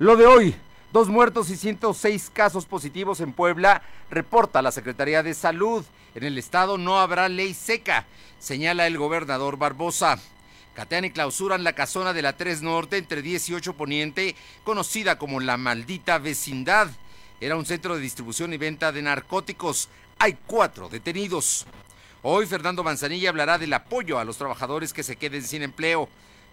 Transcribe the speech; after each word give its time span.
Lo 0.00 0.16
de 0.16 0.24
hoy, 0.24 0.54
dos 0.94 1.10
muertos 1.10 1.50
y 1.50 1.58
106 1.58 2.30
casos 2.32 2.64
positivos 2.64 3.20
en 3.20 3.34
Puebla, 3.34 3.82
reporta 4.10 4.62
la 4.62 4.72
Secretaría 4.72 5.22
de 5.22 5.34
Salud. 5.34 5.84
En 6.14 6.24
el 6.24 6.38
estado 6.38 6.78
no 6.78 6.98
habrá 6.98 7.28
ley 7.28 7.52
seca, 7.52 8.06
señala 8.38 8.86
el 8.86 8.96
gobernador 8.96 9.58
Barbosa. 9.58 10.18
Catean 10.72 11.04
y 11.04 11.10
clausuran 11.10 11.64
la 11.64 11.74
casona 11.74 12.14
de 12.14 12.22
la 12.22 12.34
3 12.34 12.62
Norte 12.62 12.96
entre 12.96 13.20
18 13.20 13.74
Poniente, 13.74 14.36
conocida 14.64 15.18
como 15.18 15.38
la 15.38 15.58
maldita 15.58 16.16
vecindad. 16.16 16.88
Era 17.38 17.56
un 17.56 17.66
centro 17.66 17.94
de 17.94 18.00
distribución 18.00 18.54
y 18.54 18.56
venta 18.56 18.92
de 18.92 19.02
narcóticos. 19.02 19.90
Hay 20.18 20.38
cuatro 20.46 20.88
detenidos. 20.88 21.66
Hoy 22.22 22.46
Fernando 22.46 22.82
Manzanilla 22.82 23.28
hablará 23.28 23.58
del 23.58 23.74
apoyo 23.74 24.18
a 24.18 24.24
los 24.24 24.38
trabajadores 24.38 24.94
que 24.94 25.02
se 25.02 25.16
queden 25.16 25.42
sin 25.42 25.62
empleo. 25.62 26.08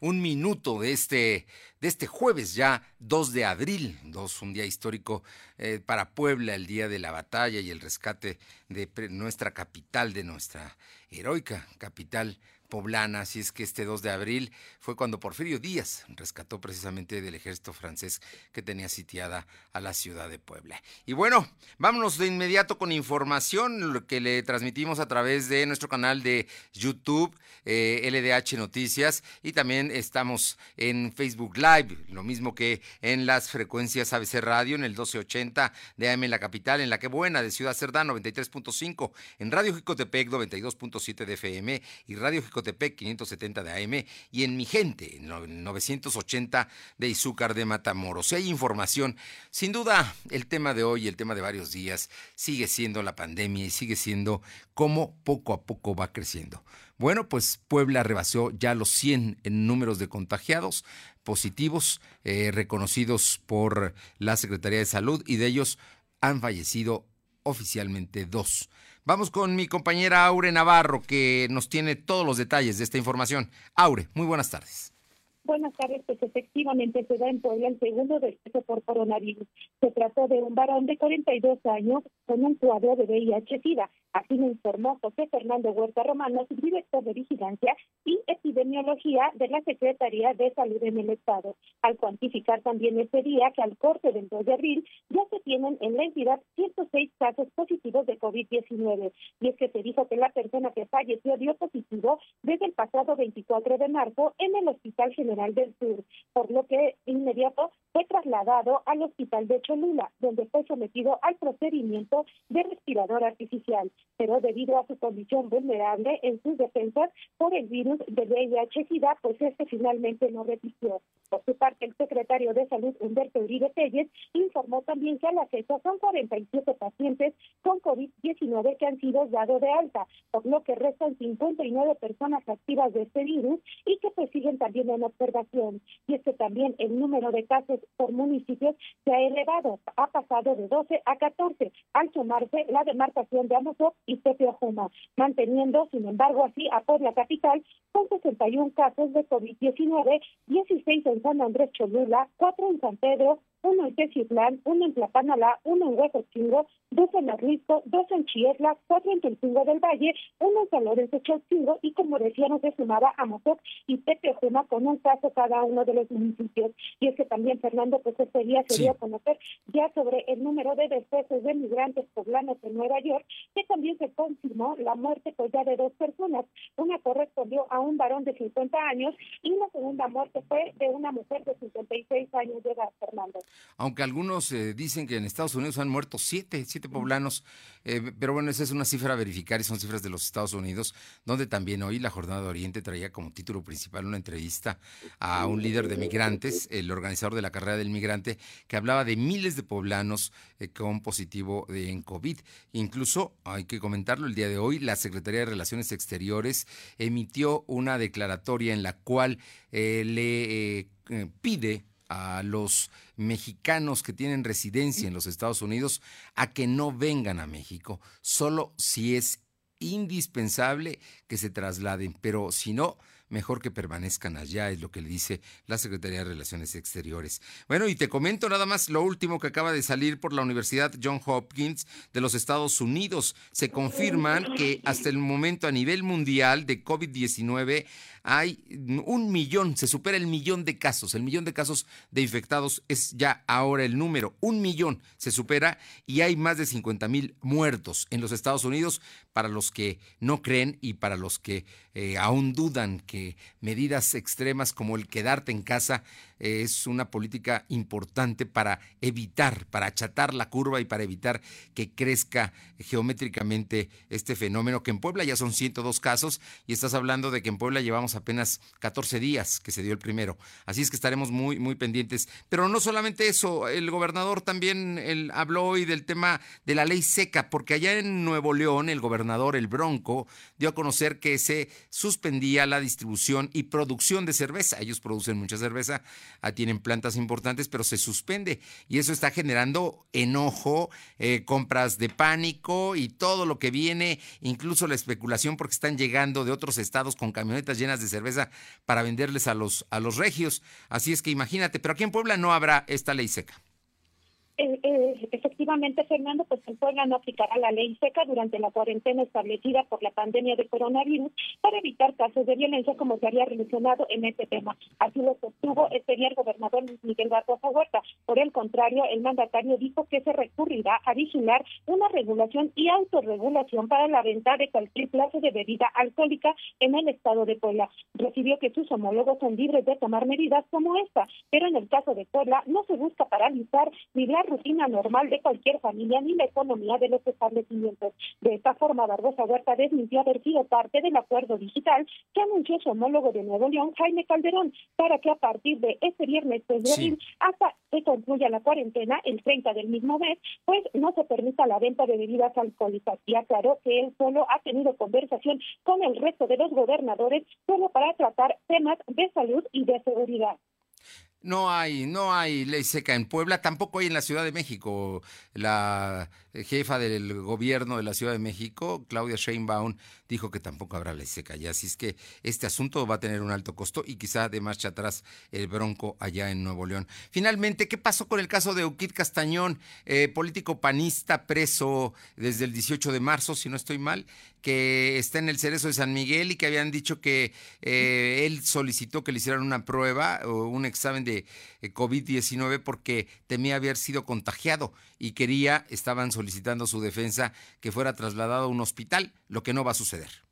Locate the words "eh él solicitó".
387.82-389.24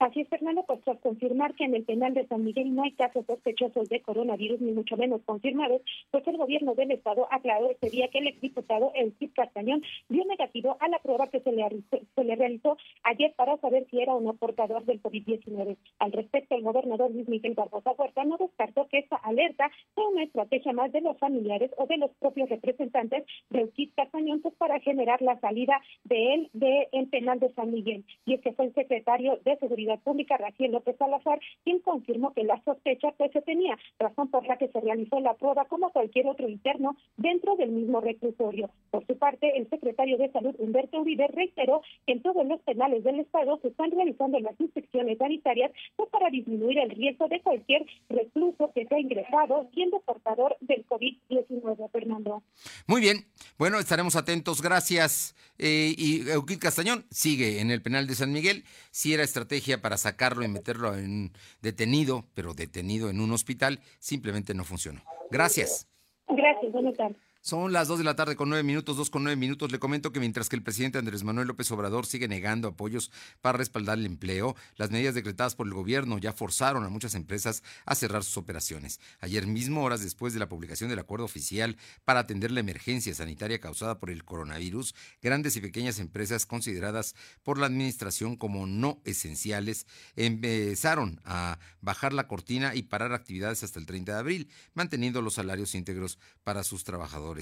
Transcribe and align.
Así 0.00 0.20
es, 0.20 0.28
Fernando, 0.28 0.64
pues 0.66 0.80
tras 0.80 0.98
confirmar 0.98 1.54
que 1.54 1.64
en 1.64 1.74
el 1.74 1.84
penal 1.84 2.14
de 2.14 2.26
San 2.26 2.44
Miguel 2.44 2.74
no 2.74 2.82
hay 2.82 2.92
casos 2.92 3.24
sospechosos 3.26 3.88
de 3.88 4.02
coronavirus, 4.02 4.60
ni 4.60 4.72
mucho 4.72 4.96
menos 4.96 5.22
confirmados, 5.24 5.82
pues 6.10 6.26
el 6.26 6.36
gobierno 6.36 6.74
del 6.74 6.90
Estado 6.90 7.28
aclaró 7.30 7.70
este 7.70 7.90
día 7.90 8.08
que 8.08 8.18
el 8.18 8.26
exdiputado 8.26 8.92
Cid 9.18 9.30
Castañón 9.34 9.82
dio 10.08 10.24
negativo 10.24 10.76
a 10.80 10.88
la 10.88 10.98
prueba 10.98 11.28
que 11.28 11.40
se 11.40 11.52
le, 11.52 12.34
realizó 12.34 12.76
ayer 13.04 13.32
para 13.36 13.56
saber 13.58 13.86
si 13.88 14.00
era 14.00 14.14
o 14.14 14.20
no 14.20 14.34
portador 14.34 14.84
del 14.84 15.00
COVID-19. 15.00 15.76
Al 16.00 16.12
respecto, 16.12 16.56
el 16.56 16.62
gobernador 16.62 17.12
Luis 17.12 17.28
Miguel 17.28 17.54
Barbosa 17.54 17.92
Huerta 17.92 18.24
no 18.24 18.36
descartó 18.36 18.88
que 18.88 18.98
esta 18.98 19.16
alerta 19.16 19.70
sea 19.94 20.08
una 20.08 20.24
estrategia 20.24 20.72
más 20.72 20.90
de 20.90 21.02
los 21.02 21.16
familiares 21.18 21.70
o 21.76 21.86
de 21.86 21.98
los 21.98 22.10
propios 22.18 22.48
representantes 22.48 23.24
del 23.50 23.72
Cid 23.74 23.90
Castañón 23.94 24.40
pues, 24.40 24.54
para 24.56 24.80
generar 24.80 25.22
la 25.22 25.38
salida 25.38 25.80
de 26.02 26.34
él 26.34 26.50
del 26.52 27.08
penal 27.08 27.38
de 27.38 27.52
San 27.54 27.70
Miguel. 27.70 28.04
Y 28.26 28.34
es 28.34 28.40
que 28.40 28.52
fue 28.52 28.66
el 28.66 28.74
secretario 28.74 29.38
de 29.44 29.56
Seguridad 29.58 29.83
Pública, 30.02 30.36
Rafael 30.36 30.72
López 30.72 30.96
Salazar, 30.98 31.40
quien 31.64 31.80
confirmó 31.80 32.32
que 32.32 32.44
la 32.44 32.62
sospecha 32.64 33.12
pues 33.16 33.32
se 33.32 33.42
tenía, 33.42 33.78
razón 33.98 34.28
por 34.28 34.46
la 34.46 34.56
que 34.56 34.68
se 34.68 34.80
realizó 34.80 35.20
la 35.20 35.34
prueba 35.34 35.64
como 35.66 35.90
cualquier 35.90 36.26
otro 36.26 36.48
interno 36.48 36.96
dentro 37.16 37.56
del 37.56 37.70
mismo 37.70 38.00
reclusorio. 38.00 38.70
Por 38.90 39.06
su 39.06 39.16
parte, 39.18 39.56
el 39.56 39.68
secretario 39.68 40.18
de 40.18 40.30
Salud, 40.32 40.54
Humberto 40.58 41.00
Uribe, 41.00 41.28
reiteró 41.28 41.82
que 42.06 42.12
en 42.12 42.22
todos 42.22 42.46
los 42.46 42.60
penales 42.62 43.04
del 43.04 43.20
Estado 43.20 43.58
se 43.62 43.68
están 43.68 43.90
realizando 43.90 44.38
las 44.40 44.58
inspecciones 44.60 45.18
sanitarias 45.18 45.70
pues, 45.96 46.08
para 46.10 46.30
disminuir 46.30 46.78
el 46.78 46.90
riesgo 46.90 47.28
de 47.28 47.40
cualquier 47.40 47.86
recluso 48.08 48.70
que 48.74 48.86
sea 48.86 48.98
ingresado 48.98 49.68
siendo 49.74 50.00
portador 50.00 50.56
del 50.60 50.86
COVID-19, 50.86 51.90
Fernando. 51.90 52.42
Muy 52.86 53.00
bien, 53.00 53.26
bueno, 53.58 53.78
estaremos 53.78 54.16
atentos, 54.16 54.62
gracias. 54.62 55.34
Eh, 55.58 55.94
y 55.96 56.28
Euquid 56.30 56.58
Castañón 56.58 57.06
sigue 57.10 57.60
en 57.60 57.70
el 57.70 57.80
penal 57.80 58.06
de 58.06 58.14
San 58.14 58.32
Miguel. 58.32 58.64
Si 58.90 59.14
era 59.14 59.22
estrategia 59.22 59.73
para 59.78 59.96
sacarlo 59.96 60.44
y 60.44 60.48
meterlo 60.48 60.94
en 60.96 61.32
detenido, 61.62 62.26
pero 62.34 62.54
detenido 62.54 63.10
en 63.10 63.20
un 63.20 63.32
hospital, 63.32 63.80
simplemente 63.98 64.54
no 64.54 64.64
funcionó. 64.64 65.02
Gracias. 65.30 65.88
Gracias, 66.28 66.72
buenas 66.72 66.96
tardes. 66.96 67.16
Son 67.44 67.74
las 67.74 67.88
dos 67.88 67.98
de 67.98 68.04
la 68.04 68.16
tarde 68.16 68.36
con 68.36 68.48
nueve 68.48 68.62
minutos, 68.62 68.96
dos 68.96 69.10
con 69.10 69.22
nueve 69.22 69.36
minutos. 69.36 69.70
Le 69.70 69.78
comento 69.78 70.12
que 70.12 70.18
mientras 70.18 70.48
que 70.48 70.56
el 70.56 70.62
presidente 70.62 70.96
Andrés 70.96 71.24
Manuel 71.24 71.46
López 71.46 71.70
Obrador 71.72 72.06
sigue 72.06 72.26
negando 72.26 72.68
apoyos 72.68 73.10
para 73.42 73.58
respaldar 73.58 73.98
el 73.98 74.06
empleo, 74.06 74.56
las 74.76 74.90
medidas 74.90 75.14
decretadas 75.14 75.54
por 75.54 75.66
el 75.66 75.74
gobierno 75.74 76.16
ya 76.16 76.32
forzaron 76.32 76.84
a 76.84 76.88
muchas 76.88 77.14
empresas 77.14 77.62
a 77.84 77.94
cerrar 77.96 78.24
sus 78.24 78.38
operaciones. 78.38 78.98
Ayer 79.20 79.46
mismo, 79.46 79.84
horas 79.84 80.02
después 80.02 80.32
de 80.32 80.38
la 80.38 80.48
publicación 80.48 80.88
del 80.88 81.00
acuerdo 81.00 81.26
oficial 81.26 81.76
para 82.06 82.20
atender 82.20 82.50
la 82.50 82.60
emergencia 82.60 83.14
sanitaria 83.14 83.60
causada 83.60 83.98
por 83.98 84.08
el 84.08 84.24
coronavirus, 84.24 84.94
grandes 85.20 85.54
y 85.56 85.60
pequeñas 85.60 85.98
empresas 85.98 86.46
consideradas 86.46 87.14
por 87.42 87.58
la 87.58 87.66
administración 87.66 88.36
como 88.36 88.66
no 88.66 89.02
esenciales 89.04 89.86
empezaron 90.16 91.20
a 91.26 91.58
bajar 91.82 92.14
la 92.14 92.26
cortina 92.26 92.74
y 92.74 92.84
parar 92.84 93.12
actividades 93.12 93.62
hasta 93.62 93.78
el 93.78 93.84
30 93.84 94.14
de 94.14 94.18
abril, 94.18 94.50
manteniendo 94.72 95.20
los 95.20 95.34
salarios 95.34 95.74
íntegros 95.74 96.18
para 96.42 96.64
sus 96.64 96.84
trabajadores 96.84 97.33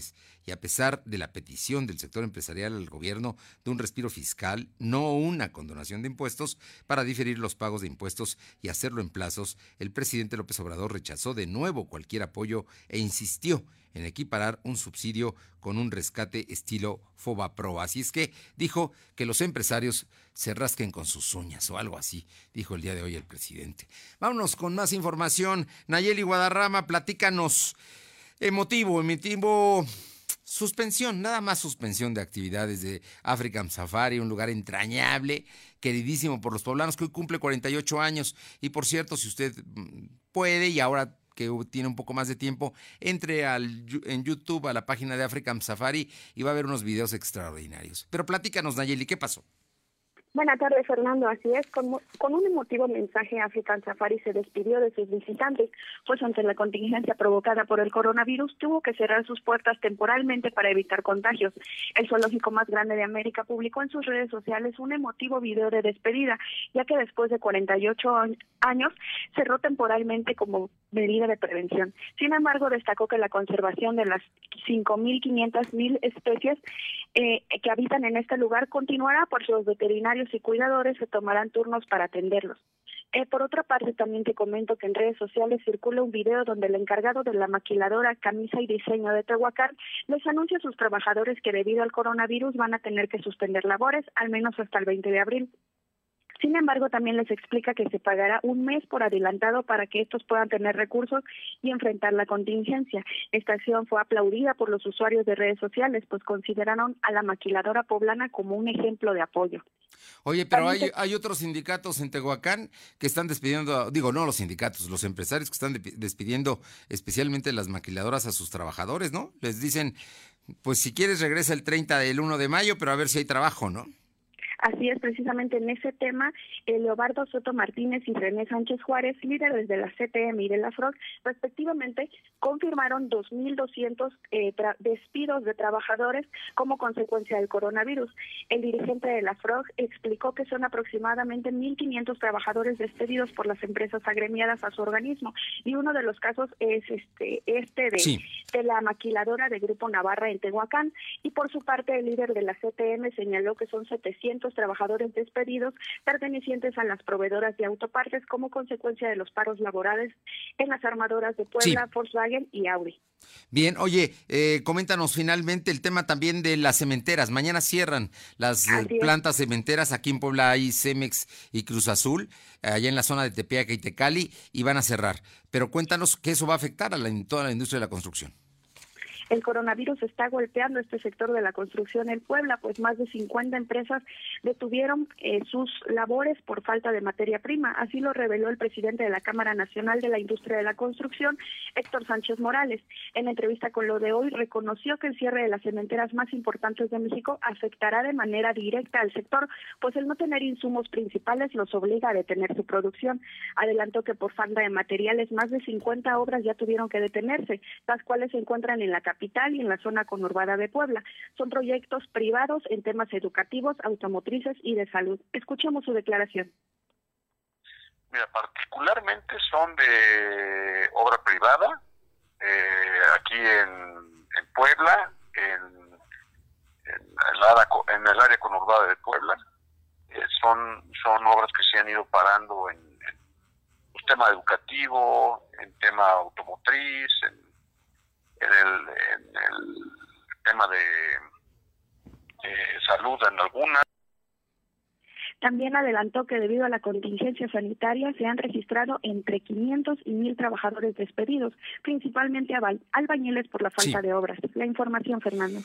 y 0.44 0.50
a 0.50 0.60
pesar 0.60 1.02
de 1.04 1.18
la 1.18 1.32
petición 1.32 1.86
del 1.86 1.98
sector 1.98 2.24
empresarial 2.24 2.76
al 2.76 2.88
gobierno 2.88 3.36
de 3.64 3.70
un 3.70 3.78
respiro 3.78 4.10
fiscal, 4.10 4.68
no 4.78 5.12
una 5.12 5.52
condonación 5.52 6.02
de 6.02 6.08
impuestos, 6.08 6.58
para 6.86 7.04
diferir 7.04 7.38
los 7.38 7.54
pagos 7.54 7.82
de 7.82 7.86
impuestos 7.86 8.38
y 8.60 8.68
hacerlo 8.68 9.00
en 9.00 9.10
plazos, 9.10 9.56
el 9.78 9.92
presidente 9.92 10.36
López 10.36 10.58
Obrador 10.60 10.92
rechazó 10.92 11.34
de 11.34 11.46
nuevo 11.46 11.88
cualquier 11.88 12.22
apoyo 12.22 12.66
e 12.88 12.98
insistió 12.98 13.64
en 13.94 14.04
equiparar 14.04 14.60
un 14.62 14.76
subsidio 14.76 15.34
con 15.60 15.78
un 15.78 15.90
rescate 15.90 16.50
estilo 16.52 17.00
FOBAPRO. 17.16 17.80
Así 17.80 18.00
es 18.00 18.12
que 18.12 18.32
dijo 18.56 18.92
que 19.14 19.26
los 19.26 19.40
empresarios 19.40 20.06
se 20.34 20.54
rasquen 20.54 20.90
con 20.90 21.06
sus 21.06 21.34
uñas 21.34 21.68
o 21.70 21.78
algo 21.78 21.98
así, 21.98 22.26
dijo 22.54 22.74
el 22.74 22.82
día 22.82 22.94
de 22.94 23.02
hoy 23.02 23.14
el 23.14 23.24
presidente. 23.24 23.88
Vámonos 24.18 24.56
con 24.56 24.74
más 24.74 24.92
información. 24.92 25.68
Nayeli 25.86 26.22
Guadarrama, 26.22 26.86
platícanos. 26.86 27.76
Emotivo, 28.42 29.00
emotivo. 29.00 29.86
Suspensión, 30.42 31.22
nada 31.22 31.40
más 31.40 31.60
suspensión 31.60 32.12
de 32.12 32.22
actividades 32.22 32.82
de 32.82 33.00
African 33.22 33.70
Safari, 33.70 34.18
un 34.18 34.28
lugar 34.28 34.50
entrañable, 34.50 35.46
queridísimo 35.78 36.40
por 36.40 36.52
los 36.52 36.64
poblanos, 36.64 36.96
que 36.96 37.04
hoy 37.04 37.10
cumple 37.10 37.38
48 37.38 38.00
años. 38.00 38.34
Y 38.60 38.70
por 38.70 38.84
cierto, 38.84 39.16
si 39.16 39.28
usted 39.28 39.54
mm, 39.64 40.06
puede 40.32 40.70
y 40.70 40.80
ahora 40.80 41.16
que 41.36 41.48
tiene 41.70 41.86
un 41.86 41.94
poco 41.94 42.14
más 42.14 42.26
de 42.26 42.34
tiempo, 42.34 42.74
entre 42.98 43.44
en 43.44 44.24
YouTube 44.24 44.66
a 44.66 44.72
la 44.72 44.86
página 44.86 45.16
de 45.16 45.22
African 45.22 45.62
Safari 45.62 46.10
y 46.34 46.42
va 46.42 46.50
a 46.50 46.54
ver 46.54 46.66
unos 46.66 46.82
videos 46.82 47.12
extraordinarios. 47.12 48.08
Pero 48.10 48.26
platícanos, 48.26 48.74
Nayeli, 48.74 49.06
¿qué 49.06 49.16
pasó? 49.16 49.44
Buenas 50.34 50.58
tardes, 50.58 50.86
Fernando. 50.86 51.28
Así 51.28 51.52
es, 51.52 51.66
con, 51.66 51.98
con, 52.16 52.32
un 52.32 52.46
emotivo 52.46 52.88
mensaje, 52.88 53.38
African 53.38 53.82
Safari 53.82 54.18
se 54.20 54.32
despidió 54.32 54.80
de 54.80 54.90
sus 54.92 55.10
visitantes, 55.10 55.68
pues 56.06 56.22
ante 56.22 56.42
la 56.42 56.54
contingencia 56.54 57.14
provocada 57.14 57.66
por 57.66 57.80
el 57.80 57.92
coronavirus 57.92 58.56
tuvo 58.56 58.80
que 58.80 58.94
cerrar 58.94 59.26
sus 59.26 59.42
puertas 59.42 59.78
temporalmente 59.80 60.50
para 60.50 60.70
evitar 60.70 61.02
contagios. 61.02 61.52
El 61.94 62.08
zoológico 62.08 62.50
más 62.50 62.66
grande 62.66 62.96
de 62.96 63.02
América 63.02 63.44
publicó 63.44 63.82
en 63.82 63.90
sus 63.90 64.06
redes 64.06 64.30
sociales 64.30 64.78
un 64.78 64.94
emotivo 64.94 65.38
video 65.38 65.68
de 65.68 65.82
despedida, 65.82 66.38
ya 66.72 66.86
que 66.86 66.96
después 66.96 67.30
de 67.30 67.38
48 67.38 68.08
años 68.62 68.92
cerró 69.34 69.58
temporalmente 69.58 70.34
como 70.34 70.70
medida 70.92 71.26
de 71.26 71.36
prevención. 71.36 71.92
Sin 72.18 72.32
embargo, 72.32 72.70
destacó 72.70 73.06
que 73.06 73.18
la 73.18 73.28
conservación 73.28 73.96
de 73.96 74.06
las 74.06 74.22
5.500 74.66 75.74
mil 75.74 75.98
especies 76.00 76.58
eh, 77.14 77.42
que 77.62 77.70
habitan 77.70 78.06
en 78.06 78.16
este 78.16 78.38
lugar 78.38 78.68
continuará 78.68 79.26
por 79.26 79.46
los 79.46 79.66
veterinarios 79.66 80.21
y 80.32 80.40
cuidadores 80.40 80.96
se 80.98 81.06
tomarán 81.06 81.50
turnos 81.50 81.86
para 81.86 82.04
atenderlos. 82.04 82.58
Eh, 83.14 83.26
por 83.26 83.42
otra 83.42 83.62
parte, 83.62 83.92
también 83.92 84.24
te 84.24 84.32
comento 84.32 84.76
que 84.76 84.86
en 84.86 84.94
redes 84.94 85.18
sociales 85.18 85.60
circula 85.66 86.02
un 86.02 86.10
video 86.10 86.44
donde 86.44 86.66
el 86.66 86.74
encargado 86.74 87.22
de 87.22 87.34
la 87.34 87.46
maquiladora 87.46 88.14
Camisa 88.16 88.58
y 88.60 88.66
Diseño 88.66 89.12
de 89.12 89.22
Tehuacán 89.22 89.76
les 90.06 90.26
anuncia 90.26 90.56
a 90.56 90.60
sus 90.60 90.76
trabajadores 90.78 91.38
que 91.42 91.52
debido 91.52 91.82
al 91.82 91.92
coronavirus 91.92 92.54
van 92.54 92.72
a 92.72 92.78
tener 92.78 93.08
que 93.08 93.18
suspender 93.18 93.66
labores 93.66 94.06
al 94.14 94.30
menos 94.30 94.58
hasta 94.58 94.78
el 94.78 94.86
20 94.86 95.10
de 95.10 95.20
abril. 95.20 95.50
Sin 96.40 96.56
embargo, 96.56 96.88
también 96.88 97.18
les 97.18 97.30
explica 97.30 97.74
que 97.74 97.88
se 97.88 98.00
pagará 98.00 98.40
un 98.42 98.64
mes 98.64 98.84
por 98.86 99.02
adelantado 99.02 99.62
para 99.62 99.86
que 99.86 100.00
estos 100.00 100.24
puedan 100.24 100.48
tener 100.48 100.74
recursos 100.74 101.22
y 101.60 101.70
enfrentar 101.70 102.14
la 102.14 102.26
contingencia. 102.26 103.04
Esta 103.30 103.52
acción 103.52 103.86
fue 103.86 104.00
aplaudida 104.00 104.54
por 104.54 104.68
los 104.68 104.84
usuarios 104.84 105.24
de 105.24 105.36
redes 105.36 105.60
sociales, 105.60 106.04
pues 106.08 106.24
consideraron 106.24 106.96
a 107.02 107.12
la 107.12 107.22
maquiladora 107.22 107.84
poblana 107.84 108.28
como 108.30 108.56
un 108.56 108.66
ejemplo 108.66 109.14
de 109.14 109.20
apoyo. 109.20 109.62
Oye, 110.24 110.46
pero 110.46 110.68
hay, 110.68 110.90
hay 110.94 111.14
otros 111.14 111.38
sindicatos 111.38 112.00
en 112.00 112.10
Tehuacán 112.10 112.70
que 112.98 113.06
están 113.06 113.26
despidiendo, 113.26 113.90
digo, 113.90 114.12
no 114.12 114.24
los 114.24 114.36
sindicatos, 114.36 114.88
los 114.88 115.02
empresarios 115.04 115.50
que 115.50 115.54
están 115.54 115.82
despidiendo 115.96 116.60
especialmente 116.88 117.52
las 117.52 117.68
maquiladoras 117.68 118.26
a 118.26 118.32
sus 118.32 118.50
trabajadores, 118.50 119.12
¿no? 119.12 119.32
Les 119.40 119.60
dicen, 119.60 119.96
pues 120.62 120.78
si 120.78 120.94
quieres 120.94 121.20
regresa 121.20 121.52
el 121.54 121.64
30 121.64 121.98
del 121.98 122.20
1 122.20 122.38
de 122.38 122.48
mayo, 122.48 122.78
pero 122.78 122.92
a 122.92 122.96
ver 122.96 123.08
si 123.08 123.18
hay 123.18 123.24
trabajo, 123.24 123.68
¿no? 123.68 123.86
Así 124.62 124.90
es, 124.90 125.00
precisamente 125.00 125.56
en 125.56 125.68
ese 125.70 125.92
tema, 125.92 126.32
Leobardo 126.66 127.26
Soto 127.26 127.52
Martínez 127.52 128.04
y 128.06 128.12
René 128.12 128.46
Sánchez 128.46 128.80
Juárez, 128.80 129.16
líderes 129.24 129.66
de 129.66 129.76
la 129.76 129.88
CTM 129.88 130.38
y 130.40 130.48
de 130.48 130.56
la 130.56 130.70
FROG, 130.70 130.94
respectivamente, 131.24 132.08
confirmaron 132.38 133.10
2.200 133.10 134.12
eh, 134.30 134.54
despidos 134.78 135.42
de 135.42 135.54
trabajadores 135.54 136.28
como 136.54 136.78
consecuencia 136.78 137.38
del 137.38 137.48
coronavirus. 137.48 138.14
El 138.50 138.62
dirigente 138.62 139.08
de 139.08 139.22
la 139.22 139.34
FROG 139.34 139.66
explicó 139.78 140.32
que 140.32 140.44
son 140.44 140.64
aproximadamente 140.64 141.50
1.500 141.50 142.16
trabajadores 142.20 142.78
despedidos 142.78 143.32
por 143.32 143.48
las 143.48 143.60
empresas 143.64 144.02
agremiadas 144.06 144.62
a 144.62 144.70
su 144.70 144.82
organismo 144.82 145.34
y 145.64 145.74
uno 145.74 145.92
de 145.92 146.04
los 146.04 146.20
casos 146.20 146.50
es 146.60 146.88
este, 146.88 147.42
este 147.46 147.90
de, 147.90 148.20
de 148.52 148.62
la 148.62 148.80
maquiladora 148.80 149.48
de 149.48 149.58
Grupo 149.58 149.88
Navarra 149.88 150.30
en 150.30 150.38
Tehuacán 150.38 150.92
y 151.24 151.30
por 151.30 151.50
su 151.50 151.62
parte 151.62 151.98
el 151.98 152.04
líder 152.04 152.32
de 152.32 152.42
la 152.42 152.54
CTM 152.54 153.10
señaló 153.16 153.56
que 153.56 153.66
son 153.66 153.86
700 153.86 154.51
trabajadores 154.54 155.12
despedidos 155.14 155.74
pertenecientes 156.04 156.76
a 156.78 156.84
las 156.84 157.02
proveedoras 157.02 157.56
de 157.56 157.64
autopartes 157.64 158.24
como 158.26 158.50
consecuencia 158.50 159.08
de 159.08 159.16
los 159.16 159.30
paros 159.30 159.60
laborales 159.60 160.12
en 160.58 160.68
las 160.68 160.84
armadoras 160.84 161.36
de 161.36 161.44
Puebla, 161.44 161.88
Volkswagen 161.92 162.48
y 162.52 162.68
Audi. 162.68 163.00
Bien, 163.50 163.76
oye, 163.78 164.14
eh, 164.28 164.62
coméntanos 164.64 165.14
finalmente 165.14 165.70
el 165.70 165.80
tema 165.80 166.06
también 166.06 166.42
de 166.42 166.56
las 166.56 166.78
cementeras. 166.78 167.30
Mañana 167.30 167.60
cierran 167.60 168.10
las 168.36 168.66
eh, 168.68 168.86
plantas 169.00 169.36
cementeras. 169.36 169.92
Aquí 169.92 170.10
en 170.10 170.20
Puebla 170.20 170.50
hay 170.50 170.72
Cemex 170.72 171.28
y 171.52 171.64
Cruz 171.64 171.88
Azul, 171.88 172.28
allá 172.62 172.88
en 172.88 172.94
la 172.94 173.02
zona 173.02 173.22
de 173.22 173.30
Tepeaca 173.30 173.72
y 173.72 173.78
Tecali, 173.78 174.32
y 174.52 174.62
van 174.62 174.76
a 174.76 174.82
cerrar. 174.82 175.22
Pero 175.50 175.70
cuéntanos 175.70 176.16
que 176.16 176.32
eso 176.32 176.46
va 176.46 176.54
a 176.54 176.56
afectar 176.56 176.94
a 176.94 176.98
la, 176.98 177.10
toda 177.28 177.44
la 177.44 177.52
industria 177.52 177.78
de 177.78 177.86
la 177.86 177.90
construcción. 177.90 178.34
El 179.32 179.42
coronavirus 179.42 180.02
está 180.02 180.28
golpeando 180.28 180.78
este 180.78 180.98
sector 180.98 181.32
de 181.32 181.40
la 181.40 181.54
construcción 181.54 182.10
en 182.10 182.20
Puebla, 182.20 182.58
pues 182.60 182.78
más 182.78 182.98
de 182.98 183.06
50 183.06 183.56
empresas 183.56 184.02
detuvieron 184.42 185.08
eh, 185.22 185.40
sus 185.50 185.70
labores 185.86 186.36
por 186.42 186.60
falta 186.60 186.92
de 186.92 187.00
materia 187.00 187.38
prima. 187.38 187.70
Así 187.70 188.00
lo 188.00 188.12
reveló 188.12 188.50
el 188.50 188.58
presidente 188.58 189.04
de 189.04 189.08
la 189.08 189.22
Cámara 189.22 189.54
Nacional 189.54 190.02
de 190.02 190.10
la 190.10 190.18
Industria 190.18 190.58
de 190.58 190.64
la 190.64 190.74
Construcción, 190.74 191.38
Héctor 191.74 192.06
Sánchez 192.06 192.40
Morales. 192.40 192.82
En 193.14 193.26
entrevista 193.26 193.70
con 193.70 193.86
lo 193.86 194.00
de 194.00 194.12
hoy, 194.12 194.28
reconoció 194.28 194.98
que 194.98 195.06
el 195.06 195.16
cierre 195.16 195.44
de 195.44 195.48
las 195.48 195.62
cementeras 195.62 196.12
más 196.12 196.30
importantes 196.34 196.90
de 196.90 196.98
México 196.98 197.38
afectará 197.40 198.02
de 198.02 198.12
manera 198.12 198.52
directa 198.52 199.00
al 199.00 199.14
sector, 199.14 199.48
pues 199.80 199.96
el 199.96 200.08
no 200.08 200.14
tener 200.14 200.42
insumos 200.42 200.90
principales 200.90 201.54
los 201.54 201.74
obliga 201.74 202.10
a 202.10 202.12
detener 202.12 202.54
su 202.54 202.66
producción. 202.66 203.22
Adelantó 203.56 204.02
que 204.02 204.14
por 204.14 204.34
falta 204.34 204.60
de 204.60 204.68
materiales, 204.68 205.32
más 205.32 205.48
de 205.48 205.60
50 205.60 206.18
obras 206.18 206.44
ya 206.44 206.52
tuvieron 206.52 206.90
que 206.90 207.00
detenerse, 207.00 207.62
las 207.88 208.02
cuales 208.02 208.30
se 208.30 208.36
encuentran 208.36 208.82
en 208.82 208.90
la 208.90 209.00
capital 209.00 209.21
y 209.22 209.60
en 209.60 209.68
la 209.68 209.78
zona 209.78 210.04
conurbada 210.04 210.56
de 210.56 210.68
Puebla. 210.68 211.02
Son 211.36 211.48
proyectos 211.48 212.06
privados 212.08 212.62
en 212.70 212.82
temas 212.82 213.12
educativos, 213.12 213.76
automotrices 213.84 214.56
y 214.62 214.74
de 214.74 214.90
salud. 214.90 215.20
Escuchemos 215.32 215.84
su 215.84 215.92
declaración. 215.92 216.52
Mira, 218.10 218.26
particularmente 218.32 219.36
son 219.50 219.74
de 219.76 220.90
obra 220.94 221.22
privada, 221.24 221.80
eh, 222.40 223.00
aquí 223.14 223.38
en, 223.38 224.02
Puebla, 224.54 225.10
en, 225.34 225.82
el 228.06 228.20
área 228.20 228.36
conurbada 228.38 228.88
de 228.88 228.96
Puebla. 228.96 229.34
Eh, 230.10 230.20
son, 230.40 230.82
son 231.02 231.26
obras 231.26 231.50
que 231.56 231.62
se 231.70 231.78
han 231.78 231.88
ido 231.88 232.04
parando 232.06 232.68
en, 232.70 232.78
en 232.78 233.18
el 233.94 234.04
tema 234.06 234.28
educativo, 234.28 235.48
en 235.58 235.78
tema 235.78 236.06
automotriz, 236.10 237.10
en 238.42 238.52
el, 238.52 238.81
tema 240.52 240.68
de 240.68 240.78
salud 242.86 243.18
en 243.30 243.40
algunas. 243.40 243.82
También 245.40 245.74
adelantó 245.74 246.24
que 246.24 246.38
debido 246.38 246.64
a 246.64 246.68
la 246.68 246.78
contingencia 246.78 247.48
sanitaria 247.48 248.12
se 248.16 248.26
han 248.26 248.36
registrado 248.36 249.00
entre 249.02 249.40
500 249.40 249.98
y 250.04 250.12
1000 250.12 250.36
trabajadores 250.36 250.94
despedidos, 250.94 251.52
principalmente 251.82 252.54
albañiles 252.92 253.48
por 253.48 253.62
la 253.62 253.70
falta 253.70 254.02
de 254.02 254.12
obras. 254.12 254.38
La 254.54 254.66
información, 254.66 255.20
Fernando. 255.20 255.60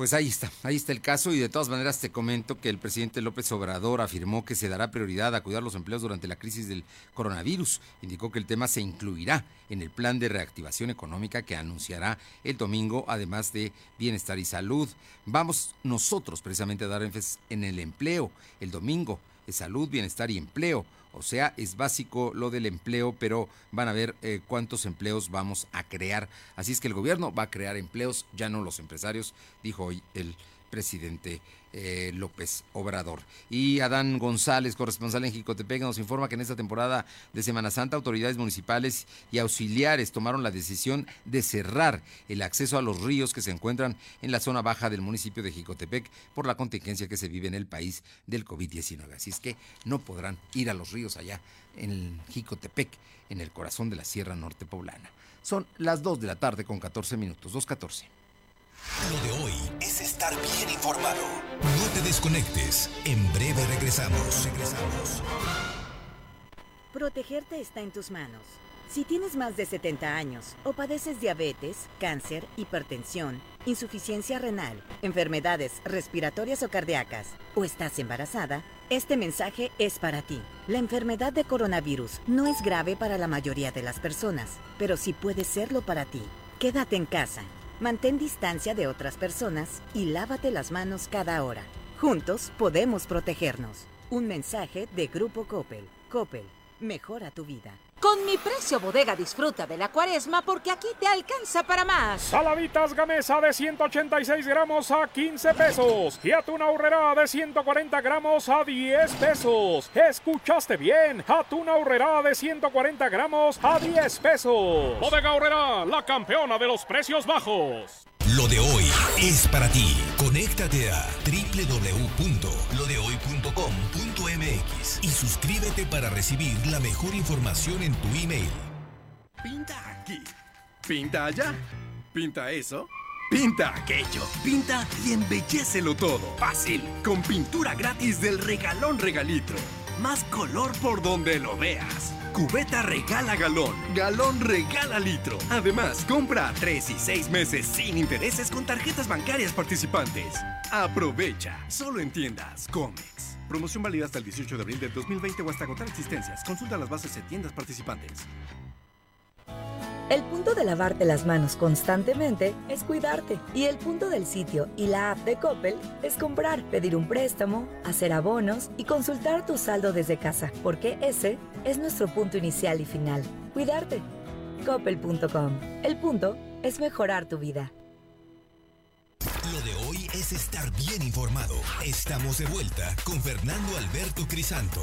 Pues 0.00 0.14
ahí 0.14 0.28
está, 0.28 0.50
ahí 0.62 0.76
está 0.76 0.92
el 0.92 1.02
caso 1.02 1.30
y 1.30 1.38
de 1.38 1.50
todas 1.50 1.68
maneras 1.68 1.98
te 1.98 2.08
comento 2.08 2.58
que 2.58 2.70
el 2.70 2.78
presidente 2.78 3.20
López 3.20 3.52
Obrador 3.52 4.00
afirmó 4.00 4.46
que 4.46 4.54
se 4.54 4.70
dará 4.70 4.90
prioridad 4.90 5.34
a 5.34 5.42
cuidar 5.42 5.62
los 5.62 5.74
empleos 5.74 6.00
durante 6.00 6.26
la 6.26 6.36
crisis 6.36 6.68
del 6.68 6.84
coronavirus. 7.12 7.82
Indicó 8.00 8.32
que 8.32 8.38
el 8.38 8.46
tema 8.46 8.66
se 8.66 8.80
incluirá 8.80 9.44
en 9.68 9.82
el 9.82 9.90
plan 9.90 10.18
de 10.18 10.30
reactivación 10.30 10.88
económica 10.88 11.42
que 11.42 11.54
anunciará 11.54 12.16
el 12.44 12.56
domingo, 12.56 13.04
además 13.08 13.52
de 13.52 13.72
bienestar 13.98 14.38
y 14.38 14.46
salud. 14.46 14.88
Vamos 15.26 15.74
nosotros 15.84 16.40
precisamente 16.40 16.86
a 16.86 16.88
dar 16.88 17.02
énfasis 17.02 17.38
en 17.50 17.62
el 17.62 17.78
empleo 17.78 18.30
el 18.60 18.70
domingo, 18.70 19.20
salud, 19.52 19.88
bienestar 19.88 20.30
y 20.30 20.38
empleo 20.38 20.84
o 21.12 21.22
sea, 21.22 21.54
es 21.56 21.76
básico 21.76 22.32
lo 22.34 22.50
del 22.50 22.66
empleo, 22.66 23.14
pero 23.18 23.48
van 23.72 23.88
a 23.88 23.92
ver 23.92 24.14
eh, 24.22 24.40
cuántos 24.46 24.86
empleos 24.86 25.30
vamos 25.30 25.66
a 25.72 25.82
crear. 25.82 26.28
Así 26.56 26.72
es 26.72 26.80
que 26.80 26.88
el 26.88 26.94
gobierno 26.94 27.32
va 27.32 27.44
a 27.44 27.50
crear 27.50 27.76
empleos, 27.76 28.26
ya 28.36 28.48
no 28.48 28.62
los 28.62 28.78
empresarios, 28.78 29.34
dijo 29.62 29.84
hoy 29.84 30.02
el 30.14 30.36
presidente 30.70 31.40
eh, 31.72 32.10
López 32.14 32.64
Obrador. 32.72 33.20
Y 33.48 33.80
Adán 33.80 34.18
González, 34.18 34.74
corresponsal 34.74 35.24
en 35.24 35.32
Jicotepec, 35.32 35.82
nos 35.82 35.98
informa 35.98 36.28
que 36.28 36.34
en 36.34 36.40
esta 36.40 36.56
temporada 36.56 37.06
de 37.32 37.42
Semana 37.42 37.70
Santa 37.70 37.96
autoridades 37.96 38.38
municipales 38.38 39.06
y 39.30 39.38
auxiliares 39.38 40.10
tomaron 40.10 40.42
la 40.42 40.50
decisión 40.50 41.06
de 41.24 41.42
cerrar 41.42 42.02
el 42.28 42.42
acceso 42.42 42.76
a 42.76 42.82
los 42.82 43.02
ríos 43.02 43.32
que 43.32 43.42
se 43.42 43.52
encuentran 43.52 43.96
en 44.22 44.32
la 44.32 44.40
zona 44.40 44.62
baja 44.62 44.90
del 44.90 45.00
municipio 45.00 45.42
de 45.42 45.52
Jicotepec 45.52 46.10
por 46.34 46.46
la 46.46 46.56
contingencia 46.56 47.08
que 47.08 47.16
se 47.16 47.28
vive 47.28 47.46
en 47.46 47.54
el 47.54 47.66
país 47.66 48.02
del 48.26 48.44
COVID-19. 48.44 49.14
Así 49.14 49.30
es 49.30 49.38
que 49.38 49.56
no 49.84 50.00
podrán 50.00 50.38
ir 50.54 50.70
a 50.70 50.74
los 50.74 50.90
ríos 50.90 51.16
allá 51.16 51.40
en 51.76 52.20
Jicotepec, 52.30 52.88
en 53.28 53.40
el 53.40 53.52
corazón 53.52 53.90
de 53.90 53.96
la 53.96 54.04
Sierra 54.04 54.34
Norte 54.34 54.66
Poblana. 54.66 55.10
Son 55.42 55.66
las 55.78 56.02
2 56.02 56.20
de 56.20 56.26
la 56.26 56.36
tarde 56.36 56.64
con 56.64 56.80
14 56.80 57.16
minutos, 57.16 57.54
2.14. 57.54 58.19
Lo 59.10 59.20
de 59.22 59.42
hoy 59.42 59.52
es 59.80 60.00
estar 60.00 60.32
bien 60.56 60.70
informado. 60.70 61.20
No 61.62 61.86
te 61.94 62.02
desconectes. 62.02 62.90
En 63.04 63.32
breve 63.32 63.64
regresamos. 63.66 64.44
Regresamos. 64.44 65.22
Protegerte 66.92 67.60
está 67.60 67.80
en 67.80 67.90
tus 67.90 68.10
manos. 68.10 68.42
Si 68.88 69.04
tienes 69.04 69.36
más 69.36 69.56
de 69.56 69.66
70 69.66 70.16
años 70.16 70.56
o 70.64 70.72
padeces 70.72 71.20
diabetes, 71.20 71.88
cáncer, 72.00 72.44
hipertensión, 72.56 73.40
insuficiencia 73.64 74.38
renal, 74.38 74.82
enfermedades 75.02 75.80
respiratorias 75.84 76.62
o 76.64 76.68
cardíacas, 76.68 77.28
o 77.54 77.64
estás 77.64 77.98
embarazada, 78.00 78.62
este 78.88 79.16
mensaje 79.16 79.70
es 79.78 80.00
para 80.00 80.22
ti. 80.22 80.42
La 80.66 80.78
enfermedad 80.78 81.32
de 81.32 81.44
coronavirus 81.44 82.20
no 82.26 82.48
es 82.48 82.60
grave 82.62 82.96
para 82.96 83.18
la 83.18 83.28
mayoría 83.28 83.70
de 83.70 83.82
las 83.82 84.00
personas, 84.00 84.58
pero 84.78 84.96
sí 84.96 85.12
puede 85.12 85.44
serlo 85.44 85.82
para 85.82 86.04
ti. 86.04 86.22
Quédate 86.58 86.96
en 86.96 87.06
casa 87.06 87.42
Mantén 87.80 88.18
distancia 88.18 88.74
de 88.74 88.86
otras 88.86 89.16
personas 89.16 89.80
y 89.94 90.12
lávate 90.12 90.50
las 90.50 90.70
manos 90.70 91.08
cada 91.10 91.42
hora. 91.42 91.62
Juntos 91.98 92.52
podemos 92.58 93.06
protegernos. 93.06 93.86
Un 94.10 94.26
mensaje 94.26 94.86
de 94.94 95.06
Grupo 95.06 95.46
Coppel. 95.46 95.88
Coppel, 96.10 96.44
mejora 96.78 97.30
tu 97.30 97.46
vida. 97.46 97.72
Con 98.00 98.24
mi 98.24 98.38
precio 98.38 98.80
bodega 98.80 99.14
disfruta 99.14 99.66
de 99.66 99.76
la 99.76 99.90
cuaresma 99.90 100.40
porque 100.40 100.70
aquí 100.70 100.88
te 100.98 101.06
alcanza 101.06 101.62
para 101.62 101.84
más. 101.84 102.22
Saladitas 102.22 102.94
Gamesa 102.94 103.42
de 103.42 103.52
186 103.52 104.46
gramos 104.46 104.90
a 104.90 105.06
15 105.06 105.52
pesos. 105.52 106.18
Y 106.24 106.32
atún 106.32 106.62
ahorrera 106.62 107.14
de 107.14 107.28
140 107.28 108.00
gramos 108.00 108.48
a 108.48 108.64
10 108.64 109.12
pesos. 109.16 109.90
¿Escuchaste 109.94 110.78
bien? 110.78 111.22
Atún 111.28 111.68
ahorrera 111.68 112.22
de 112.22 112.34
140 112.34 113.06
gramos 113.10 113.60
a 113.62 113.78
10 113.78 114.18
pesos. 114.20 114.98
Bodega 114.98 115.28
ahorrera, 115.28 115.84
la 115.84 116.02
campeona 116.02 116.56
de 116.56 116.66
los 116.68 116.86
precios 116.86 117.26
bajos. 117.26 118.06
Lo 118.34 118.48
de 118.48 118.60
hoy 118.60 118.84
es 119.18 119.46
para 119.48 119.68
ti. 119.68 119.94
Conéctate 120.16 120.90
a 120.90 121.06
y 125.02 125.08
suscríbete 125.08 125.86
para 125.86 126.10
recibir 126.10 126.56
la 126.66 126.80
mejor 126.80 127.14
información 127.14 127.82
en 127.82 127.94
tu 127.94 128.08
email. 128.08 128.50
Pinta 129.42 129.76
aquí, 129.90 130.18
pinta 130.86 131.26
allá, 131.26 131.54
pinta 132.12 132.50
eso, 132.50 132.88
pinta 133.30 133.74
aquello, 133.74 134.26
pinta 134.42 134.86
y 135.04 135.12
embellecelo 135.12 135.94
todo. 135.94 136.36
Fácil, 136.38 136.82
con 137.04 137.22
pintura 137.22 137.74
gratis 137.74 138.20
del 138.20 138.38
regalón 138.38 138.98
regalitro. 138.98 139.56
Más 140.00 140.24
color 140.24 140.72
por 140.78 141.02
donde 141.02 141.38
lo 141.38 141.56
veas. 141.56 142.14
Cubeta 142.32 142.82
regala 142.82 143.36
galón, 143.36 143.74
galón 143.94 144.40
regala 144.40 144.98
litro. 144.98 145.36
Además, 145.50 146.04
compra 146.08 146.52
3 146.58 146.90
y 146.90 146.98
6 146.98 147.30
meses 147.30 147.66
sin 147.66 147.98
intereses 147.98 148.50
con 148.50 148.64
tarjetas 148.64 149.08
bancarias 149.08 149.52
participantes. 149.52 150.34
Aprovecha, 150.70 151.58
solo 151.68 152.00
en 152.00 152.10
tiendas 152.10 152.66
Comex. 152.68 153.29
Promoción 153.50 153.82
válida 153.82 154.04
hasta 154.04 154.18
el 154.18 154.24
18 154.24 154.56
de 154.56 154.62
abril 154.62 154.78
del 154.78 154.94
2020 154.94 155.42
o 155.42 155.50
hasta 155.50 155.64
agotar 155.64 155.88
existencias. 155.88 156.44
Consulta 156.44 156.78
las 156.78 156.88
bases 156.88 157.16
en 157.16 157.22
tiendas 157.24 157.52
participantes. 157.52 158.20
El 160.08 160.22
punto 160.22 160.54
de 160.54 160.64
lavarte 160.64 161.04
las 161.04 161.26
manos 161.26 161.56
constantemente 161.56 162.54
es 162.68 162.84
cuidarte. 162.84 163.40
Y 163.52 163.64
el 163.64 163.76
punto 163.76 164.08
del 164.08 164.24
sitio 164.24 164.68
y 164.76 164.86
la 164.86 165.10
app 165.10 165.18
de 165.24 165.34
Coppel 165.34 165.74
es 166.04 166.14
comprar, 166.14 166.62
pedir 166.70 166.94
un 166.94 167.08
préstamo, 167.08 167.68
hacer 167.84 168.12
abonos 168.12 168.70
y 168.76 168.84
consultar 168.84 169.44
tu 169.46 169.58
saldo 169.58 169.92
desde 169.92 170.16
casa, 170.16 170.52
porque 170.62 170.96
ese 171.02 171.36
es 171.64 171.76
nuestro 171.76 172.06
punto 172.06 172.38
inicial 172.38 172.80
y 172.80 172.84
final. 172.84 173.24
Cuidarte. 173.52 174.00
Coppel.com. 174.64 175.58
El 175.82 175.96
punto 175.96 176.36
es 176.62 176.78
mejorar 176.78 177.26
tu 177.26 177.38
vida. 177.38 177.72
Lo 179.52 179.60
de 179.62 179.74
hoy 179.86 180.06
es 180.14 180.32
estar 180.32 180.70
bien 180.76 181.02
informado. 181.02 181.54
Estamos 181.84 182.38
de 182.38 182.46
vuelta 182.46 182.94
con 183.02 183.20
Fernando 183.20 183.76
Alberto 183.78 184.28
Crisanto. 184.28 184.80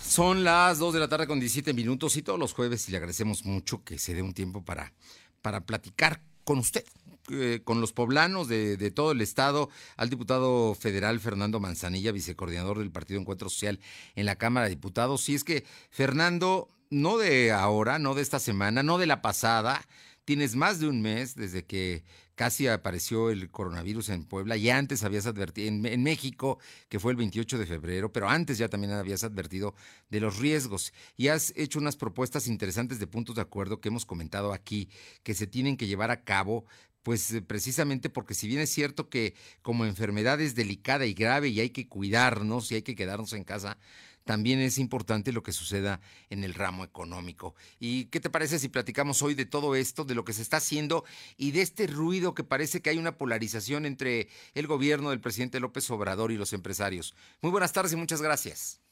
Son 0.00 0.44
las 0.44 0.78
2 0.78 0.94
de 0.94 1.00
la 1.00 1.08
tarde 1.08 1.26
con 1.26 1.40
17 1.40 1.74
minutos 1.74 2.16
y 2.16 2.22
todos 2.22 2.38
los 2.38 2.54
jueves 2.54 2.88
y 2.88 2.92
le 2.92 2.96
agradecemos 2.96 3.44
mucho 3.44 3.84
que 3.84 3.98
se 3.98 4.14
dé 4.14 4.22
un 4.22 4.32
tiempo 4.32 4.64
para, 4.64 4.94
para 5.42 5.66
platicar 5.66 6.22
con 6.44 6.58
usted, 6.58 6.84
eh, 7.30 7.60
con 7.64 7.80
los 7.80 7.92
poblanos 7.92 8.48
de, 8.48 8.90
todo 8.90 9.12
el 9.12 9.20
estado, 9.20 9.70
al 9.96 10.10
diputado 10.10 10.74
federal 10.74 11.20
Fernando 11.20 11.60
Manzanilla, 11.60 12.12
vicecoordinador 12.12 12.78
del 12.78 12.90
Partido 12.90 13.20
Encuentro 13.20 13.48
Social 13.48 13.80
en 14.14 14.26
la 14.26 14.36
Cámara 14.36 14.64
de 14.64 14.70
Diputados. 14.70 15.28
Y 15.28 15.34
es 15.34 15.44
que, 15.44 15.64
Fernando, 15.90 16.68
no 16.90 17.18
de 17.18 17.52
ahora, 17.52 17.98
no 17.98 18.14
de 18.14 18.22
esta 18.22 18.38
semana, 18.38 18.82
no 18.82 18.98
de 18.98 19.06
la 19.06 19.22
pasada, 19.22 19.86
tienes 20.24 20.56
más 20.56 20.80
de 20.80 20.88
un 20.88 21.00
mes 21.00 21.34
desde 21.34 21.64
que 21.64 22.04
casi 22.38 22.68
apareció 22.68 23.30
el 23.30 23.50
coronavirus 23.50 24.10
en 24.10 24.24
Puebla. 24.24 24.56
Ya 24.56 24.78
antes 24.78 25.02
habías 25.02 25.26
advertido, 25.26 25.68
en, 25.68 26.02
México, 26.04 26.58
que 26.88 27.00
fue 27.00 27.10
el 27.10 27.16
28 27.16 27.58
de 27.58 27.66
febrero, 27.66 28.12
pero 28.12 28.28
antes 28.28 28.58
ya 28.58 28.68
también 28.68 28.92
habías 28.92 29.24
advertido 29.24 29.74
de 30.08 30.20
los 30.20 30.38
riesgos. 30.38 30.92
Y 31.16 31.28
has 31.28 31.52
hecho 31.56 31.80
unas 31.80 31.96
propuestas 31.96 32.46
interesantes 32.46 33.00
de 33.00 33.08
puntos 33.08 33.34
de 33.34 33.42
acuerdo 33.42 33.80
que 33.80 33.88
hemos 33.88 34.06
comentado 34.06 34.52
aquí, 34.52 34.88
que 35.24 35.34
se 35.34 35.48
tienen 35.48 35.76
que 35.76 35.88
llevar 35.88 36.12
a 36.12 36.22
cabo 36.22 36.64
pues 37.08 37.32
eh, 37.32 37.40
precisamente 37.40 38.10
porque 38.10 38.34
si 38.34 38.46
bien 38.46 38.60
es 38.60 38.68
cierto 38.68 39.08
que 39.08 39.32
como 39.62 39.86
enfermedad 39.86 40.42
es 40.42 40.54
delicada 40.54 41.06
y 41.06 41.14
grave 41.14 41.48
y 41.48 41.58
hay 41.58 41.70
que 41.70 41.88
cuidarnos 41.88 42.70
y 42.70 42.74
hay 42.74 42.82
que 42.82 42.94
quedarnos 42.94 43.32
en 43.32 43.44
casa, 43.44 43.78
también 44.26 44.60
es 44.60 44.76
importante 44.76 45.32
lo 45.32 45.42
que 45.42 45.52
suceda 45.52 46.00
en 46.28 46.44
el 46.44 46.52
ramo 46.52 46.84
económico. 46.84 47.54
¿Y 47.80 48.10
qué 48.10 48.20
te 48.20 48.28
parece 48.28 48.58
si 48.58 48.68
platicamos 48.68 49.22
hoy 49.22 49.32
de 49.32 49.46
todo 49.46 49.74
esto, 49.74 50.04
de 50.04 50.14
lo 50.14 50.26
que 50.26 50.34
se 50.34 50.42
está 50.42 50.58
haciendo 50.58 51.06
y 51.38 51.52
de 51.52 51.62
este 51.62 51.86
ruido 51.86 52.34
que 52.34 52.44
parece 52.44 52.82
que 52.82 52.90
hay 52.90 52.98
una 52.98 53.16
polarización 53.16 53.86
entre 53.86 54.28
el 54.52 54.66
gobierno 54.66 55.08
del 55.08 55.22
presidente 55.22 55.60
López 55.60 55.90
Obrador 55.90 56.30
y 56.30 56.36
los 56.36 56.52
empresarios? 56.52 57.14
Muy 57.40 57.50
buenas 57.50 57.72
tardes 57.72 57.94
y 57.94 57.96
muchas 57.96 58.20
gracias. 58.20 58.82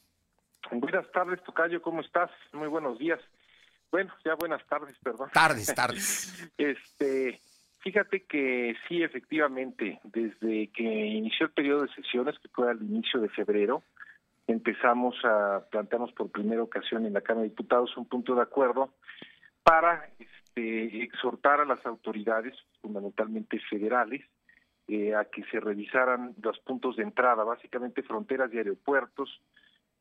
Buenas 0.71 1.05
tardes, 1.11 1.43
Tocayo, 1.43 1.83
¿cómo 1.83 2.01
estás? 2.01 2.31
Muy 2.51 2.67
buenos 2.67 2.97
días. 2.97 3.19
Bueno, 3.91 4.11
ya 4.25 4.33
buenas 4.33 4.65
tardes, 4.67 4.95
perdón. 5.03 5.29
Tardes, 5.31 5.67
tardes. 5.75 6.51
este, 6.57 7.39
fíjate 7.87 8.25
que 8.25 8.75
sí, 8.85 9.01
efectivamente, 9.01 10.01
desde 10.03 10.67
que 10.73 10.83
inició 10.83 11.45
el 11.45 11.53
periodo 11.53 11.83
de 11.83 11.93
sesiones, 11.93 12.37
que 12.39 12.49
fue 12.49 12.69
al 12.69 12.81
inicio 12.81 13.21
de 13.21 13.29
febrero, 13.29 13.81
empezamos 14.45 15.15
a 15.23 15.63
plantearnos 15.71 16.11
por 16.11 16.29
primera 16.29 16.61
ocasión 16.61 17.05
en 17.05 17.13
la 17.13 17.21
Cámara 17.21 17.43
de 17.43 17.49
Diputados 17.49 17.95
un 17.95 18.05
punto 18.05 18.35
de 18.35 18.41
acuerdo 18.41 18.93
para 19.63 20.09
este, 20.19 21.01
exhortar 21.01 21.61
a 21.61 21.65
las 21.65 21.85
autoridades, 21.85 22.53
fundamentalmente 22.81 23.57
federales, 23.69 24.21
eh, 24.89 25.15
a 25.15 25.23
que 25.23 25.45
se 25.45 25.61
revisaran 25.61 26.35
los 26.41 26.59
puntos 26.59 26.97
de 26.97 27.03
entrada, 27.03 27.45
básicamente 27.45 28.03
fronteras 28.03 28.53
y 28.53 28.57
aeropuertos, 28.57 29.41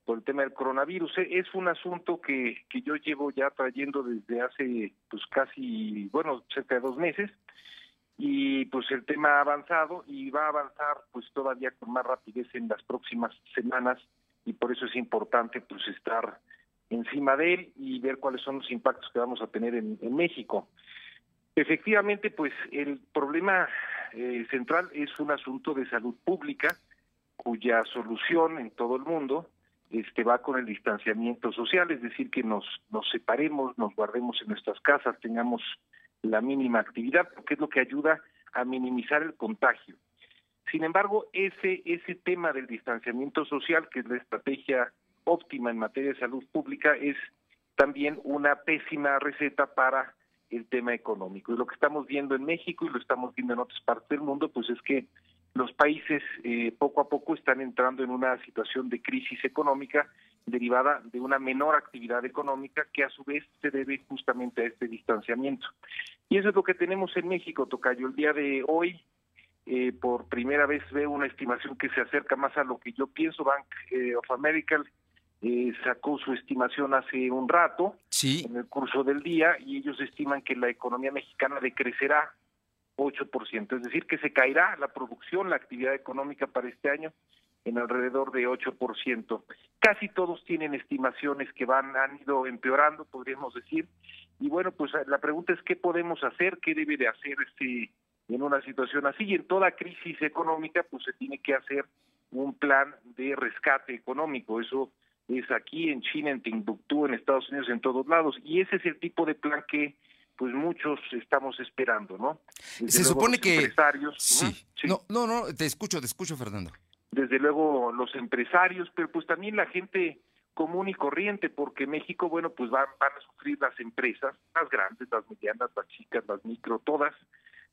por 0.06 0.18
el 0.18 0.24
tema 0.24 0.42
del 0.42 0.54
coronavirus. 0.54 1.18
E, 1.18 1.38
es 1.38 1.52
un 1.52 1.68
asunto 1.68 2.20
que, 2.20 2.64
que 2.70 2.80
yo 2.80 2.94
llevo 2.94 3.30
ya 3.32 3.50
trayendo 3.50 4.02
desde 4.02 4.40
hace 4.40 4.94
pues 5.10 5.22
casi, 5.26 6.08
bueno, 6.12 6.44
cerca 6.54 6.76
de 6.76 6.80
dos 6.80 6.96
meses, 6.96 7.30
y 8.18 8.64
pues 8.66 8.90
el 8.90 9.04
tema 9.04 9.36
ha 9.36 9.40
avanzado 9.40 10.04
y 10.06 10.30
va 10.30 10.46
a 10.46 10.48
avanzar 10.48 10.98
pues 11.12 11.26
todavía 11.34 11.72
con 11.72 11.92
más 11.92 12.06
rapidez 12.06 12.46
en 12.54 12.68
las 12.68 12.82
próximas 12.82 13.34
semanas 13.54 13.98
y 14.44 14.54
por 14.54 14.72
eso 14.72 14.86
es 14.86 14.96
importante 14.96 15.60
pues 15.60 15.86
estar 15.88 16.38
encima 16.88 17.36
de 17.36 17.54
él 17.54 17.72
y 17.76 17.98
ver 17.98 18.18
cuáles 18.18 18.40
son 18.42 18.58
los 18.58 18.70
impactos 18.70 19.10
que 19.12 19.18
vamos 19.18 19.42
a 19.42 19.48
tener 19.48 19.74
en, 19.74 19.98
México. 20.14 20.68
Efectivamente, 21.54 22.30
pues 22.30 22.52
el 22.70 23.00
problema 23.12 23.68
eh, 24.12 24.46
central 24.50 24.88
es 24.94 25.18
un 25.18 25.30
asunto 25.32 25.74
de 25.74 25.88
salud 25.90 26.14
pública 26.24 26.76
cuya 27.36 27.84
solución 27.84 28.58
en 28.58 28.70
todo 28.70 28.96
el 28.96 29.02
mundo 29.02 29.50
este 29.90 30.24
va 30.24 30.38
con 30.38 30.58
el 30.58 30.66
distanciamiento 30.66 31.52
social, 31.52 31.90
es 31.90 32.02
decir, 32.02 32.30
que 32.30 32.42
nos 32.42 32.64
nos 32.90 33.08
separemos, 33.10 33.76
nos 33.78 33.94
guardemos 33.94 34.40
en 34.42 34.48
nuestras 34.48 34.80
casas, 34.80 35.18
tengamos 35.20 35.62
la 36.22 36.40
mínima 36.40 36.80
actividad, 36.80 37.28
porque 37.34 37.54
es 37.54 37.60
lo 37.60 37.68
que 37.68 37.80
ayuda 37.80 38.20
a 38.52 38.64
minimizar 38.64 39.22
el 39.22 39.34
contagio. 39.34 39.96
Sin 40.70 40.82
embargo, 40.82 41.26
ese, 41.32 41.82
ese 41.84 42.16
tema 42.16 42.52
del 42.52 42.66
distanciamiento 42.66 43.44
social, 43.44 43.88
que 43.88 44.00
es 44.00 44.06
la 44.06 44.16
estrategia 44.16 44.92
óptima 45.24 45.70
en 45.70 45.78
materia 45.78 46.12
de 46.12 46.18
salud 46.18 46.44
pública, 46.50 46.96
es 46.96 47.16
también 47.76 48.18
una 48.24 48.56
pésima 48.56 49.18
receta 49.18 49.66
para 49.74 50.14
el 50.50 50.66
tema 50.66 50.94
económico. 50.94 51.52
Y 51.52 51.56
lo 51.56 51.66
que 51.66 51.74
estamos 51.74 52.06
viendo 52.06 52.34
en 52.34 52.44
México 52.44 52.86
y 52.86 52.90
lo 52.90 52.98
estamos 52.98 53.34
viendo 53.34 53.54
en 53.54 53.60
otras 53.60 53.80
partes 53.82 54.08
del 54.08 54.20
mundo, 54.20 54.48
pues 54.48 54.68
es 54.70 54.80
que 54.82 55.06
los 55.56 55.72
países 55.72 56.22
eh, 56.44 56.72
poco 56.78 57.00
a 57.00 57.08
poco 57.08 57.34
están 57.34 57.60
entrando 57.60 58.04
en 58.04 58.10
una 58.10 58.42
situación 58.44 58.88
de 58.88 59.02
crisis 59.02 59.44
económica 59.44 60.08
derivada 60.44 61.02
de 61.12 61.20
una 61.20 61.38
menor 61.38 61.74
actividad 61.74 62.24
económica 62.24 62.86
que 62.92 63.04
a 63.04 63.10
su 63.10 63.24
vez 63.24 63.44
se 63.60 63.70
debe 63.70 64.04
justamente 64.08 64.62
a 64.62 64.66
este 64.66 64.86
distanciamiento. 64.86 65.66
Y 66.28 66.38
eso 66.38 66.50
es 66.50 66.54
lo 66.54 66.62
que 66.62 66.74
tenemos 66.74 67.16
en 67.16 67.28
México, 67.28 67.66
Tocayo. 67.66 68.08
El 68.08 68.14
día 68.14 68.32
de 68.32 68.64
hoy, 68.66 69.00
eh, 69.66 69.92
por 69.92 70.28
primera 70.28 70.66
vez 70.66 70.82
veo 70.92 71.10
una 71.10 71.26
estimación 71.26 71.76
que 71.76 71.88
se 71.88 72.00
acerca 72.00 72.36
más 72.36 72.56
a 72.56 72.64
lo 72.64 72.78
que 72.78 72.92
yo 72.92 73.06
pienso. 73.06 73.42
Bank 73.42 73.66
eh, 73.90 74.14
of 74.14 74.30
America 74.30 74.82
eh, 75.42 75.72
sacó 75.84 76.18
su 76.18 76.32
estimación 76.32 76.94
hace 76.94 77.30
un 77.30 77.48
rato 77.48 77.96
en 78.22 78.56
el 78.56 78.66
curso 78.66 79.04
del 79.04 79.22
día 79.22 79.56
y 79.58 79.78
ellos 79.78 80.00
estiman 80.00 80.42
que 80.42 80.54
la 80.54 80.68
economía 80.68 81.12
mexicana 81.12 81.60
decrecerá 81.60 82.32
8%, 82.96 83.76
es 83.76 83.82
decir, 83.82 84.06
que 84.06 84.18
se 84.18 84.32
caerá 84.32 84.76
la 84.76 84.88
producción, 84.88 85.50
la 85.50 85.56
actividad 85.56 85.94
económica 85.94 86.46
para 86.46 86.68
este 86.68 86.90
año 86.90 87.12
en 87.64 87.78
alrededor 87.78 88.30
de 88.30 88.46
8%. 88.46 89.42
Casi 89.80 90.08
todos 90.08 90.44
tienen 90.44 90.74
estimaciones 90.74 91.52
que 91.52 91.66
van 91.66 91.96
han 91.96 92.20
ido 92.20 92.46
empeorando, 92.46 93.04
podríamos 93.04 93.54
decir. 93.54 93.86
Y 94.38 94.48
bueno, 94.48 94.70
pues 94.70 94.92
la 95.06 95.18
pregunta 95.18 95.52
es 95.52 95.60
qué 95.62 95.74
podemos 95.74 96.22
hacer, 96.22 96.58
qué 96.62 96.74
debe 96.74 96.96
de 96.96 97.08
hacer 97.08 97.36
este 97.46 97.90
en 98.28 98.42
una 98.42 98.60
situación 98.62 99.06
así. 99.06 99.24
Y 99.24 99.34
en 99.34 99.44
toda 99.44 99.72
crisis 99.72 100.20
económica, 100.22 100.84
pues 100.88 101.04
se 101.04 101.12
tiene 101.14 101.38
que 101.38 101.54
hacer 101.54 101.84
un 102.30 102.54
plan 102.54 102.94
de 103.16 103.34
rescate 103.36 103.94
económico. 103.94 104.60
Eso 104.60 104.90
es 105.28 105.50
aquí 105.50 105.90
en 105.90 106.02
China, 106.02 106.30
en 106.30 106.42
Timbuktu, 106.42 107.06
en 107.06 107.14
Estados 107.14 107.48
Unidos, 107.50 107.68
en 107.68 107.80
todos 107.80 108.06
lados. 108.06 108.36
Y 108.44 108.60
ese 108.60 108.76
es 108.76 108.86
el 108.86 108.98
tipo 108.98 109.26
de 109.26 109.34
plan 109.34 109.64
que 109.68 109.94
pues 110.36 110.52
muchos 110.52 111.00
estamos 111.12 111.58
esperando, 111.60 112.18
¿no? 112.18 112.40
Se 112.58 113.04
supone 113.04 113.38
que 113.38 113.56
empresarios, 113.56 114.14
sí. 114.18 114.66
No, 114.84 115.00
no, 115.08 115.26
no, 115.26 115.54
te 115.54 115.66
escucho, 115.66 116.00
te 116.00 116.06
escucho, 116.06 116.36
Fernando. 116.36 116.70
Desde 117.10 117.38
luego 117.38 117.92
los 117.92 118.14
empresarios, 118.14 118.90
pero 118.94 119.10
pues 119.10 119.26
también 119.26 119.56
la 119.56 119.66
gente 119.66 120.20
común 120.56 120.88
y 120.88 120.94
corriente, 120.94 121.50
porque 121.50 121.86
México, 121.86 122.28
bueno, 122.28 122.50
pues 122.50 122.70
van, 122.70 122.86
van 122.98 123.12
a 123.12 123.20
sufrir 123.20 123.58
las 123.60 123.78
empresas, 123.78 124.34
las 124.54 124.68
grandes, 124.70 125.08
las 125.10 125.28
medianas, 125.30 125.70
las 125.76 125.86
chicas, 125.88 126.24
las 126.26 126.42
micro, 126.44 126.78
todas, 126.78 127.14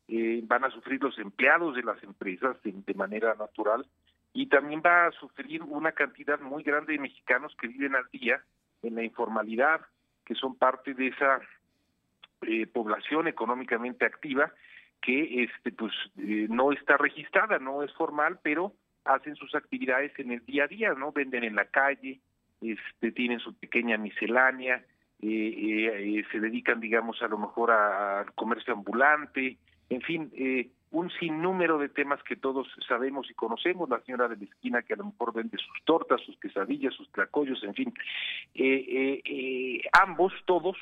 eh, 0.10 0.42
van 0.44 0.66
a 0.66 0.70
sufrir 0.70 1.02
los 1.02 1.18
empleados 1.18 1.76
de 1.76 1.84
las 1.84 2.02
empresas 2.04 2.62
de, 2.62 2.74
de, 2.86 2.94
manera 2.94 3.36
natural 3.36 3.86
y 4.34 4.48
también 4.48 4.82
va 4.86 5.08
a 5.08 5.12
sufrir 5.12 5.64
una 5.64 5.94
cantidad 5.94 6.40
muy 6.42 6.62
grande 6.62 6.94
de 6.94 7.00
mexicanos 7.00 7.56
que 7.56 7.68
viven 7.68 7.96
al 7.96 8.10
día 8.12 8.44
en 8.82 8.96
la 8.96 9.04
informalidad, 9.04 9.80
que 10.26 10.36
son 10.36 10.56
parte 10.56 10.94
de 10.94 11.08
esa 11.08 11.40
eh, 12.48 12.68
población 12.68 13.28
económicamente 13.28 14.06
activa 14.06 14.52
que 15.02 15.44
este 15.44 15.72
pues 15.72 15.94
eh, 16.18 16.48
no 16.50 16.72
está 16.72 16.98
registrada, 16.98 17.60
no 17.60 17.84
es 17.84 17.92
formal, 17.94 18.40
pero 18.42 18.74
hacen 19.04 19.36
sus 19.36 19.54
actividades 19.54 20.18
en 20.18 20.32
el 20.32 20.46
día 20.46 20.64
a 20.64 20.68
día, 20.68 20.94
¿no? 20.94 21.12
Venden 21.12 21.44
en 21.44 21.56
la 21.56 21.66
calle, 21.66 22.20
este 22.62 23.12
tienen 23.12 23.40
su 23.40 23.54
pequeña 23.54 23.98
miscelánea, 23.98 24.84
eh, 25.22 26.24
se 26.32 26.40
dedican, 26.40 26.80
digamos, 26.80 27.22
a 27.22 27.28
lo 27.28 27.38
mejor 27.38 27.72
al 27.72 28.34
comercio 28.34 28.74
ambulante, 28.74 29.58
en 29.90 30.02
fin, 30.02 30.32
un 30.92 31.10
sinnúmero 31.12 31.78
de 31.78 31.90
temas 31.90 32.24
que 32.24 32.36
todos 32.38 32.68
sabemos 32.88 33.30
y 33.30 33.34
conocemos, 33.34 33.90
la 33.90 34.00
señora 34.02 34.30
de 34.30 34.38
la 34.38 34.44
esquina 34.46 34.82
que 34.84 34.94
a 34.94 34.98
lo 34.98 35.06
mejor 35.06 35.34
vende 35.34 35.58
sus 35.58 35.84
tortas, 35.84 36.22
sus 36.22 36.38
quesadillas, 36.40 36.94
sus 36.94 37.12
tlacoyos, 37.12 37.62
en 37.64 37.74
fin, 37.74 37.94
ambos, 39.94 40.34
todos, 40.46 40.78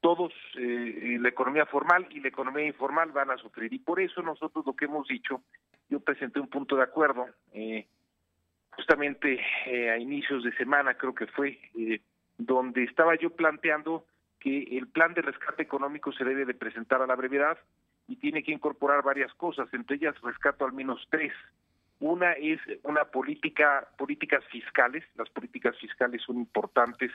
todos, 0.00 0.32
eh, 0.56 1.18
la 1.20 1.28
economía 1.28 1.66
formal 1.66 2.06
y 2.10 2.20
la 2.20 2.28
economía 2.28 2.66
informal 2.66 3.10
van 3.12 3.30
a 3.30 3.36
sufrir. 3.36 3.72
Y 3.72 3.78
por 3.78 4.00
eso 4.00 4.22
nosotros 4.22 4.64
lo 4.64 4.74
que 4.74 4.84
hemos 4.84 5.08
dicho, 5.08 5.42
yo 5.88 6.00
presenté 6.00 6.40
un 6.40 6.48
punto 6.48 6.76
de 6.76 6.82
acuerdo, 6.82 7.26
eh, 7.52 7.86
justamente 8.78 9.40
eh, 9.66 9.90
a 9.90 9.98
inicios 9.98 10.44
de 10.44 10.52
semana 10.52 10.94
creo 10.94 11.12
que 11.12 11.26
fue, 11.26 11.58
eh, 11.76 12.00
donde 12.36 12.84
estaba 12.84 13.16
yo 13.16 13.30
planteando 13.30 14.06
que 14.38 14.78
el 14.78 14.86
plan 14.86 15.14
de 15.14 15.22
rescate 15.22 15.64
económico 15.64 16.12
se 16.12 16.24
debe 16.24 16.44
de 16.44 16.54
presentar 16.54 17.02
a 17.02 17.06
la 17.06 17.16
brevedad 17.16 17.58
y 18.06 18.16
tiene 18.16 18.44
que 18.44 18.52
incorporar 18.52 19.02
varias 19.02 19.34
cosas, 19.34 19.68
entre 19.74 19.96
ellas 19.96 20.14
rescato 20.22 20.64
al 20.64 20.72
menos 20.72 21.04
tres. 21.10 21.32
Una 22.00 22.32
es 22.32 22.60
una 22.84 23.04
política, 23.06 23.88
políticas 23.98 24.44
fiscales. 24.52 25.04
Las 25.16 25.28
políticas 25.30 25.76
fiscales 25.78 26.22
son 26.22 26.36
importantes 26.36 27.10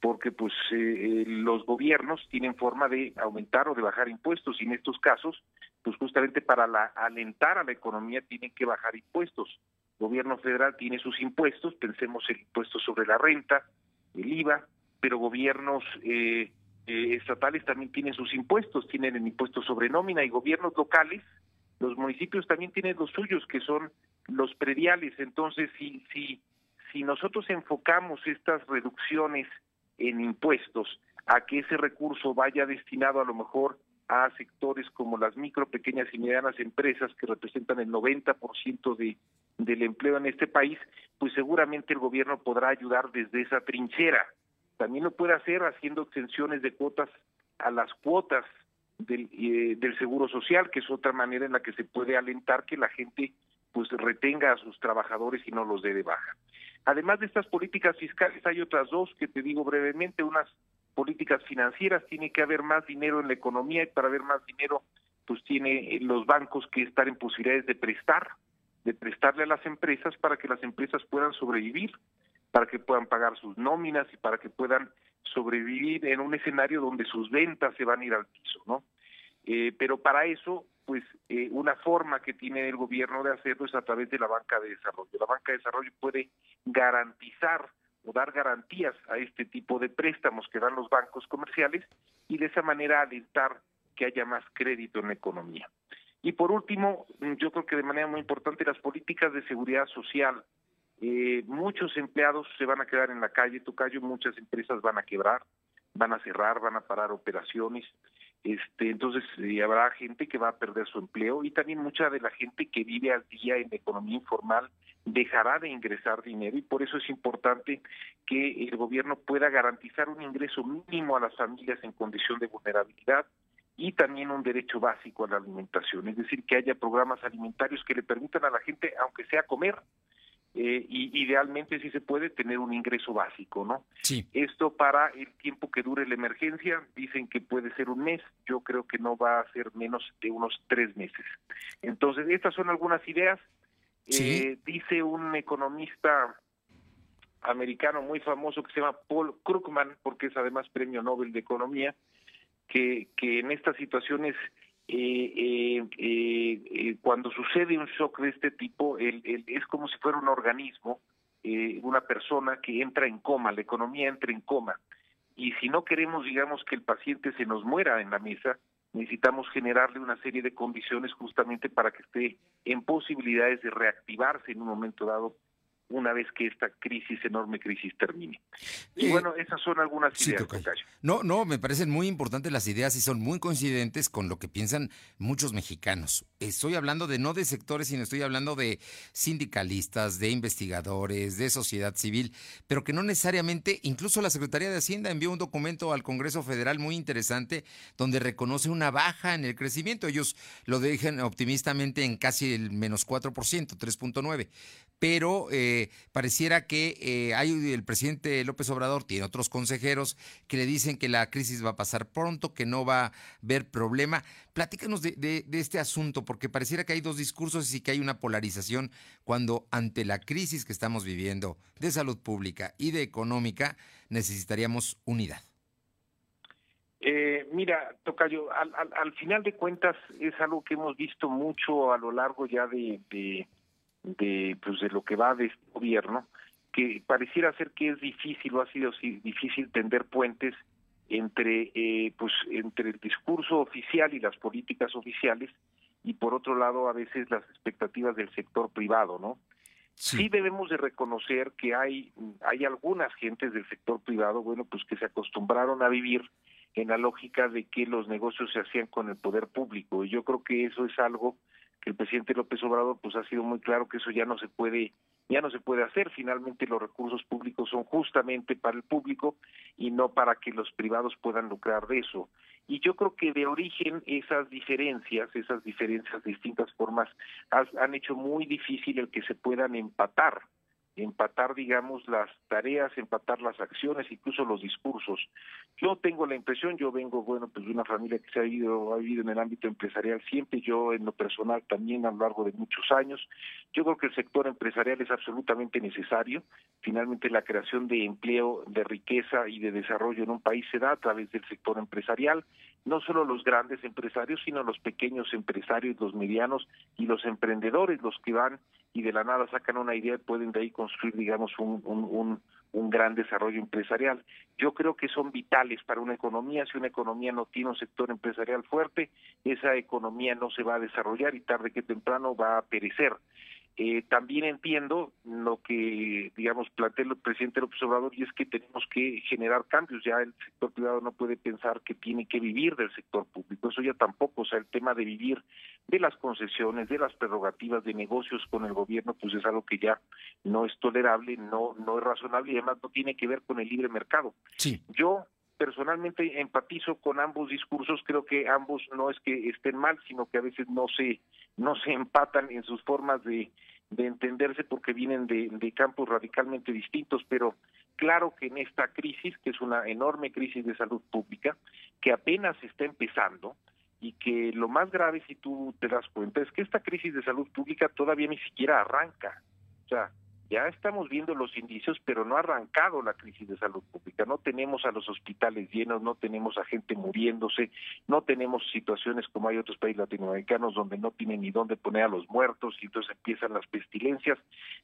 porque 0.00 0.30
pues 0.32 0.52
eh, 0.70 1.24
los 1.26 1.64
gobiernos 1.64 2.20
tienen 2.30 2.54
forma 2.54 2.88
de 2.88 3.14
aumentar 3.16 3.68
o 3.68 3.74
de 3.74 3.82
bajar 3.82 4.08
impuestos 4.08 4.60
y 4.60 4.64
en 4.64 4.72
estos 4.72 4.98
casos, 4.98 5.42
pues 5.82 5.96
justamente 5.96 6.40
para 6.40 6.66
la, 6.66 6.84
alentar 6.94 7.58
a 7.58 7.64
la 7.64 7.72
economía 7.72 8.20
tienen 8.20 8.52
que 8.54 8.66
bajar 8.66 8.94
impuestos. 8.96 9.60
El 9.98 10.06
gobierno 10.06 10.36
federal 10.38 10.76
tiene 10.76 10.98
sus 10.98 11.20
impuestos, 11.20 11.74
pensemos 11.76 12.22
el 12.28 12.38
impuesto 12.38 12.78
sobre 12.78 13.06
la 13.06 13.18
renta, 13.18 13.62
el 14.14 14.32
IVA, 14.32 14.66
pero 15.00 15.18
gobiernos 15.18 15.82
eh, 16.02 16.52
eh, 16.86 17.14
estatales 17.14 17.64
también 17.64 17.90
tienen 17.90 18.14
sus 18.14 18.32
impuestos, 18.34 18.86
tienen 18.88 19.16
el 19.16 19.26
impuesto 19.26 19.62
sobre 19.62 19.88
nómina 19.88 20.22
y 20.22 20.28
gobiernos 20.28 20.74
locales, 20.76 21.22
los 21.80 21.96
municipios 21.96 22.46
también 22.46 22.72
tienen 22.72 22.96
los 22.98 23.10
suyos 23.10 23.46
que 23.46 23.60
son 23.60 23.90
los 24.28 24.54
prediales. 24.54 25.18
Entonces, 25.18 25.70
si, 25.78 26.04
si, 26.12 26.40
si 26.92 27.02
nosotros 27.02 27.48
enfocamos 27.50 28.20
estas 28.26 28.64
reducciones 28.66 29.48
en 29.98 30.20
impuestos 30.20 31.00
a 31.26 31.42
que 31.42 31.60
ese 31.60 31.76
recurso 31.76 32.34
vaya 32.34 32.66
destinado 32.66 33.20
a 33.20 33.24
lo 33.24 33.34
mejor 33.34 33.78
a 34.08 34.30
sectores 34.36 34.88
como 34.90 35.18
las 35.18 35.36
micro, 35.36 35.66
pequeñas 35.66 36.08
y 36.12 36.18
medianas 36.18 36.58
empresas 36.58 37.12
que 37.14 37.26
representan 37.26 37.78
el 37.78 37.88
90% 37.88 38.96
de, 38.96 39.18
del 39.58 39.82
empleo 39.82 40.16
en 40.16 40.26
este 40.26 40.46
país, 40.46 40.78
pues 41.18 41.34
seguramente 41.34 41.92
el 41.92 41.98
gobierno 41.98 42.38
podrá 42.38 42.68
ayudar 42.68 43.10
desde 43.12 43.42
esa 43.42 43.60
trinchera. 43.60 44.24
También 44.78 45.04
lo 45.04 45.10
puede 45.10 45.34
hacer 45.34 45.62
haciendo 45.62 46.02
extensiones 46.02 46.62
de 46.62 46.72
cuotas 46.72 47.10
a 47.58 47.70
las 47.70 47.92
cuotas 47.94 48.46
del, 48.96 49.28
eh, 49.32 49.76
del 49.76 49.98
seguro 49.98 50.26
social, 50.28 50.70
que 50.70 50.78
es 50.78 50.90
otra 50.90 51.12
manera 51.12 51.44
en 51.44 51.52
la 51.52 51.60
que 51.60 51.72
se 51.72 51.84
puede 51.84 52.16
alentar 52.16 52.64
que 52.64 52.78
la 52.78 52.88
gente 52.88 53.32
pues 53.78 53.90
retenga 53.92 54.50
a 54.50 54.56
sus 54.56 54.76
trabajadores 54.80 55.46
y 55.46 55.52
no 55.52 55.64
los 55.64 55.82
dé 55.82 55.94
de 55.94 56.02
baja. 56.02 56.34
Además 56.84 57.20
de 57.20 57.26
estas 57.26 57.46
políticas 57.46 57.96
fiscales 57.96 58.44
hay 58.44 58.60
otras 58.60 58.90
dos 58.90 59.08
que 59.20 59.28
te 59.28 59.40
digo 59.40 59.62
brevemente, 59.62 60.24
unas 60.24 60.48
políticas 60.96 61.44
financieras, 61.44 62.04
tiene 62.06 62.32
que 62.32 62.42
haber 62.42 62.64
más 62.64 62.84
dinero 62.86 63.20
en 63.20 63.28
la 63.28 63.34
economía 63.34 63.84
y 63.84 63.86
para 63.86 64.08
haber 64.08 64.22
más 64.22 64.44
dinero 64.46 64.82
pues 65.26 65.44
tiene 65.44 65.96
los 66.00 66.26
bancos 66.26 66.66
que 66.72 66.82
estar 66.82 67.06
en 67.06 67.14
posibilidades 67.14 67.66
de 67.66 67.76
prestar, 67.76 68.30
de 68.82 68.94
prestarle 68.94 69.44
a 69.44 69.46
las 69.46 69.64
empresas 69.64 70.16
para 70.16 70.36
que 70.36 70.48
las 70.48 70.60
empresas 70.64 71.04
puedan 71.08 71.32
sobrevivir, 71.34 71.92
para 72.50 72.66
que 72.66 72.80
puedan 72.80 73.06
pagar 73.06 73.36
sus 73.36 73.56
nóminas 73.58 74.08
y 74.12 74.16
para 74.16 74.38
que 74.38 74.50
puedan 74.50 74.90
sobrevivir 75.22 76.04
en 76.04 76.18
un 76.18 76.34
escenario 76.34 76.80
donde 76.80 77.04
sus 77.04 77.30
ventas 77.30 77.76
se 77.76 77.84
van 77.84 78.00
a 78.00 78.04
ir 78.04 78.14
al 78.14 78.26
piso, 78.26 78.60
¿no? 78.66 78.82
Eh, 79.44 79.72
pero 79.78 79.98
para 79.98 80.24
eso 80.24 80.64
pues 80.88 81.04
eh, 81.28 81.50
una 81.50 81.76
forma 81.76 82.20
que 82.20 82.32
tiene 82.32 82.66
el 82.66 82.74
gobierno 82.74 83.22
de 83.22 83.30
hacerlo 83.30 83.66
es 83.66 83.74
a 83.74 83.82
través 83.82 84.08
de 84.08 84.18
la 84.18 84.26
banca 84.26 84.58
de 84.58 84.70
desarrollo. 84.70 85.10
La 85.20 85.26
banca 85.26 85.52
de 85.52 85.58
desarrollo 85.58 85.92
puede 86.00 86.30
garantizar 86.64 87.68
o 88.06 88.12
dar 88.14 88.32
garantías 88.32 88.94
a 89.10 89.18
este 89.18 89.44
tipo 89.44 89.78
de 89.78 89.90
préstamos 89.90 90.48
que 90.50 90.58
dan 90.58 90.74
los 90.74 90.88
bancos 90.88 91.26
comerciales 91.26 91.84
y 92.26 92.38
de 92.38 92.46
esa 92.46 92.62
manera 92.62 93.02
alentar 93.02 93.60
que 93.94 94.06
haya 94.06 94.24
más 94.24 94.42
crédito 94.54 95.00
en 95.00 95.08
la 95.08 95.12
economía. 95.12 95.68
Y 96.22 96.32
por 96.32 96.52
último, 96.52 97.04
yo 97.36 97.50
creo 97.50 97.66
que 97.66 97.76
de 97.76 97.82
manera 97.82 98.06
muy 98.06 98.20
importante 98.20 98.64
las 98.64 98.78
políticas 98.78 99.30
de 99.34 99.46
seguridad 99.46 99.84
social. 99.88 100.42
Eh, 101.02 101.44
muchos 101.48 101.94
empleados 101.98 102.46
se 102.56 102.64
van 102.64 102.80
a 102.80 102.86
quedar 102.86 103.10
en 103.10 103.20
la 103.20 103.28
calle, 103.28 103.60
Tocayo, 103.60 104.00
muchas 104.00 104.38
empresas 104.38 104.80
van 104.80 104.96
a 104.96 105.02
quebrar, 105.02 105.42
van 105.92 106.14
a 106.14 106.18
cerrar, 106.20 106.60
van 106.60 106.76
a 106.76 106.80
parar 106.80 107.12
operaciones 107.12 107.84
este 108.44 108.90
entonces 108.90 109.24
eh, 109.38 109.62
habrá 109.62 109.90
gente 109.92 110.26
que 110.28 110.38
va 110.38 110.50
a 110.50 110.58
perder 110.58 110.86
su 110.86 110.98
empleo 110.98 111.44
y 111.44 111.50
también 111.50 111.80
mucha 111.80 112.08
de 112.08 112.20
la 112.20 112.30
gente 112.30 112.66
que 112.66 112.84
vive 112.84 113.12
al 113.12 113.26
día 113.28 113.56
en 113.56 113.68
la 113.70 113.76
economía 113.76 114.16
informal 114.16 114.70
dejará 115.04 115.58
de 115.58 115.68
ingresar 115.68 116.22
dinero 116.22 116.56
y 116.56 116.62
por 116.62 116.82
eso 116.82 116.98
es 116.98 117.08
importante 117.08 117.82
que 118.26 118.64
el 118.64 118.76
gobierno 118.76 119.16
pueda 119.16 119.48
garantizar 119.50 120.08
un 120.08 120.22
ingreso 120.22 120.62
mínimo 120.64 121.16
a 121.16 121.20
las 121.20 121.34
familias 121.36 121.78
en 121.82 121.92
condición 121.92 122.38
de 122.38 122.46
vulnerabilidad 122.46 123.26
y 123.76 123.92
también 123.92 124.30
un 124.32 124.42
derecho 124.42 124.80
básico 124.80 125.24
a 125.24 125.28
la 125.28 125.36
alimentación, 125.36 126.08
es 126.08 126.16
decir, 126.16 126.44
que 126.44 126.56
haya 126.56 126.74
programas 126.74 127.22
alimentarios 127.22 127.84
que 127.84 127.94
le 127.94 128.02
permitan 128.02 128.44
a 128.44 128.50
la 128.50 128.58
gente, 128.58 128.92
aunque 129.00 129.24
sea 129.26 129.44
comer, 129.44 129.76
eh, 130.60 130.84
y 130.88 131.22
idealmente 131.22 131.78
si 131.78 131.88
se 131.92 132.00
puede 132.00 132.30
tener 132.30 132.58
un 132.58 132.72
ingreso 132.72 133.12
básico, 133.12 133.64
¿no? 133.64 133.84
Sí. 134.02 134.26
Esto 134.32 134.72
para 134.72 135.06
el 135.10 135.32
tiempo 135.34 135.70
que 135.70 135.84
dure 135.84 136.04
la 136.04 136.14
emergencia, 136.14 136.82
dicen 136.96 137.28
que 137.28 137.40
puede 137.40 137.72
ser 137.76 137.88
un 137.88 138.00
mes, 138.00 138.20
yo 138.44 138.58
creo 138.58 138.82
que 138.84 138.98
no 138.98 139.16
va 139.16 139.38
a 139.38 139.52
ser 139.52 139.72
menos 139.76 140.02
de 140.20 140.32
unos 140.32 140.60
tres 140.66 140.96
meses. 140.96 141.24
Entonces, 141.80 142.28
estas 142.28 142.54
son 142.54 142.70
algunas 142.70 143.06
ideas. 143.06 143.38
Sí. 144.08 144.48
Eh, 144.48 144.58
dice 144.66 145.00
un 145.00 145.36
economista 145.36 146.34
americano 147.42 148.02
muy 148.02 148.18
famoso 148.18 148.64
que 148.64 148.72
se 148.72 148.80
llama 148.80 148.98
Paul 149.06 149.36
Krugman, 149.44 149.96
porque 150.02 150.26
es 150.26 150.36
además 150.36 150.68
premio 150.70 151.04
Nobel 151.04 151.30
de 151.30 151.38
Economía, 151.38 151.94
que, 152.66 153.06
que 153.16 153.38
en 153.38 153.52
estas 153.52 153.76
situaciones, 153.76 154.34
eh, 154.90 155.86
eh, 155.98 156.62
eh, 156.68 156.96
cuando 157.02 157.30
sucede 157.30 157.76
un 157.76 157.84
shock 157.86 158.20
de 158.20 158.30
este 158.30 158.50
tipo, 158.50 158.96
el, 158.96 159.22
es 159.46 159.66
como 159.66 159.86
si 159.86 159.98
fuera 159.98 160.18
un 160.18 160.28
organismo, 160.28 161.00
una 161.82 162.00
persona 162.02 162.58
que 162.60 162.82
entra 162.82 163.06
en 163.06 163.18
coma, 163.18 163.52
la 163.52 163.60
economía 163.60 164.08
entra 164.08 164.32
en 164.32 164.40
coma. 164.40 164.78
Y 165.36 165.52
si 165.52 165.68
no 165.68 165.84
queremos, 165.84 166.24
digamos, 166.24 166.62
que 166.64 166.74
el 166.74 166.82
paciente 166.82 167.32
se 167.34 167.46
nos 167.46 167.64
muera 167.64 168.02
en 168.02 168.10
la 168.10 168.18
mesa, 168.18 168.58
necesitamos 168.92 169.48
generarle 169.50 170.00
una 170.00 170.20
serie 170.20 170.42
de 170.42 170.54
condiciones 170.54 171.12
justamente 171.12 171.70
para 171.70 171.90
que 171.90 172.02
esté 172.02 172.36
en 172.64 172.82
posibilidades 172.82 173.62
de 173.62 173.70
reactivarse 173.70 174.52
en 174.52 174.60
un 174.60 174.68
momento 174.68 175.06
dado 175.06 175.36
una 175.90 176.12
vez 176.12 176.26
que 176.36 176.46
esta 176.46 176.68
crisis, 176.78 177.18
enorme 177.24 177.58
crisis, 177.58 177.96
termine. 177.98 178.40
Y 178.94 179.06
eh, 179.06 179.10
bueno, 179.10 179.34
esas 179.36 179.60
son 179.62 179.80
algunas 179.80 180.20
ideas. 180.26 180.46
No, 181.00 181.22
no, 181.22 181.44
me 181.44 181.58
parecen 181.58 181.88
muy 181.88 182.06
importantes 182.06 182.52
las 182.52 182.68
ideas 182.68 182.94
y 182.96 183.00
son 183.00 183.20
muy 183.20 183.38
coincidentes 183.38 184.10
con 184.10 184.28
lo 184.28 184.38
que 184.38 184.48
piensan 184.48 184.90
muchos 185.16 185.52
mexicanos. 185.52 186.26
Estoy 186.40 186.74
hablando 186.74 187.06
de 187.06 187.18
no 187.18 187.32
de 187.32 187.44
sectores, 187.44 187.88
sino 187.88 188.02
estoy 188.02 188.22
hablando 188.22 188.54
de 188.54 188.80
sindicalistas, 189.12 190.18
de 190.18 190.30
investigadores, 190.30 191.38
de 191.38 191.48
sociedad 191.48 191.94
civil, 191.96 192.34
pero 192.66 192.84
que 192.84 192.92
no 192.92 193.02
necesariamente, 193.02 193.80
incluso 193.82 194.20
la 194.20 194.30
Secretaría 194.30 194.70
de 194.70 194.78
Hacienda 194.78 195.10
envió 195.10 195.30
un 195.30 195.38
documento 195.38 195.92
al 195.92 196.02
Congreso 196.02 196.42
Federal 196.42 196.78
muy 196.78 196.96
interesante 196.96 197.64
donde 197.96 198.18
reconoce 198.18 198.68
una 198.68 198.90
baja 198.90 199.34
en 199.34 199.44
el 199.44 199.54
crecimiento. 199.54 200.06
Ellos 200.06 200.36
lo 200.66 200.80
dejan 200.80 201.20
optimistamente 201.20 202.04
en 202.04 202.16
casi 202.18 202.52
el 202.52 202.70
menos 202.70 203.06
4%, 203.06 203.32
3.9%, 203.32 204.48
pero... 204.98 205.48
Eh, 205.50 205.90
pareciera 206.12 206.66
que 206.66 206.96
eh, 207.00 207.34
hay 207.34 207.72
el 207.72 207.84
presidente 207.84 208.44
López 208.44 208.68
Obrador, 208.70 209.04
tiene 209.04 209.24
otros 209.24 209.48
consejeros 209.48 210.16
que 210.48 210.56
le 210.56 210.66
dicen 210.66 210.98
que 210.98 211.08
la 211.08 211.30
crisis 211.30 211.64
va 211.64 211.70
a 211.70 211.76
pasar 211.76 212.06
pronto, 212.06 212.54
que 212.54 212.66
no 212.66 212.84
va 212.84 213.06
a 213.06 213.12
haber 213.42 213.70
problema. 213.70 214.24
Platícanos 214.52 215.00
de, 215.00 215.44
este 215.52 215.78
asunto, 215.78 216.24
porque 216.24 216.48
pareciera 216.48 216.82
que 216.82 216.94
hay 216.94 217.00
dos 217.00 217.16
discursos 217.16 217.72
y 217.72 217.80
que 217.80 217.92
hay 217.92 218.00
una 218.00 218.18
polarización 218.18 218.90
cuando 219.22 219.68
ante 219.70 220.04
la 220.04 220.18
crisis 220.18 220.64
que 220.64 220.72
estamos 220.72 221.04
viviendo 221.04 221.56
de 221.78 221.92
salud 221.92 222.18
pública 222.18 222.74
y 222.78 222.90
de 222.90 223.02
económica 223.02 223.76
necesitaríamos 224.08 225.00
unidad. 225.04 225.40
Eh, 227.00 227.46
mira, 227.52 227.94
Tocayo, 228.02 228.52
al, 228.52 228.72
al, 228.74 229.12
final 229.12 229.44
de 229.44 229.54
cuentas 229.54 229.94
es 230.18 230.34
algo 230.40 230.64
que 230.64 230.74
hemos 230.74 230.96
visto 230.96 231.28
mucho 231.28 231.92
a 231.92 231.98
lo 231.98 232.10
largo 232.10 232.46
ya 232.46 232.66
de 232.66 232.98
de 233.08 233.46
pues 234.02 234.80
de 234.80 234.88
lo 234.90 235.02
que 235.02 235.16
va 235.16 235.34
de 235.34 235.46
este 235.46 235.64
gobierno 235.72 236.26
que 236.72 237.02
pareciera 237.06 237.52
ser 237.54 237.70
que 237.72 237.90
es 237.90 238.00
difícil 238.00 238.54
o 238.54 238.62
ha 238.62 238.70
sido 238.70 238.92
difícil 239.00 239.70
tender 239.70 240.04
puentes 240.04 240.54
entre 241.08 241.72
eh, 241.74 242.12
pues 242.18 242.32
entre 242.50 242.90
el 242.90 242.98
discurso 243.00 243.60
oficial 243.60 244.12
y 244.12 244.20
las 244.20 244.36
políticas 244.36 244.94
oficiales 244.94 245.50
y 246.04 246.14
por 246.14 246.34
otro 246.34 246.56
lado 246.56 246.88
a 246.88 246.92
veces 246.92 247.30
las 247.30 247.42
expectativas 247.50 248.14
del 248.16 248.30
sector 248.34 248.70
privado 248.70 249.18
no 249.18 249.38
sí. 249.94 250.28
debemos 250.28 250.68
de 250.68 250.76
reconocer 250.76 251.52
que 251.56 251.74
hay 251.74 252.12
hay 252.42 252.64
algunas 252.64 253.14
gentes 253.14 253.52
del 253.52 253.66
sector 253.68 254.00
privado 254.02 254.42
bueno 254.42 254.64
pues 254.64 254.84
que 254.84 254.96
se 254.96 255.06
acostumbraron 255.06 255.82
a 255.82 255.88
vivir 255.88 256.22
en 256.74 256.88
la 256.88 256.98
lógica 256.98 257.48
de 257.48 257.64
que 257.64 257.86
los 257.86 258.06
negocios 258.08 258.52
se 258.52 258.60
hacían 258.60 258.86
con 258.86 259.08
el 259.08 259.16
poder 259.16 259.48
público 259.48 260.04
y 260.04 260.10
yo 260.10 260.22
creo 260.22 260.44
que 260.44 260.66
eso 260.66 260.84
es 260.84 260.98
algo 260.98 261.36
el 261.88 261.96
presidente 261.96 262.34
López 262.34 262.62
Obrador 262.62 262.98
pues 263.02 263.16
ha 263.16 263.24
sido 263.24 263.42
muy 263.42 263.60
claro 263.60 263.88
que 263.88 263.96
eso 263.96 264.10
ya 264.10 264.24
no 264.24 264.38
se 264.38 264.48
puede 264.48 264.92
ya 265.30 265.42
no 265.42 265.50
se 265.50 265.60
puede 265.60 265.82
hacer. 265.82 266.10
Finalmente 266.10 266.66
los 266.66 266.80
recursos 266.80 267.22
públicos 267.24 267.68
son 267.68 267.84
justamente 267.84 268.56
para 268.56 268.76
el 268.76 268.82
público 268.82 269.36
y 269.76 269.90
no 269.90 270.10
para 270.10 270.36
que 270.36 270.52
los 270.52 270.72
privados 270.72 271.14
puedan 271.20 271.48
lucrar 271.50 271.86
de 271.86 271.98
eso. 271.98 272.30
Y 272.66 272.80
yo 272.80 272.94
creo 272.94 273.14
que 273.14 273.32
de 273.32 273.46
origen 273.46 274.02
esas 274.06 274.48
diferencias 274.48 275.34
esas 275.34 275.62
diferencias 275.64 276.22
distintas 276.24 276.72
formas 276.74 277.08
han 277.50 277.94
hecho 277.94 278.14
muy 278.14 278.46
difícil 278.46 278.98
el 278.98 279.08
que 279.08 279.22
se 279.22 279.34
puedan 279.34 279.74
empatar 279.74 280.42
empatar, 281.02 281.54
digamos, 281.54 282.06
las 282.08 282.30
tareas, 282.48 282.96
empatar 282.96 283.40
las 283.40 283.58
acciones, 283.60 284.10
incluso 284.10 284.44
los 284.44 284.60
discursos. 284.60 285.20
Yo 285.76 285.96
tengo 285.96 286.26
la 286.26 286.34
impresión, 286.34 286.76
yo 286.76 286.90
vengo, 286.90 287.22
bueno, 287.22 287.48
pues 287.48 287.64
de 287.64 287.72
una 287.72 287.84
familia 287.84 288.18
que 288.18 288.30
se 288.30 288.40
ha 288.40 288.42
vivido, 288.42 288.94
ha 288.94 288.98
vivido 288.98 289.22
en 289.22 289.28
el 289.28 289.38
ámbito 289.38 289.68
empresarial 289.68 290.20
siempre, 290.28 290.60
yo 290.60 290.92
en 290.92 291.04
lo 291.04 291.12
personal 291.12 291.62
también 291.68 292.06
a 292.06 292.10
lo 292.10 292.18
largo 292.18 292.44
de 292.44 292.52
muchos 292.52 292.84
años. 292.90 293.20
Yo 293.72 293.84
creo 293.84 293.96
que 293.96 294.06
el 294.06 294.14
sector 294.14 294.46
empresarial 294.46 295.00
es 295.00 295.10
absolutamente 295.10 295.80
necesario. 295.80 296.42
Finalmente 296.80 297.30
la 297.30 297.42
creación 297.42 297.86
de 297.88 298.04
empleo, 298.04 298.64
de 298.66 298.84
riqueza 298.84 299.48
y 299.48 299.58
de 299.60 299.72
desarrollo 299.72 300.24
en 300.24 300.30
un 300.30 300.40
país 300.40 300.64
se 300.70 300.78
da 300.78 300.92
a 300.92 300.96
través 300.96 301.30
del 301.30 301.44
sector 301.48 301.78
empresarial 301.78 302.44
no 302.88 303.00
solo 303.00 303.24
los 303.24 303.44
grandes 303.44 303.82
empresarios, 303.84 304.40
sino 304.44 304.62
los 304.62 304.78
pequeños 304.78 305.32
empresarios, 305.32 306.00
los 306.00 306.14
medianos 306.14 306.66
y 306.96 307.06
los 307.06 307.24
emprendedores, 307.24 308.00
los 308.02 308.16
que 308.24 308.32
van 308.32 308.58
y 308.92 309.02
de 309.02 309.12
la 309.12 309.24
nada 309.24 309.46
sacan 309.48 309.76
una 309.76 309.94
idea 309.94 310.14
y 310.14 310.18
pueden 310.18 310.52
de 310.52 310.60
ahí 310.60 310.70
construir, 310.70 311.14
digamos, 311.14 311.52
un, 311.58 311.82
un, 311.84 312.40
un, 312.72 312.90
gran 312.90 313.14
desarrollo 313.14 313.60
empresarial. 313.60 314.24
Yo 314.56 314.72
creo 314.72 314.96
que 314.96 315.08
son 315.08 315.30
vitales 315.30 315.82
para 315.84 316.00
una 316.00 316.14
economía. 316.14 316.64
Si 316.66 316.78
una 316.78 316.88
economía 316.88 317.32
no 317.32 317.46
tiene 317.46 317.70
un 317.70 317.76
sector 317.76 318.10
empresarial 318.10 318.64
fuerte, 318.64 319.10
esa 319.44 319.76
economía 319.76 320.34
no 320.34 320.50
se 320.50 320.62
va 320.62 320.76
a 320.76 320.80
desarrollar 320.80 321.34
y 321.34 321.40
tarde 321.40 321.70
que 321.70 321.82
temprano 321.82 322.34
va 322.34 322.58
a 322.58 322.62
perecer. 322.62 323.12
Eh, 323.80 324.02
también 324.08 324.44
entiendo 324.44 325.12
lo 325.24 325.62
que, 325.62 326.32
digamos, 326.36 326.68
plantea 326.70 327.04
el 327.04 327.16
presidente 327.16 327.60
López 327.60 327.80
Obrador 327.84 328.12
y 328.12 328.24
es 328.24 328.32
que 328.32 328.44
tenemos 328.44 328.82
que 328.92 329.22
generar 329.28 329.66
cambios. 329.68 330.02
Ya 330.04 330.16
el 330.16 330.34
sector 330.44 330.72
privado 330.72 331.00
no 331.00 331.12
puede 331.12 331.36
pensar 331.36 331.80
que 331.82 331.94
tiene 331.94 332.26
que 332.26 332.40
vivir 332.40 332.74
del 332.74 332.92
sector 332.92 333.24
público. 333.26 333.68
Eso 333.68 333.80
ya 333.80 333.94
tampoco. 333.94 334.42
O 334.42 334.44
sea, 334.44 334.58
el 334.58 334.66
tema 334.66 334.94
de 334.94 335.04
vivir 335.04 335.44
de 335.86 336.00
las 336.00 336.16
concesiones, 336.16 336.88
de 336.88 336.98
las 336.98 337.14
prerrogativas 337.14 337.84
de 337.84 337.94
negocios 337.94 338.44
con 338.50 338.64
el 338.64 338.72
gobierno, 338.72 339.14
pues 339.14 339.32
es 339.34 339.46
algo 339.46 339.62
que 339.62 339.78
ya 339.78 340.00
no 340.42 340.66
es 340.66 340.76
tolerable, 340.80 341.36
no, 341.36 341.76
no 341.78 341.98
es 341.98 342.04
razonable 342.04 342.50
y 342.50 342.56
además 342.56 342.78
no 342.82 342.88
tiene 342.88 343.16
que 343.16 343.28
ver 343.28 343.42
con 343.42 343.60
el 343.60 343.68
libre 343.68 343.88
mercado. 343.88 344.34
Sí. 344.56 344.82
Yo 344.88 345.24
personalmente 345.58 346.40
empatizo 346.40 346.94
con 346.94 347.20
ambos 347.20 347.50
discursos, 347.50 348.00
creo 348.04 348.24
que 348.24 348.48
ambos 348.48 348.82
no 348.96 349.10
es 349.10 349.18
que 349.20 349.48
estén 349.48 349.76
mal, 349.76 349.98
sino 350.06 350.26
que 350.26 350.38
a 350.38 350.42
veces 350.42 350.68
no 350.68 350.86
se 350.88 351.20
no 351.56 351.74
se 351.74 351.92
empatan 351.92 352.50
en 352.50 352.62
sus 352.62 352.82
formas 352.84 353.22
de, 353.24 353.50
de 353.90 354.06
entenderse 354.06 354.62
porque 354.62 354.92
vienen 354.92 355.26
de, 355.26 355.48
de 355.50 355.72
campos 355.72 356.08
radicalmente 356.08 356.72
distintos, 356.72 357.22
pero 357.28 357.56
claro 357.96 358.32
que 358.38 358.46
en 358.46 358.58
esta 358.58 358.88
crisis, 358.88 359.36
que 359.38 359.50
es 359.50 359.60
una 359.60 359.86
enorme 359.88 360.30
crisis 360.30 360.64
de 360.64 360.76
salud 360.76 361.02
pública, 361.10 361.56
que 362.00 362.12
apenas 362.12 362.56
está 362.62 362.84
empezando, 362.84 363.56
y 364.00 364.12
que 364.12 364.52
lo 364.52 364.68
más 364.68 364.90
grave, 364.90 365.22
si 365.26 365.34
tú 365.34 365.74
te 365.80 365.88
das 365.88 366.06
cuenta, 366.10 366.40
es 366.40 366.50
que 366.52 366.62
esta 366.62 366.80
crisis 366.80 367.12
de 367.14 367.22
salud 367.22 367.48
pública 367.52 367.88
todavía 367.88 368.28
ni 368.28 368.38
siquiera 368.38 368.80
arranca. 368.80 369.42
O 369.86 369.88
sea, 369.88 370.10
ya 370.50 370.66
estamos 370.68 371.08
viendo 371.08 371.34
los 371.34 371.56
indicios, 371.56 371.98
pero 372.04 372.24
no 372.24 372.36
ha 372.36 372.40
arrancado 372.40 373.02
la 373.02 373.12
crisis 373.12 373.48
de 373.48 373.56
salud 373.58 373.82
pública. 373.92 374.24
No 374.24 374.38
tenemos 374.38 374.84
a 374.84 374.92
los 374.92 375.08
hospitales 375.08 375.70
llenos, 375.70 376.00
no 376.00 376.14
tenemos 376.14 376.56
a 376.56 376.64
gente 376.64 376.94
muriéndose, 376.94 377.70
no 378.06 378.22
tenemos 378.22 378.62
situaciones 378.72 379.26
como 379.28 379.48
hay 379.48 379.58
otros 379.58 379.76
países 379.76 379.98
latinoamericanos 379.98 380.74
donde 380.74 380.96
no 380.96 381.10
tienen 381.10 381.42
ni 381.42 381.50
dónde 381.50 381.76
poner 381.76 382.04
a 382.04 382.08
los 382.08 382.28
muertos 382.30 382.76
y 382.80 382.86
entonces 382.86 383.12
empiezan 383.12 383.52
las 383.52 383.66
pestilencias. 383.66 384.38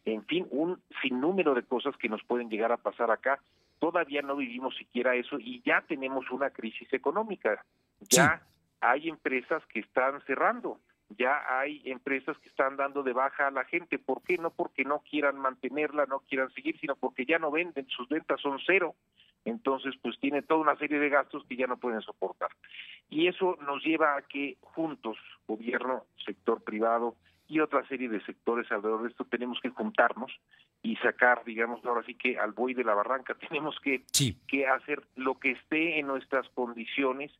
En 0.04 0.24
fin, 0.26 0.46
un 0.50 0.80
sinnúmero 1.00 1.54
de 1.54 1.62
cosas 1.62 1.96
que 1.96 2.08
nos 2.08 2.22
pueden 2.24 2.50
llegar 2.50 2.70
a 2.70 2.76
pasar 2.76 3.10
acá. 3.10 3.40
Todavía 3.78 4.22
no 4.22 4.36
vivimos 4.36 4.76
siquiera 4.76 5.14
eso 5.14 5.38
y 5.38 5.62
ya 5.64 5.82
tenemos 5.82 6.30
una 6.30 6.50
crisis 6.50 6.92
económica. 6.92 7.64
Ya 8.10 8.42
hay 8.80 9.08
empresas 9.08 9.64
que 9.66 9.80
están 9.80 10.20
cerrando 10.26 10.78
ya 11.10 11.42
hay 11.48 11.82
empresas 11.84 12.36
que 12.38 12.48
están 12.48 12.76
dando 12.76 13.02
de 13.02 13.12
baja 13.12 13.46
a 13.46 13.50
la 13.50 13.64
gente. 13.64 13.98
¿Por 13.98 14.22
qué? 14.22 14.38
No 14.38 14.50
porque 14.50 14.84
no 14.84 15.00
quieran 15.00 15.38
mantenerla, 15.38 16.06
no 16.06 16.20
quieran 16.20 16.52
seguir, 16.52 16.78
sino 16.80 16.96
porque 16.96 17.26
ya 17.26 17.38
no 17.38 17.50
venden, 17.50 17.86
sus 17.88 18.08
ventas 18.08 18.40
son 18.40 18.58
cero. 18.66 18.94
Entonces, 19.44 19.94
pues 20.00 20.18
tiene 20.20 20.42
toda 20.42 20.60
una 20.60 20.76
serie 20.76 20.98
de 20.98 21.10
gastos 21.10 21.44
que 21.46 21.56
ya 21.56 21.66
no 21.66 21.76
pueden 21.76 22.00
soportar. 22.00 22.50
Y 23.10 23.28
eso 23.28 23.56
nos 23.66 23.84
lleva 23.84 24.16
a 24.16 24.22
que 24.22 24.56
juntos, 24.62 25.18
gobierno, 25.46 26.04
sector 26.24 26.62
privado 26.62 27.16
y 27.46 27.60
otra 27.60 27.86
serie 27.86 28.08
de 28.08 28.24
sectores 28.24 28.70
alrededor 28.72 29.02
de 29.02 29.10
esto, 29.10 29.24
tenemos 29.24 29.60
que 29.60 29.68
juntarnos 29.68 30.32
y 30.82 30.96
sacar, 30.96 31.44
digamos, 31.44 31.84
ahora 31.84 32.02
sí 32.06 32.14
que 32.14 32.38
al 32.38 32.52
buey 32.52 32.74
de 32.74 32.84
la 32.84 32.94
barranca, 32.94 33.34
tenemos 33.48 33.78
que, 33.80 34.04
que 34.48 34.66
hacer 34.66 35.02
lo 35.14 35.38
que 35.38 35.52
esté 35.52 35.98
en 35.98 36.06
nuestras 36.06 36.48
condiciones 36.50 37.30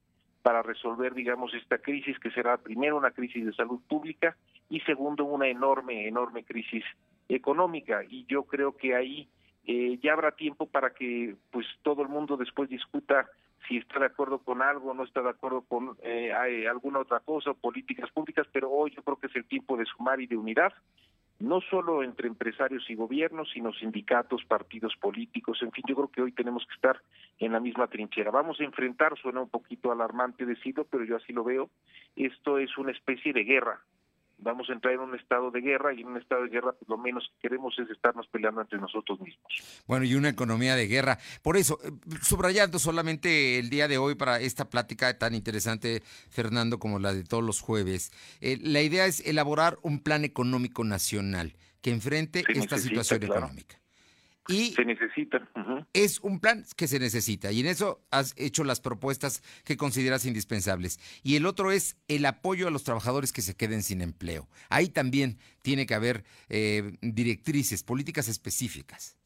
para 0.45 0.61
resolver, 0.61 1.15
digamos, 1.15 1.55
esta 1.55 1.79
crisis 1.79 2.19
que 2.19 2.31
será 2.31 2.59
primero 2.59 2.99
una 2.99 3.13
crisis 3.13 3.47
de 3.47 3.55
salud 3.55 3.81
pública 3.89 4.37
y 4.69 4.79
segundo 4.81 5.25
una 5.25 5.49
enorme, 5.49 6.07
enorme 6.07 6.45
crisis 6.45 6.85
económica. 7.31 8.05
Y 8.07 8.27
yo 8.27 8.43
creo 8.43 8.77
que 8.77 8.95
ahí 8.95 9.27
eh, 9.67 9.99
ya 10.03 10.13
habrá 10.13 10.33
tiempo 10.33 10.67
para 10.67 10.91
que 10.91 11.35
pues 11.51 11.67
todo 11.81 12.03
el 12.03 12.09
mundo 12.09 12.37
después 12.37 12.69
discuta 12.69 13.27
si 13.67 13.79
está 13.79 13.99
de 14.01 14.05
acuerdo 14.05 14.39
con 14.39 14.61
algo, 14.61 14.93
no 14.93 15.05
está 15.05 15.23
de 15.23 15.31
acuerdo 15.31 15.63
con 15.63 15.97
eh, 16.03 16.31
alguna 16.71 16.99
otra 16.99 17.21
cosa, 17.21 17.55
políticas 17.55 18.11
públicas, 18.11 18.47
pero 18.53 18.71
hoy 18.71 18.93
yo 18.95 19.03
creo 19.03 19.17
que 19.17 19.29
es 19.29 19.37
el 19.37 19.47
tiempo 19.47 19.79
de 19.79 19.87
sumar 19.87 20.21
y 20.21 20.27
de 20.27 20.37
unidad 20.37 20.75
no 21.41 21.61
solo 21.61 22.03
entre 22.03 22.29
empresarios 22.29 22.89
y 22.89 22.95
gobiernos, 22.95 23.51
sino 23.53 23.73
sindicatos, 23.73 24.45
partidos 24.45 24.95
políticos, 24.97 25.59
en 25.63 25.73
fin, 25.73 25.85
yo 25.89 25.95
creo 25.97 26.09
que 26.09 26.23
hoy 26.23 26.33
tenemos 26.33 26.65
que 26.67 26.75
estar 26.75 27.01
en 27.39 27.53
la 27.53 27.61
misma 27.61 27.89
trinchera. 27.89 28.31
Vamos 28.31 28.61
a 28.61 28.65
enfrentar, 28.65 29.19
suena 29.19 29.41
un 29.41 29.49
poquito 29.49 29.91
alarmante 29.91 30.47
decirlo, 30.47 30.87
pero 30.91 31.05
yo 31.05 31.17
así 31.17 31.33
lo 31.33 31.45
veo, 31.45 31.71
esto 32.17 32.59
es 32.59 32.77
una 32.79 32.93
especie 32.93 33.33
de 33.33 33.45
guerra, 33.45 33.81
vamos 34.39 34.69
a 34.69 34.73
entrar 34.73 34.95
en 34.95 35.01
un 35.01 35.15
estado 35.15 35.51
de 35.51 35.61
guerra 35.61 35.95
y 35.95 36.01
en 36.01 36.09
un 36.09 36.17
estado 36.17 36.43
de 36.43 36.49
guerra 36.49 36.73
pues, 36.73 36.89
lo 36.89 36.99
menos 36.99 37.25
que 37.35 37.49
queremos 37.49 37.75
es 37.79 37.91
estarnos 37.91 38.27
peleando 38.29 38.61
entre 38.61 38.79
nosotros 38.79 39.21
mismos. 39.21 39.47
Bueno, 39.87 40.05
y 40.05 40.15
una 40.15 40.29
economía 40.29 40.77
de 40.77 40.87
guerra. 40.87 41.19
Por 41.43 41.57
eso, 41.57 41.79
eh, 41.85 41.91
subrayando 42.23 42.79
solamente 42.79 43.59
el 43.59 43.71
día 43.71 43.89
de 43.89 43.99
hoy 43.99 44.15
para 44.15 44.41
esta 44.41 44.69
plática 44.69 45.17
tan 45.19 45.35
interesante, 45.35 46.03
Fernando, 46.31 46.79
como 46.79 46.99
la 46.99 47.13
de 47.13 47.25
todos 47.25 47.43
los 47.43 47.61
jueves, 47.61 48.13
eh, 48.41 48.59
la 48.61 48.83
idea 48.83 49.07
es 49.07 49.21
elaborar 49.27 49.79
un 49.83 50.01
plan 50.01 50.25
económico 50.25 50.85
nacional 50.85 51.55
que 51.81 51.91
enfrente 51.91 52.45
esta 52.49 52.79
situación 52.79 53.23
económica. 53.23 53.84
Y 54.49 54.73
se 54.73 54.85
necesita. 54.85 55.49
Es 55.93 56.21
un 56.21 56.39
plan 56.39 56.65
que 56.77 56.87
se 56.87 56.99
necesita 56.99 57.51
y 57.51 57.61
en 57.61 57.67
eso 57.67 58.01
has 58.11 58.35
hecho 58.37 58.65
las 58.65 58.81
propuestas 58.81 59.43
que 59.65 59.77
consideras 59.77 60.27
indispensables. 60.27 60.99
Y 61.23 61.37
el 61.37 61.47
otro 61.47 61.71
es 61.71 61.97
el 62.09 62.27
apoyo 62.27 62.69
a 62.69 62.71
los 62.71 62.85
trabajadores 62.85 63.33
que 63.33 63.43
se 63.43 63.57
queden 63.57 63.83
sin 63.83 64.03
empleo. 64.03 64.47
Ahí 64.69 64.89
también 64.89 65.39
tiene 65.63 65.87
que 65.87 65.95
haber 65.95 66.25
eh, 66.51 66.93
directrices, 67.01 67.83
políticas 67.83 68.29
específicas. 68.29 69.19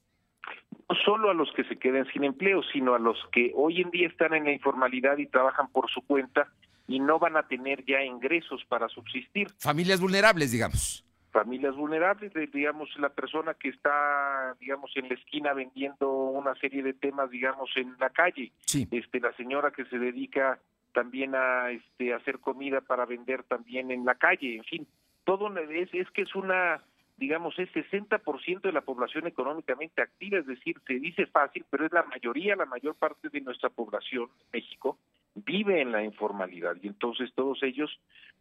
No 0.89 0.97
solo 1.05 1.31
a 1.31 1.35
los 1.35 1.51
que 1.55 1.65
se 1.65 1.77
queden 1.77 2.07
sin 2.13 2.25
empleo, 2.25 2.63
sino 2.73 2.95
a 2.95 2.99
los 2.99 3.17
que 3.33 3.53
hoy 3.55 3.81
en 3.81 3.91
día 3.91 4.07
están 4.07 4.35
en 4.35 4.45
la 4.45 4.53
informalidad 4.53 5.19
y 5.19 5.27
trabajan 5.27 5.69
por 5.73 5.91
su 5.91 6.01
cuenta 6.03 6.49
y 6.87 7.01
no 7.01 7.19
van 7.19 7.37
a 7.37 7.47
tener 7.47 7.85
ya 7.85 8.03
ingresos 8.03 8.65
para 8.69 8.89
subsistir. 8.89 9.49
Familias 9.59 10.01
vulnerables, 10.01 10.53
digamos 10.53 11.05
familias 11.31 11.77
vulnerables, 11.77 12.33
digamos, 12.53 12.89
la 12.99 13.11
persona 13.11 13.55
que 13.55 13.69
está, 13.69 14.55
digamos, 14.61 14.91
en 14.97 15.09
la 15.09 15.15
esquina 15.15 15.53
vendiendo 15.53 16.11
una 16.11 16.55
serie 16.57 16.83
de 16.83 16.95
temas, 16.95 17.31
digamos, 17.31 17.71
en 17.77 17.95
la 17.99 18.11
calle, 18.11 18.53
este, 18.91 19.21
la 19.21 19.33
señora 19.35 19.71
que 19.71 19.85
se 19.87 19.99
dedica 19.99 20.59
también 20.93 21.35
a 21.35 21.71
este, 21.71 22.15
hacer 22.15 22.39
comida 22.39 22.81
para 22.81 23.05
vender 23.05 23.43
también 23.45 23.91
en 23.91 24.05
la 24.05 24.15
calle, 24.15 24.57
en 24.57 24.65
fin, 24.65 24.87
todo 25.25 25.55
es, 25.59 25.93
es 25.93 26.11
que 26.11 26.23
es 26.23 26.35
una, 26.35 26.83
digamos, 27.19 27.59
es 27.59 27.69
60% 27.73 28.61
de 28.63 28.73
la 28.73 28.81
población 28.81 29.27
económicamente 29.27 30.01
activa, 30.01 30.39
es 30.39 30.47
decir, 30.47 30.81
se 30.87 30.95
dice 30.95 31.27
fácil, 31.27 31.65
pero 31.69 31.85
es 31.85 31.93
la 31.93 32.05
mayoría, 32.05 32.57
la 32.57 32.65
mayor 32.65 32.95
parte 32.95 33.29
de 33.29 33.41
nuestra 33.41 33.69
población 33.69 34.31
en 34.41 34.47
México 34.53 34.99
vive 35.35 35.81
en 35.81 35.93
la 35.93 36.03
informalidad 36.03 36.77
y 36.83 36.89
entonces 36.89 37.31
todos 37.35 37.63
ellos 37.63 37.91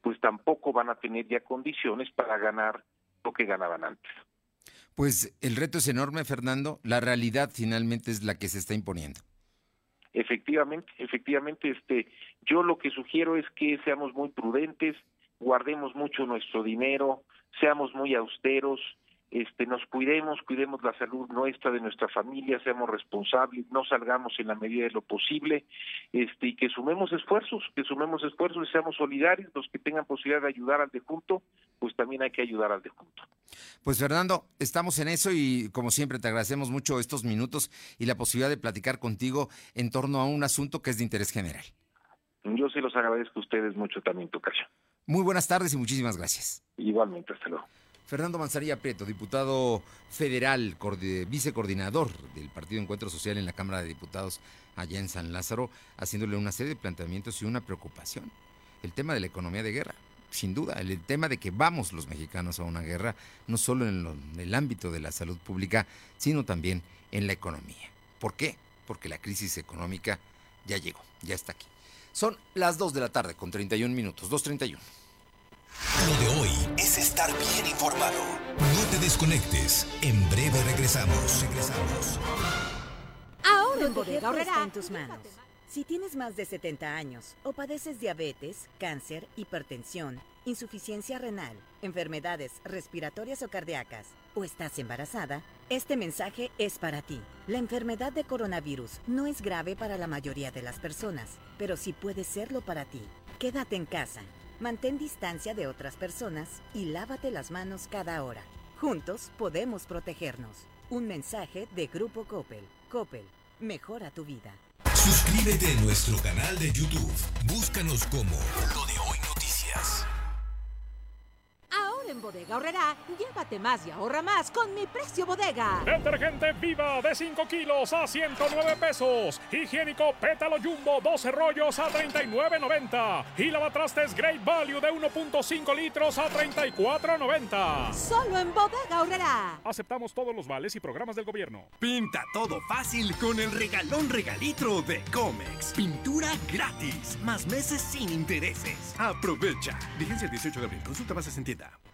pues 0.02 0.20
tampoco 0.20 0.72
van 0.74 0.90
a 0.90 0.96
tener 0.96 1.28
ya 1.28 1.40
condiciones 1.42 2.10
para 2.12 2.38
ganar 2.38 2.84
lo 3.24 3.34
que 3.34 3.46
ganaban 3.46 3.84
antes. 3.84 4.12
Pues 4.96 5.38
el 5.42 5.56
reto 5.56 5.78
es 5.78 5.88
enorme, 5.88 6.26
Fernando. 6.26 6.80
La 6.84 7.00
realidad 7.00 7.52
finalmente 7.54 8.10
es 8.10 8.24
la 8.24 8.40
que 8.40 8.48
se 8.48 8.58
está 8.58 8.74
imponiendo. 8.74 9.20
Efectivamente, 10.14 10.92
efectivamente, 10.98 11.70
este, 11.70 12.12
yo 12.42 12.64
lo 12.64 12.80
que 12.80 12.90
sugiero 12.90 13.38
es 13.38 13.46
que 13.52 13.78
seamos 13.86 14.14
muy 14.14 14.30
prudentes, 14.30 14.96
guardemos 15.40 15.94
mucho 15.94 16.26
nuestro 16.26 16.64
dinero, 16.64 17.22
seamos 17.60 17.94
muy 17.94 18.16
austeros, 18.16 18.80
este, 19.30 19.66
nos 19.66 19.86
cuidemos, 19.88 20.40
cuidemos 20.44 20.82
la 20.84 20.98
salud 20.98 21.28
nuestra, 21.30 21.72
de 21.72 21.82
nuestra 21.82 22.08
familia, 22.08 22.60
seamos 22.64 22.90
responsables, 22.90 23.66
no 23.72 23.84
salgamos 23.84 24.34
en 24.40 24.48
la 24.48 24.56
medida 24.56 24.86
de 24.86 24.92
lo 24.92 25.02
posible, 25.02 25.66
este, 26.14 26.48
y 26.48 26.56
que 26.56 26.70
sumemos 26.70 27.12
esfuerzos, 27.12 27.64
que 27.76 27.84
sumemos 27.84 28.24
esfuerzos 28.24 28.68
y 28.68 28.72
seamos 28.72 28.96
solidarios, 28.96 29.52
los 29.54 29.68
que 29.70 29.80
tengan 29.80 30.06
posibilidad 30.06 30.42
de 30.42 30.50
ayudar 30.50 30.82
al 30.82 30.90
defunto, 30.90 31.44
pues 31.80 31.96
también 31.96 32.22
hay 32.22 32.32
que 32.32 32.42
ayudar 32.42 32.72
al 32.72 32.82
defunto. 32.82 33.24
Pues 33.84 34.00
Fernando, 34.00 34.46
estamos 34.60 35.00
en 35.00 35.08
eso 35.08 35.30
y 35.32 35.70
como 35.72 35.92
siempre 35.92 36.20
te 36.20 36.28
agradecemos 36.28 36.70
mucho 36.70 37.00
estos 37.00 37.24
minutos 37.24 37.70
y 37.98 38.06
la 38.06 38.16
posibilidad 38.16 38.50
de 38.50 38.58
platicar 38.58 39.00
contigo 39.00 39.50
en 39.76 39.92
torno 39.92 40.20
a 40.20 40.26
un 40.26 40.44
asunto 40.44 40.82
que 40.82 40.90
es 40.90 40.98
de 40.98 41.04
interés 41.04 41.32
general. 41.32 41.64
Yo 42.44 42.70
se 42.70 42.80
los 42.80 42.96
agradezco 42.96 43.40
a 43.40 43.42
ustedes 43.42 43.76
mucho 43.76 44.02
también, 44.02 44.30
tu 44.30 44.40
Tocayo. 44.40 44.66
Muy 45.06 45.24
buenas 45.24 45.48
tardes 45.48 45.74
y 45.74 45.78
muchísimas 45.78 46.18
gracias. 46.18 46.64
Igualmente, 46.78 47.34
hasta 47.34 47.50
luego. 47.50 47.66
Fernando 48.08 48.40
Manzanilla 48.40 48.78
Prieto, 48.78 49.04
diputado 49.04 49.84
federal, 50.10 50.78
vicecoordinador 51.28 52.10
del 52.36 52.48
Partido 52.48 52.82
Encuentro 52.82 53.10
Social 53.10 53.38
en 53.38 53.46
la 53.46 53.52
Cámara 53.52 53.82
de 53.82 53.90
Diputados 53.90 54.40
allá 54.78 54.98
en 54.98 55.10
San 55.10 55.34
Lázaro, 55.34 55.70
haciéndole 55.98 56.38
una 56.38 56.54
serie 56.54 56.70
de 56.70 56.80
planteamientos 56.80 57.42
y 57.42 57.46
una 57.46 57.60
preocupación. 57.60 58.32
El 58.82 58.94
tema 58.94 59.14
de 59.14 59.20
la 59.20 59.28
economía 59.28 59.62
de 59.62 59.74
guerra, 59.74 59.94
sin 60.32 60.54
duda, 60.54 60.76
el 60.76 61.02
tema 61.02 61.28
de 61.28 61.36
que 61.36 61.52
vamos 61.52 61.92
los 61.92 62.08
mexicanos 62.08 62.62
a 62.62 62.64
una 62.64 62.80
guerra, 62.80 63.14
no 63.46 63.58
solo 63.58 63.86
en, 63.86 64.08
en 64.08 64.40
el 64.40 64.56
ámbito 64.56 64.90
de 64.90 65.02
la 65.02 65.12
salud 65.12 65.38
pública, 65.38 65.86
sino 66.18 66.46
también 66.46 66.84
en 67.12 67.28
la 67.28 67.34
economía. 67.34 67.90
¿Por 68.20 68.36
qué? 68.36 68.56
Porque 68.88 69.10
la 69.10 69.18
crisis 69.18 69.58
económica 69.58 70.18
ya 70.66 70.78
llegó, 70.78 71.02
ya 71.24 71.36
está 71.36 71.52
aquí. 71.52 71.68
Son 72.14 72.38
las 72.54 72.78
2 72.78 72.94
de 72.94 73.02
la 73.02 73.10
tarde 73.10 73.36
con 73.36 73.52
31 73.52 73.94
minutos, 73.94 74.32
2.31. 74.32 74.78
Lo 76.08 76.18
de 76.18 76.40
hoy 76.40 76.50
es 76.78 76.98
estar 76.98 77.30
bien 77.38 77.68
informado. 77.68 78.18
No 78.58 78.84
te 78.90 78.98
desconectes. 79.00 79.88
En 80.02 80.28
breve 80.30 80.62
regresamos. 80.64 81.42
Regresamos. 81.42 82.20
Ahora 83.44 83.86
en 83.86 83.94
Bodega 83.94 84.30
Horrera. 84.30 84.64
en 84.64 84.72
tus 84.72 84.90
manos. 84.90 85.20
Si 85.70 85.84
tienes 85.84 86.16
más 86.16 86.36
de 86.36 86.46
70 86.46 86.96
años 86.96 87.36
o 87.44 87.54
padeces 87.54 88.00
diabetes, 88.00 88.70
cáncer, 88.80 89.28
hipertensión, 89.36 90.20
insuficiencia 90.46 91.20
renal, 91.20 91.56
enfermedades 91.82 92.54
respiratorias 92.64 93.44
o 93.44 93.50
cardíacas, 93.50 94.08
o 94.34 94.44
estás 94.44 94.80
embarazada, 94.80 95.42
este 95.70 95.98
mensaje 95.98 96.52
es 96.58 96.80
para 96.80 97.02
ti. 97.02 97.22
La 97.48 97.58
enfermedad 97.58 98.14
de 98.14 98.24
coronavirus 98.24 99.02
no 99.08 99.28
es 99.28 99.42
grave 99.42 99.76
para 99.76 99.98
la 99.98 100.08
mayoría 100.08 100.52
de 100.52 100.62
las 100.62 100.80
personas, 100.80 101.38
pero 101.58 101.76
sí 101.76 101.92
puede 101.92 102.24
serlo 102.24 102.62
para 102.62 102.86
ti. 102.86 103.02
Quédate 103.38 103.76
en 103.76 103.86
casa 103.86 104.22
Mantén 104.60 104.98
distancia 104.98 105.54
de 105.54 105.68
otras 105.68 105.96
personas 105.96 106.48
y 106.74 106.86
lávate 106.86 107.30
las 107.30 107.52
manos 107.52 107.88
cada 107.92 108.24
hora. 108.24 108.42
Juntos 108.82 109.30
podemos 109.38 109.84
protegernos. 109.84 110.66
Un 110.90 111.08
mensaje 111.08 111.68
de 111.76 111.86
Grupo 111.86 112.24
Coppel. 112.24 112.64
Coppel, 112.92 113.26
mejora 113.60 114.10
tu 114.10 114.26
vida. 114.26 114.52
Suscríbete 114.96 115.68
a 115.68 115.82
nuestro 115.82 116.18
canal 116.18 116.58
de 116.58 116.72
YouTube. 116.72 117.14
Búscanos 117.46 118.04
como 118.08 118.36
en 122.10 122.22
Bodega 122.22 122.58
Horrera, 122.58 122.96
llévate 123.18 123.60
más 123.60 123.86
y 123.86 123.92
ahorra 123.92 124.22
más 124.22 124.52
con 124.52 124.74
mi 124.74 124.86
precio 124.88 125.26
bodega. 125.26 125.82
Detergente 125.86 126.54
Viva 126.54 127.02
de 127.02 127.14
5 127.14 127.48
kilos 127.48 127.92
a 127.94 128.08
109 128.08 128.76
pesos. 128.80 129.42
Higiénico 129.52 130.14
Pétalo 130.20 130.58
Jumbo 130.62 131.00
12 131.02 131.32
rollos 131.32 131.80
a 131.80 131.90
39.90. 131.90 133.26
Y 133.38 133.52
lavatrastes 133.52 134.16
Great 134.16 134.44
Value 134.44 134.80
de 134.80 134.92
1.5 134.92 135.76
litros 135.76 136.18
a 136.18 136.30
34.90. 136.30 137.94
Solo 137.94 138.38
en 138.38 138.54
Bodega 138.54 139.02
Horrera. 139.02 139.60
Aceptamos 139.64 140.14
todos 140.14 140.36
los 140.36 140.48
vales 140.48 140.76
y 140.76 140.80
programas 140.80 141.16
del 141.16 141.26
gobierno. 141.26 141.66
Pinta 141.80 142.24
todo 142.34 142.60
fácil 142.68 143.16
con 143.18 143.40
el 143.40 143.52
regalón 143.52 144.10
regalitro 144.10 144.82
de 144.82 145.04
Comex. 145.12 145.74
Pintura 145.74 146.30
gratis. 146.52 147.18
Más 147.24 147.46
meses 147.48 147.82
sin 147.82 148.10
intereses. 148.10 148.96
Aprovecha. 148.98 149.78
Vigencia 150.00 150.26
el 150.26 150.32
18 150.32 150.60
de 150.60 150.66
abril. 150.66 150.82
Consulta 150.84 151.14
bases 151.14 151.38
en 151.38 151.44
tienda. 151.44 151.72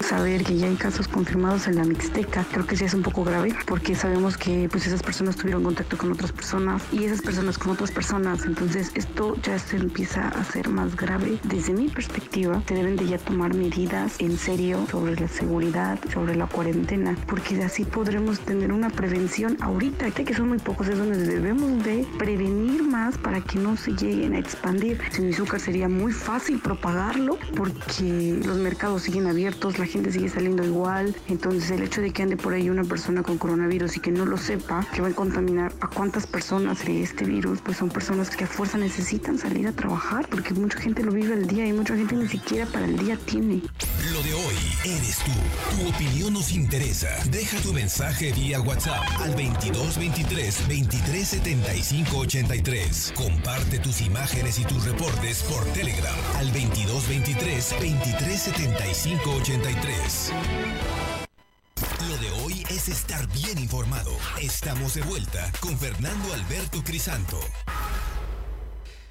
Saber 0.00 0.44
que 0.44 0.56
ya 0.56 0.66
hay 0.66 0.76
casos 0.76 1.08
confirmados 1.08 1.66
en 1.68 1.76
la 1.76 1.84
Mixteca, 1.84 2.44
creo 2.52 2.66
que 2.66 2.76
sí 2.76 2.84
es 2.84 2.94
un 2.94 3.02
poco 3.02 3.24
grave 3.24 3.54
porque 3.66 3.94
sabemos 3.94 4.36
que 4.36 4.68
pues 4.70 4.86
esas 4.86 5.02
personas 5.02 5.36
tuvieron 5.36 5.64
contacto 5.64 5.96
con 5.96 6.12
otras 6.12 6.32
personas 6.32 6.82
y 6.92 7.04
esas 7.04 7.22
personas 7.22 7.58
con 7.58 7.72
otras 7.72 7.90
personas. 7.90 8.44
Entonces 8.44 8.92
esto 8.94 9.36
ya 9.42 9.58
se 9.58 9.76
empieza 9.76 10.28
a 10.28 10.40
hacer 10.40 10.68
más 10.68 10.96
grave. 10.96 11.38
Desde 11.44 11.72
mi 11.72 11.88
perspectiva, 11.88 12.62
se 12.68 12.74
deben 12.74 12.96
de 12.96 13.06
ya 13.06 13.18
tomar 13.18 13.54
medidas 13.54 14.16
en 14.18 14.36
serio 14.36 14.86
sobre 14.90 15.16
la 15.16 15.28
seguridad, 15.28 15.98
sobre 16.12 16.36
la 16.36 16.46
cuarentena, 16.46 17.16
porque 17.26 17.62
así 17.62 17.84
podremos 17.84 18.40
tener 18.40 18.72
una 18.72 18.90
prevención 18.90 19.56
ahorita, 19.60 20.10
que 20.10 20.34
son 20.34 20.48
muy 20.48 20.58
pocos, 20.58 20.88
es 20.88 20.98
donde 20.98 21.18
debemos 21.18 21.82
de 21.84 22.06
prevenir 22.18 22.82
más 22.82 23.16
para 23.18 23.40
que 23.40 23.58
no 23.58 23.76
se 23.76 23.92
lleguen 23.92 24.34
a 24.34 24.38
expandir. 24.38 25.00
Sin 25.10 25.32
azúcar 25.32 25.60
sería 25.60 25.88
muy 25.88 26.12
fácil 26.12 26.60
propagarlo 26.60 27.38
porque 27.56 28.40
los 28.44 28.58
mercados 28.58 29.02
siguen 29.02 29.26
abiertos, 29.26 29.78
la 29.78 29.85
gente 29.86 30.12
sigue 30.12 30.28
saliendo 30.28 30.64
igual. 30.64 31.14
Entonces 31.28 31.70
el 31.70 31.82
hecho 31.82 32.00
de 32.00 32.12
que 32.12 32.22
ande 32.22 32.36
por 32.36 32.52
ahí 32.52 32.70
una 32.70 32.84
persona 32.84 33.22
con 33.22 33.38
coronavirus 33.38 33.96
y 33.96 34.00
que 34.00 34.10
no 34.10 34.24
lo 34.24 34.36
sepa, 34.36 34.86
que 34.92 35.00
va 35.00 35.08
a 35.08 35.12
contaminar 35.12 35.72
a 35.80 35.88
cuántas 35.88 36.26
personas 36.26 36.84
de 36.84 37.02
este 37.02 37.24
virus, 37.24 37.60
pues 37.60 37.76
son 37.76 37.88
personas 37.88 38.30
que 38.30 38.44
a 38.44 38.46
fuerza 38.46 38.78
necesitan 38.78 39.38
salir 39.38 39.66
a 39.66 39.72
trabajar 39.72 40.28
porque 40.28 40.54
mucha 40.54 40.78
gente 40.78 41.02
lo 41.02 41.12
vive 41.12 41.34
al 41.34 41.46
día 41.46 41.66
y 41.66 41.72
mucha 41.72 41.96
gente 41.96 42.16
ni 42.16 42.28
siquiera 42.28 42.66
para 42.66 42.86
el 42.86 42.98
día 42.98 43.16
tiene. 43.16 43.62
Lo 44.12 44.22
de 44.22 44.34
hoy 44.34 44.54
eres 44.84 45.18
tú. 45.18 45.32
Tu 45.76 45.88
opinión 45.88 46.32
nos 46.32 46.52
interesa. 46.52 47.08
Deja 47.30 47.58
tu 47.60 47.72
mensaje 47.72 48.32
vía 48.32 48.60
WhatsApp 48.60 49.02
al 49.20 49.30
2223 49.32 50.58
2375 50.68 52.18
83. 52.18 53.12
Comparte 53.14 53.78
tus 53.78 54.00
imágenes 54.00 54.58
y 54.58 54.64
tus 54.64 54.84
reportes 54.84 55.42
por 55.42 55.64
Telegram 55.72 56.14
al 56.36 56.46
2223 56.52 57.70
2375 57.70 59.30
83. 59.30 59.75
Lo 62.08 62.16
de 62.18 62.30
hoy 62.42 62.64
es 62.70 62.88
estar 62.88 63.26
bien 63.32 63.58
informado. 63.58 64.10
Estamos 64.40 64.94
de 64.94 65.02
vuelta 65.02 65.52
con 65.60 65.78
Fernando 65.78 66.32
Alberto 66.32 66.82
Crisanto. 66.82 67.38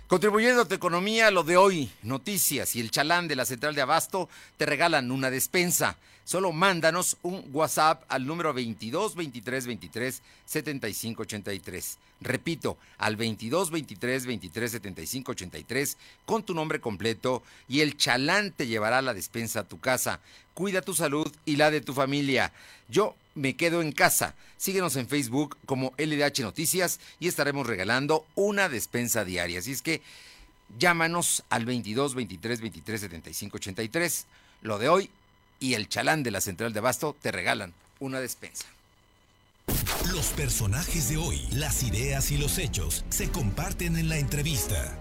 Contribuyendo 0.07 0.61
a 0.61 0.67
tu 0.67 0.73
economía, 0.73 1.29
lo 1.29 1.43
de 1.43 1.57
hoy, 1.57 1.91
noticias 2.01 2.75
y 2.75 2.79
el 2.79 2.89
chalán 2.89 3.27
de 3.27 3.35
la 3.35 3.45
central 3.45 3.75
de 3.75 3.81
abasto 3.81 4.27
te 4.57 4.65
regalan 4.65 5.11
una 5.11 5.29
despensa. 5.29 5.97
Solo 6.25 6.51
mándanos 6.51 7.17
un 7.21 7.47
WhatsApp 7.53 8.03
al 8.07 8.25
número 8.25 8.51
22 8.51 9.13
23 9.13 9.67
23 9.67 10.21
75 10.47 11.21
83. 11.21 11.97
Repito, 12.19 12.79
al 12.97 13.15
22 13.15 13.69
23 13.69 14.25
23 14.25 14.71
75 14.71 15.31
83 15.33 15.97
con 16.25 16.41
tu 16.41 16.55
nombre 16.55 16.81
completo 16.81 17.43
y 17.67 17.81
el 17.81 17.95
chalán 17.95 18.51
te 18.51 18.65
llevará 18.65 19.03
la 19.03 19.13
despensa 19.13 19.59
a 19.59 19.67
tu 19.67 19.79
casa. 19.79 20.19
Cuida 20.55 20.81
tu 20.81 20.95
salud 20.95 21.31
y 21.45 21.57
la 21.57 21.69
de 21.69 21.81
tu 21.81 21.93
familia. 21.93 22.51
Yo 22.89 23.15
me 23.35 23.55
quedo 23.55 23.83
en 23.83 23.91
casa. 23.91 24.33
Síguenos 24.57 24.95
en 24.95 25.07
Facebook 25.07 25.57
como 25.67 25.93
LDH 25.99 26.41
Noticias 26.41 26.99
y 27.19 27.27
estaremos 27.27 27.67
regalando 27.67 28.25
una 28.33 28.67
despensa 28.67 29.25
diaria. 29.25 29.59
Así 29.59 29.73
es 29.73 29.83
que 29.83 30.01
llámanos 30.79 31.43
al 31.51 31.65
22 31.65 32.15
23 32.15 32.61
23 32.61 33.01
75 33.01 33.57
83. 33.57 34.25
Lo 34.63 34.79
de 34.79 34.89
hoy 34.89 35.11
y 35.65 35.73
el 35.73 35.89
chalán 35.89 36.21
de 36.21 36.29
la 36.29 36.41
central 36.41 36.73
de 36.73 36.79
abasto 36.79 37.15
te 37.19 37.31
regalan 37.31 37.73
una 37.99 38.19
despensa. 38.19 38.67
Los 40.11 40.27
personajes 40.27 41.09
de 41.09 41.17
hoy, 41.17 41.41
las 41.53 41.81
ideas 41.81 42.29
y 42.29 42.37
los 42.37 42.59
hechos 42.59 43.03
se 43.09 43.31
comparten 43.31 43.97
en 43.97 44.07
la 44.07 44.19
entrevista. 44.19 44.95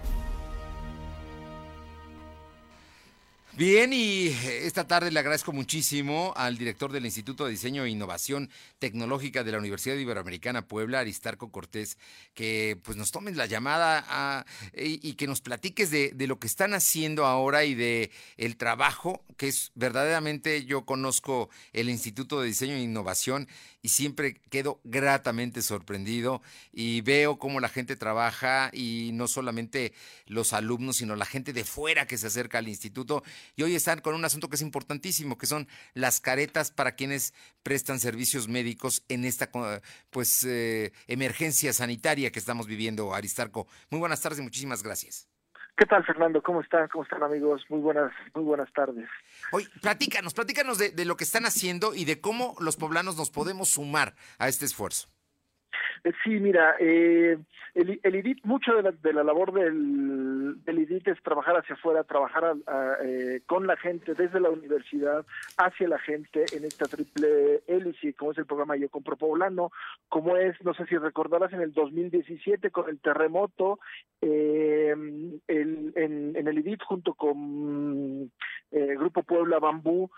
Bien, 3.57 3.93
y 3.93 4.27
esta 4.63 4.85
tarde 4.85 5.11
le 5.11 5.19
agradezco 5.21 5.53
muchísimo 5.53 6.33
al 6.35 6.57
director 6.57 6.91
del 6.91 7.05
Instituto 7.05 7.45
de 7.45 7.51
Diseño 7.51 7.85
e 7.85 7.89
Innovación 7.89 8.49
Tecnológica 8.79 9.45
de 9.45 9.53
la 9.53 9.59
Universidad 9.59 9.95
Iberoamericana 9.95 10.67
Puebla, 10.67 10.99
Aristarco 10.99 11.53
Cortés, 11.53 11.97
que 12.33 12.77
pues 12.83 12.97
nos 12.97 13.11
tomes 13.11 13.37
la 13.37 13.45
llamada 13.45 14.45
y, 14.75 15.13
que 15.13 15.27
nos 15.27 15.39
platiques 15.39 15.89
de, 15.89 16.11
de, 16.13 16.27
lo 16.27 16.37
que 16.37 16.47
están 16.47 16.73
haciendo 16.73 17.25
ahora 17.25 17.63
y 17.63 17.75
de 17.75 18.11
el 18.35 18.57
trabajo, 18.57 19.23
que 19.37 19.47
es 19.47 19.71
verdaderamente, 19.73 20.65
yo 20.65 20.85
conozco 20.85 21.49
el 21.71 21.89
Instituto 21.89 22.41
de 22.41 22.47
Diseño 22.47 22.73
e 22.73 22.81
Innovación 22.81 23.47
y 23.85 23.89
siempre 23.89 24.41
quedo 24.49 24.81
gratamente 24.83 25.61
sorprendido 25.61 26.41
y 26.73 27.01
veo 27.01 27.37
cómo 27.37 27.59
la 27.59 27.69
gente 27.69 27.95
trabaja 27.95 28.71
y 28.73 29.11
no 29.13 29.27
solamente 29.27 29.93
los 30.25 30.53
alumnos, 30.53 30.97
sino 30.97 31.15
la 31.15 31.27
gente 31.27 31.53
de 31.53 31.63
fuera 31.63 32.07
que 32.07 32.17
se 32.17 32.25
acerca 32.25 32.57
al 32.57 32.67
instituto. 32.67 33.23
Y 33.55 33.61
hoy 33.61 33.75
están 33.75 34.01
con 34.01 34.15
un 34.15 34.25
asunto 34.25 34.49
que 34.49 34.55
es 34.55 34.63
importantísimo, 34.63 35.37
que 35.37 35.45
son 35.45 35.67
las 35.93 36.19
caretas 36.19 36.71
para 36.71 36.95
quienes 36.95 37.35
prestan 37.61 37.99
servicios 37.99 38.47
médicos 38.47 39.03
en 39.07 39.23
esta 39.23 39.51
pues 40.09 40.43
eh, 40.45 40.91
emergencia 41.05 41.71
sanitaria 41.71 42.31
que 42.31 42.39
estamos 42.39 42.65
viviendo, 42.65 43.13
Aristarco. 43.13 43.67
Muy 43.91 43.99
buenas 43.99 44.19
tardes 44.19 44.39
y 44.39 44.41
muchísimas 44.41 44.81
gracias. 44.81 45.34
¿Qué 45.77 45.85
tal, 45.85 46.05
Fernando? 46.05 46.41
¿Cómo 46.41 46.61
están? 46.61 46.87
¿Cómo 46.87 47.03
están, 47.03 47.21
amigos? 47.21 47.65
Muy 47.67 47.81
buenas, 47.81 48.11
muy 48.33 48.45
buenas 48.45 48.71
tardes. 48.71 49.09
Oye, 49.51 49.67
platícanos, 49.81 50.33
platícanos 50.33 50.77
de, 50.77 50.91
de 50.91 51.03
lo 51.03 51.17
que 51.17 51.25
están 51.25 51.45
haciendo 51.45 51.93
y 51.93 52.05
de 52.05 52.21
cómo 52.21 52.55
los 52.59 52.77
poblanos 52.77 53.17
nos 53.17 53.29
podemos 53.29 53.69
sumar 53.69 54.15
a 54.37 54.47
este 54.47 54.63
esfuerzo. 54.63 55.09
Eh, 56.05 56.11
sí, 56.23 56.39
mira, 56.39 56.75
eh, 56.79 57.35
el, 57.73 57.99
el, 58.03 58.15
IDIT, 58.15 58.45
mucho 58.45 58.75
de 58.75 58.83
la, 58.83 58.91
de 58.91 59.11
la 59.11 59.23
labor 59.23 59.51
del, 59.51 60.63
del, 60.63 60.79
IDIT 60.79 61.07
es 61.07 61.23
trabajar 61.23 61.57
hacia 61.57 61.73
afuera, 61.73 62.03
trabajar 62.03 62.45
a, 62.45 62.51
a, 62.67 62.97
eh, 63.03 63.41
con 63.47 63.65
la 63.65 63.75
gente 63.75 64.13
desde 64.13 64.39
la 64.39 64.51
universidad 64.51 65.25
hacia 65.57 65.87
la 65.87 65.97
gente 65.97 66.45
en 66.53 66.63
esta 66.63 66.85
triple 66.85 67.63
hélice, 67.65 68.13
como 68.13 68.33
es 68.33 68.37
el 68.37 68.45
programa 68.45 68.75
Yo 68.75 68.87
Compro 68.89 69.17
Poblano, 69.17 69.71
como 70.07 70.37
es, 70.37 70.55
no 70.63 70.75
sé 70.75 70.85
si 70.85 70.95
recordarás, 70.95 71.51
en 71.53 71.61
el 71.61 71.73
2017 71.73 72.69
con 72.69 72.87
el 72.87 72.99
terremoto, 72.99 73.79
eh, 74.21 74.93
el, 75.47 75.93
en, 75.95 76.35
en, 76.35 76.47
el 76.47 76.59
IDIT 76.59 76.83
junto 76.83 77.15
con 77.15 78.31
eh, 78.71 78.95
Grupo 78.95 79.23
Puebla 79.23 79.57
Bambú, 79.57 80.11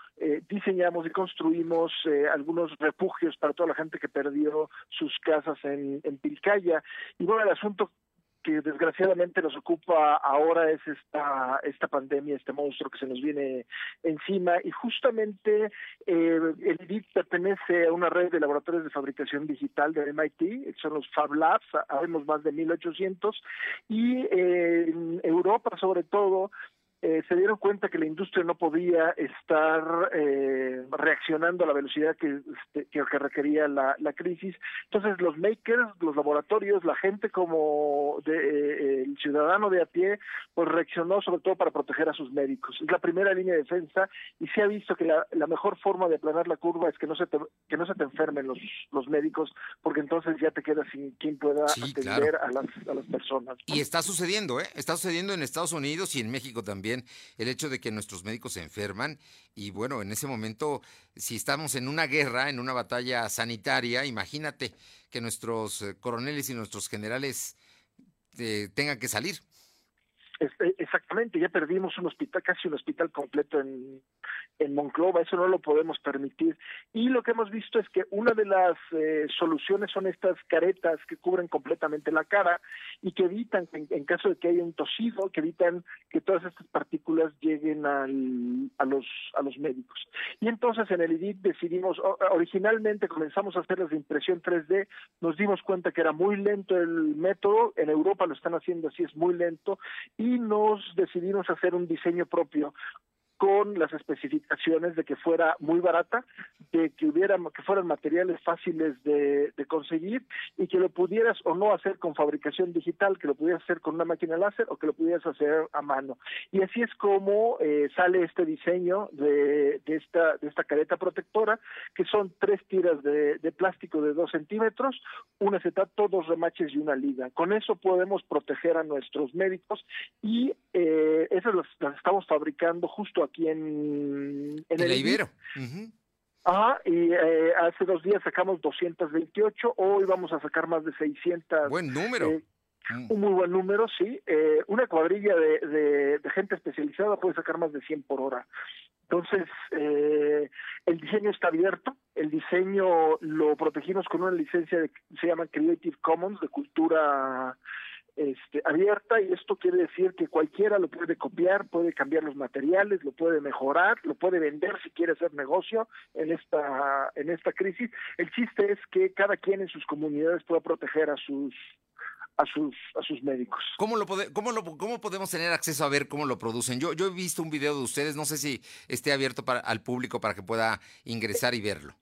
diseñamos 0.48 1.06
y 1.06 1.10
construimos 1.10 1.92
algunos 2.32 2.76
refugios 2.78 3.36
para 3.36 3.52
toda 3.52 3.68
la 3.68 3.74
gente 3.74 3.98
que 3.98 4.08
perdió 4.08 4.70
sus 4.88 5.16
casas 5.18 5.58
en, 5.64 6.00
en 6.04 6.18
Pilcaya. 6.18 6.82
Y 7.18 7.24
bueno, 7.24 7.42
el 7.42 7.50
asunto 7.50 7.90
que 8.42 8.60
desgraciadamente 8.60 9.42
nos 9.42 9.56
ocupa 9.56 10.16
ahora 10.16 10.70
es 10.70 10.80
esta 10.86 11.60
esta 11.62 11.88
pandemia, 11.88 12.36
este 12.36 12.52
monstruo 12.52 12.90
que 12.90 12.98
se 12.98 13.06
nos 13.06 13.20
viene 13.20 13.66
encima 14.02 14.54
y 14.64 14.70
justamente 14.70 15.70
eh, 16.06 16.40
el 16.60 16.78
IDIT 16.80 17.06
pertenece 17.12 17.86
a 17.86 17.92
una 17.92 18.08
red 18.08 18.30
de 18.30 18.40
laboratorios 18.40 18.84
de 18.84 18.90
fabricación 18.90 19.46
digital 19.46 19.92
de 19.92 20.12
MIT, 20.12 20.76
son 20.80 20.94
los 20.94 21.08
Fab 21.10 21.34
Labs, 21.34 21.66
habemos 21.88 22.24
más 22.26 22.42
de 22.42 22.52
1800 22.52 23.40
y 23.88 24.22
eh, 24.30 24.84
en 24.88 25.20
Europa 25.24 25.76
sobre 25.78 26.04
todo 26.04 26.50
eh, 27.00 27.22
se 27.28 27.36
dieron 27.36 27.58
cuenta 27.58 27.88
que 27.88 27.98
la 27.98 28.06
industria 28.06 28.42
no 28.42 28.56
podía 28.56 29.10
estar 29.10 30.10
eh, 30.12 30.82
reaccionando 30.90 31.62
a 31.62 31.68
la 31.68 31.72
velocidad 31.72 32.16
que, 32.16 32.40
este, 32.66 32.86
que, 32.90 33.04
que, 33.08 33.18
requería 33.20 33.68
la, 33.68 33.94
la, 34.00 34.12
crisis. 34.12 34.56
Entonces 34.90 35.20
los 35.20 35.38
makers, 35.38 35.90
los 36.00 36.16
laboratorios, 36.16 36.84
la 36.84 36.96
gente 36.96 37.30
como 37.30 38.20
de, 38.24 38.36
eh, 38.36 39.02
el 39.04 39.16
ciudadano 39.18 39.70
de 39.70 39.82
a 39.82 39.86
pie, 39.86 40.18
pues 40.54 40.68
reaccionó 40.68 41.22
sobre 41.22 41.40
todo 41.40 41.54
para 41.54 41.70
proteger 41.70 42.08
a 42.08 42.12
sus 42.14 42.32
médicos. 42.32 42.76
Es 42.82 42.90
la 42.90 42.98
primera 42.98 43.32
línea 43.32 43.54
de 43.54 43.62
defensa 43.62 44.10
y 44.40 44.48
se 44.48 44.62
ha 44.62 44.66
visto 44.66 44.96
que 44.96 45.04
la, 45.04 45.24
la 45.30 45.46
mejor 45.46 45.78
forma 45.78 46.08
de 46.08 46.16
aplanar 46.16 46.48
la 46.48 46.56
curva 46.56 46.88
es 46.88 46.98
que 46.98 47.06
no 47.06 47.14
se 47.14 47.28
te, 47.28 47.38
que 47.68 47.76
no 47.76 47.86
se 47.86 47.94
te 47.94 48.02
enfermen 48.02 48.48
los, 48.48 48.58
los 48.90 49.06
médicos, 49.06 49.54
porque 49.82 50.00
entonces 50.00 50.34
ya 50.42 50.50
te 50.50 50.64
quedas 50.64 50.88
sin 50.90 51.12
quien 51.12 51.38
pueda 51.38 51.68
sí, 51.68 51.82
atender 51.92 52.32
claro. 52.32 52.38
a, 52.42 52.50
las, 52.50 52.88
a 52.88 52.94
las 52.94 53.06
personas. 53.06 53.56
Y 53.66 53.78
está 53.78 54.02
sucediendo, 54.02 54.58
¿eh? 54.60 54.66
Está 54.74 54.96
sucediendo 54.96 55.32
en 55.32 55.44
Estados 55.44 55.72
Unidos 55.72 56.16
y 56.16 56.20
en 56.20 56.32
México 56.32 56.64
también 56.64 56.87
el 56.92 57.48
hecho 57.48 57.68
de 57.68 57.80
que 57.80 57.90
nuestros 57.90 58.24
médicos 58.24 58.54
se 58.54 58.62
enferman 58.62 59.18
y 59.54 59.70
bueno, 59.70 60.02
en 60.02 60.12
ese 60.12 60.26
momento, 60.26 60.82
si 61.16 61.34
estamos 61.34 61.74
en 61.74 61.88
una 61.88 62.06
guerra, 62.06 62.48
en 62.48 62.60
una 62.60 62.72
batalla 62.72 63.28
sanitaria, 63.28 64.04
imagínate 64.04 64.72
que 65.10 65.20
nuestros 65.20 65.82
eh, 65.82 65.96
coroneles 65.98 66.48
y 66.48 66.54
nuestros 66.54 66.88
generales 66.88 67.56
eh, 68.38 68.68
tengan 68.72 68.98
que 68.98 69.08
salir. 69.08 69.42
Exactamente, 70.40 71.40
ya 71.40 71.48
perdimos 71.48 71.98
un 71.98 72.06
hospital, 72.06 72.42
casi 72.44 72.68
un 72.68 72.74
hospital 72.74 73.10
completo 73.10 73.58
en, 73.58 74.00
en 74.60 74.74
Monclova, 74.74 75.22
eso 75.22 75.36
no 75.36 75.48
lo 75.48 75.58
podemos 75.58 75.98
permitir. 75.98 76.56
Y 76.92 77.08
lo 77.08 77.24
que 77.24 77.32
hemos 77.32 77.50
visto 77.50 77.80
es 77.80 77.88
que 77.88 78.04
una 78.10 78.32
de 78.34 78.44
las 78.44 78.76
eh, 78.92 79.26
soluciones 79.36 79.90
son 79.90 80.06
estas 80.06 80.36
caretas 80.46 81.00
que 81.08 81.16
cubren 81.16 81.48
completamente 81.48 82.12
la 82.12 82.24
cara 82.24 82.60
y 83.02 83.12
que 83.12 83.24
evitan, 83.24 83.68
en, 83.72 83.88
en, 83.90 84.04
caso 84.04 84.28
de 84.28 84.36
que 84.36 84.48
haya 84.48 84.62
un 84.62 84.74
tosido, 84.74 85.28
que 85.30 85.40
evitan 85.40 85.84
que 86.08 86.20
todas 86.20 86.44
estas 86.44 86.66
partículas 86.68 87.32
lleguen 87.40 87.84
al, 87.84 88.70
a, 88.78 88.84
los, 88.84 89.06
a 89.34 89.42
los 89.42 89.58
médicos. 89.58 89.98
Y 90.40 90.46
entonces 90.46 90.88
en 90.92 91.00
el 91.00 91.12
IDIT 91.12 91.38
decidimos, 91.38 92.00
originalmente 92.30 93.08
comenzamos 93.08 93.56
a 93.56 93.60
hacer 93.60 93.80
las 93.80 93.90
de 93.90 93.96
impresión 93.96 94.40
3D, 94.40 94.86
nos 95.20 95.36
dimos 95.36 95.62
cuenta 95.62 95.90
que 95.90 96.00
era 96.00 96.12
muy 96.12 96.36
lento 96.36 96.76
el 96.76 97.16
método, 97.16 97.72
en 97.76 97.90
Europa 97.90 98.26
lo 98.26 98.34
están 98.34 98.54
haciendo 98.54 98.88
así, 98.88 99.02
es 99.02 99.16
muy 99.16 99.34
lento, 99.34 99.80
y 100.16 100.27
nos 100.36 100.82
decidimos 100.96 101.48
hacer 101.48 101.74
un 101.74 101.86
diseño 101.86 102.26
propio 102.26 102.74
con 103.38 103.78
las 103.78 103.92
especificaciones 103.92 104.96
de 104.96 105.04
que 105.04 105.16
fuera 105.16 105.56
muy 105.60 105.78
barata, 105.80 106.24
de 106.72 106.90
que 106.90 107.06
hubiera 107.06 107.38
que 107.54 107.62
fueran 107.62 107.86
materiales 107.86 108.40
fáciles 108.42 109.02
de, 109.04 109.52
conseguir 109.68 110.22
y 110.56 110.66
que 110.66 110.78
lo 110.78 110.88
pudieras 110.88 111.38
o 111.44 111.54
no 111.54 111.74
hacer 111.74 111.98
con 111.98 112.14
fabricación 112.14 112.72
digital, 112.72 113.18
que 113.18 113.26
lo 113.26 113.34
pudieras 113.34 113.62
hacer 113.62 113.80
con 113.80 113.94
una 113.94 114.06
máquina 114.06 114.36
láser 114.36 114.66
o 114.70 114.76
que 114.76 114.86
lo 114.86 114.92
pudieras 114.92 115.24
hacer 115.26 115.68
a 115.72 115.82
mano. 115.82 116.18
Y 116.50 116.62
así 116.62 116.82
es 116.82 116.92
como 116.94 117.58
eh, 117.60 117.88
sale 117.94 118.24
este 118.24 118.44
diseño 118.44 119.08
de, 119.12 119.80
de, 119.84 119.96
esta 119.96 120.38
de 120.38 120.48
esta 120.48 120.64
careta 120.64 120.96
protectora, 120.96 121.60
que 121.94 122.04
son 122.04 122.32
tres 122.38 122.60
tiras 122.66 123.02
de, 123.02 123.38
de 123.38 123.52
plástico 123.52 124.00
de 124.00 124.14
dos 124.14 124.30
centímetros, 124.30 125.00
un 125.38 125.54
acetato, 125.54 126.08
dos 126.08 126.26
remaches 126.26 126.72
y 126.72 126.78
una 126.78 126.96
liga. 126.96 127.30
Con 127.30 127.52
eso 127.52 127.76
podemos 127.76 128.22
proteger 128.22 128.78
a 128.78 128.84
nuestros 128.84 129.34
médicos 129.34 129.84
y 130.22 130.52
eh, 130.72 131.28
esas 131.30 131.54
las, 131.54 131.66
estamos 131.96 132.26
fabricando 132.26 132.88
justo 132.88 133.27
aquí 133.28 133.48
en, 133.48 134.56
en 134.68 134.80
el, 134.80 134.92
Ibero. 134.92 135.28
Ajá, 136.44 136.80
y 136.84 137.12
eh, 137.12 137.52
hace 137.60 137.84
dos 137.84 138.02
días 138.02 138.22
sacamos 138.22 138.60
228, 138.62 139.74
hoy 139.76 140.04
vamos 140.04 140.32
a 140.32 140.40
sacar 140.40 140.66
más 140.66 140.84
de 140.84 140.92
600. 140.94 141.68
Buen 141.68 141.92
número. 141.92 142.30
Eh, 142.30 142.42
mm. 142.90 143.12
un 143.12 143.20
muy 143.20 143.32
buen 143.32 143.50
número, 143.50 143.86
sí. 143.98 144.20
Eh, 144.26 144.60
una 144.66 144.86
cuadrilla 144.86 145.34
de, 145.36 146.18
de, 146.18 146.30
gente 146.30 146.54
especializada 146.54 147.16
puede 147.16 147.34
sacar 147.34 147.58
más 147.58 147.72
de 147.72 147.80
100 147.82 148.02
por 148.04 148.20
hora. 148.20 148.46
Entonces, 149.10 149.48
eh, 149.72 150.50
el 150.84 151.00
diseño 151.00 151.30
está 151.30 151.48
abierto. 151.48 151.96
El 152.14 152.30
diseño 152.30 153.18
lo 153.20 153.56
protegimos 153.56 154.06
con 154.06 154.22
una 154.22 154.32
licencia 154.32 154.78
de, 154.78 154.90
se 155.20 155.26
llama 155.26 155.46
Creative 155.46 155.96
Commons 156.02 156.40
de 156.40 156.48
cultura 156.48 157.56
este, 158.18 158.60
abierta 158.64 159.20
y 159.20 159.32
esto 159.32 159.54
quiere 159.54 159.78
decir 159.78 160.12
que 160.14 160.26
cualquiera 160.26 160.80
lo 160.80 160.88
puede 160.88 161.14
copiar, 161.14 161.68
puede 161.68 161.92
cambiar 161.92 162.24
los 162.24 162.34
materiales, 162.34 163.04
lo 163.04 163.12
puede 163.12 163.40
mejorar, 163.40 163.96
lo 164.02 164.16
puede 164.16 164.40
vender 164.40 164.76
si 164.82 164.90
quiere 164.90 165.12
hacer 165.12 165.32
negocio 165.34 165.88
en 166.14 166.32
esta 166.32 167.12
en 167.14 167.30
esta 167.30 167.52
crisis. 167.52 167.90
El 168.16 168.28
chiste 168.32 168.72
es 168.72 168.78
que 168.90 169.12
cada 169.12 169.36
quien 169.36 169.60
en 169.60 169.68
sus 169.68 169.86
comunidades 169.86 170.42
pueda 170.42 170.60
proteger 170.60 171.10
a 171.10 171.16
sus 171.16 171.54
a 172.38 172.44
sus 172.46 172.74
a 172.96 173.02
sus 173.02 173.22
médicos. 173.22 173.62
¿Cómo 173.76 173.96
lo, 173.96 174.04
cómo 174.32 174.50
lo 174.50 174.64
cómo 174.64 175.00
podemos 175.00 175.30
tener 175.30 175.52
acceso 175.52 175.84
a 175.84 175.88
ver 175.88 176.08
cómo 176.08 176.26
lo 176.26 176.38
producen? 176.38 176.80
Yo 176.80 176.94
yo 176.94 177.06
he 177.06 177.10
visto 177.10 177.40
un 177.40 177.50
video 177.50 177.76
de 177.76 177.84
ustedes, 177.84 178.16
no 178.16 178.24
sé 178.24 178.36
si 178.36 178.60
esté 178.88 179.12
abierto 179.12 179.44
para 179.44 179.60
al 179.60 179.80
público 179.80 180.20
para 180.20 180.34
que 180.34 180.42
pueda 180.42 180.80
ingresar 181.04 181.54
y 181.54 181.60
verlo. 181.60 181.94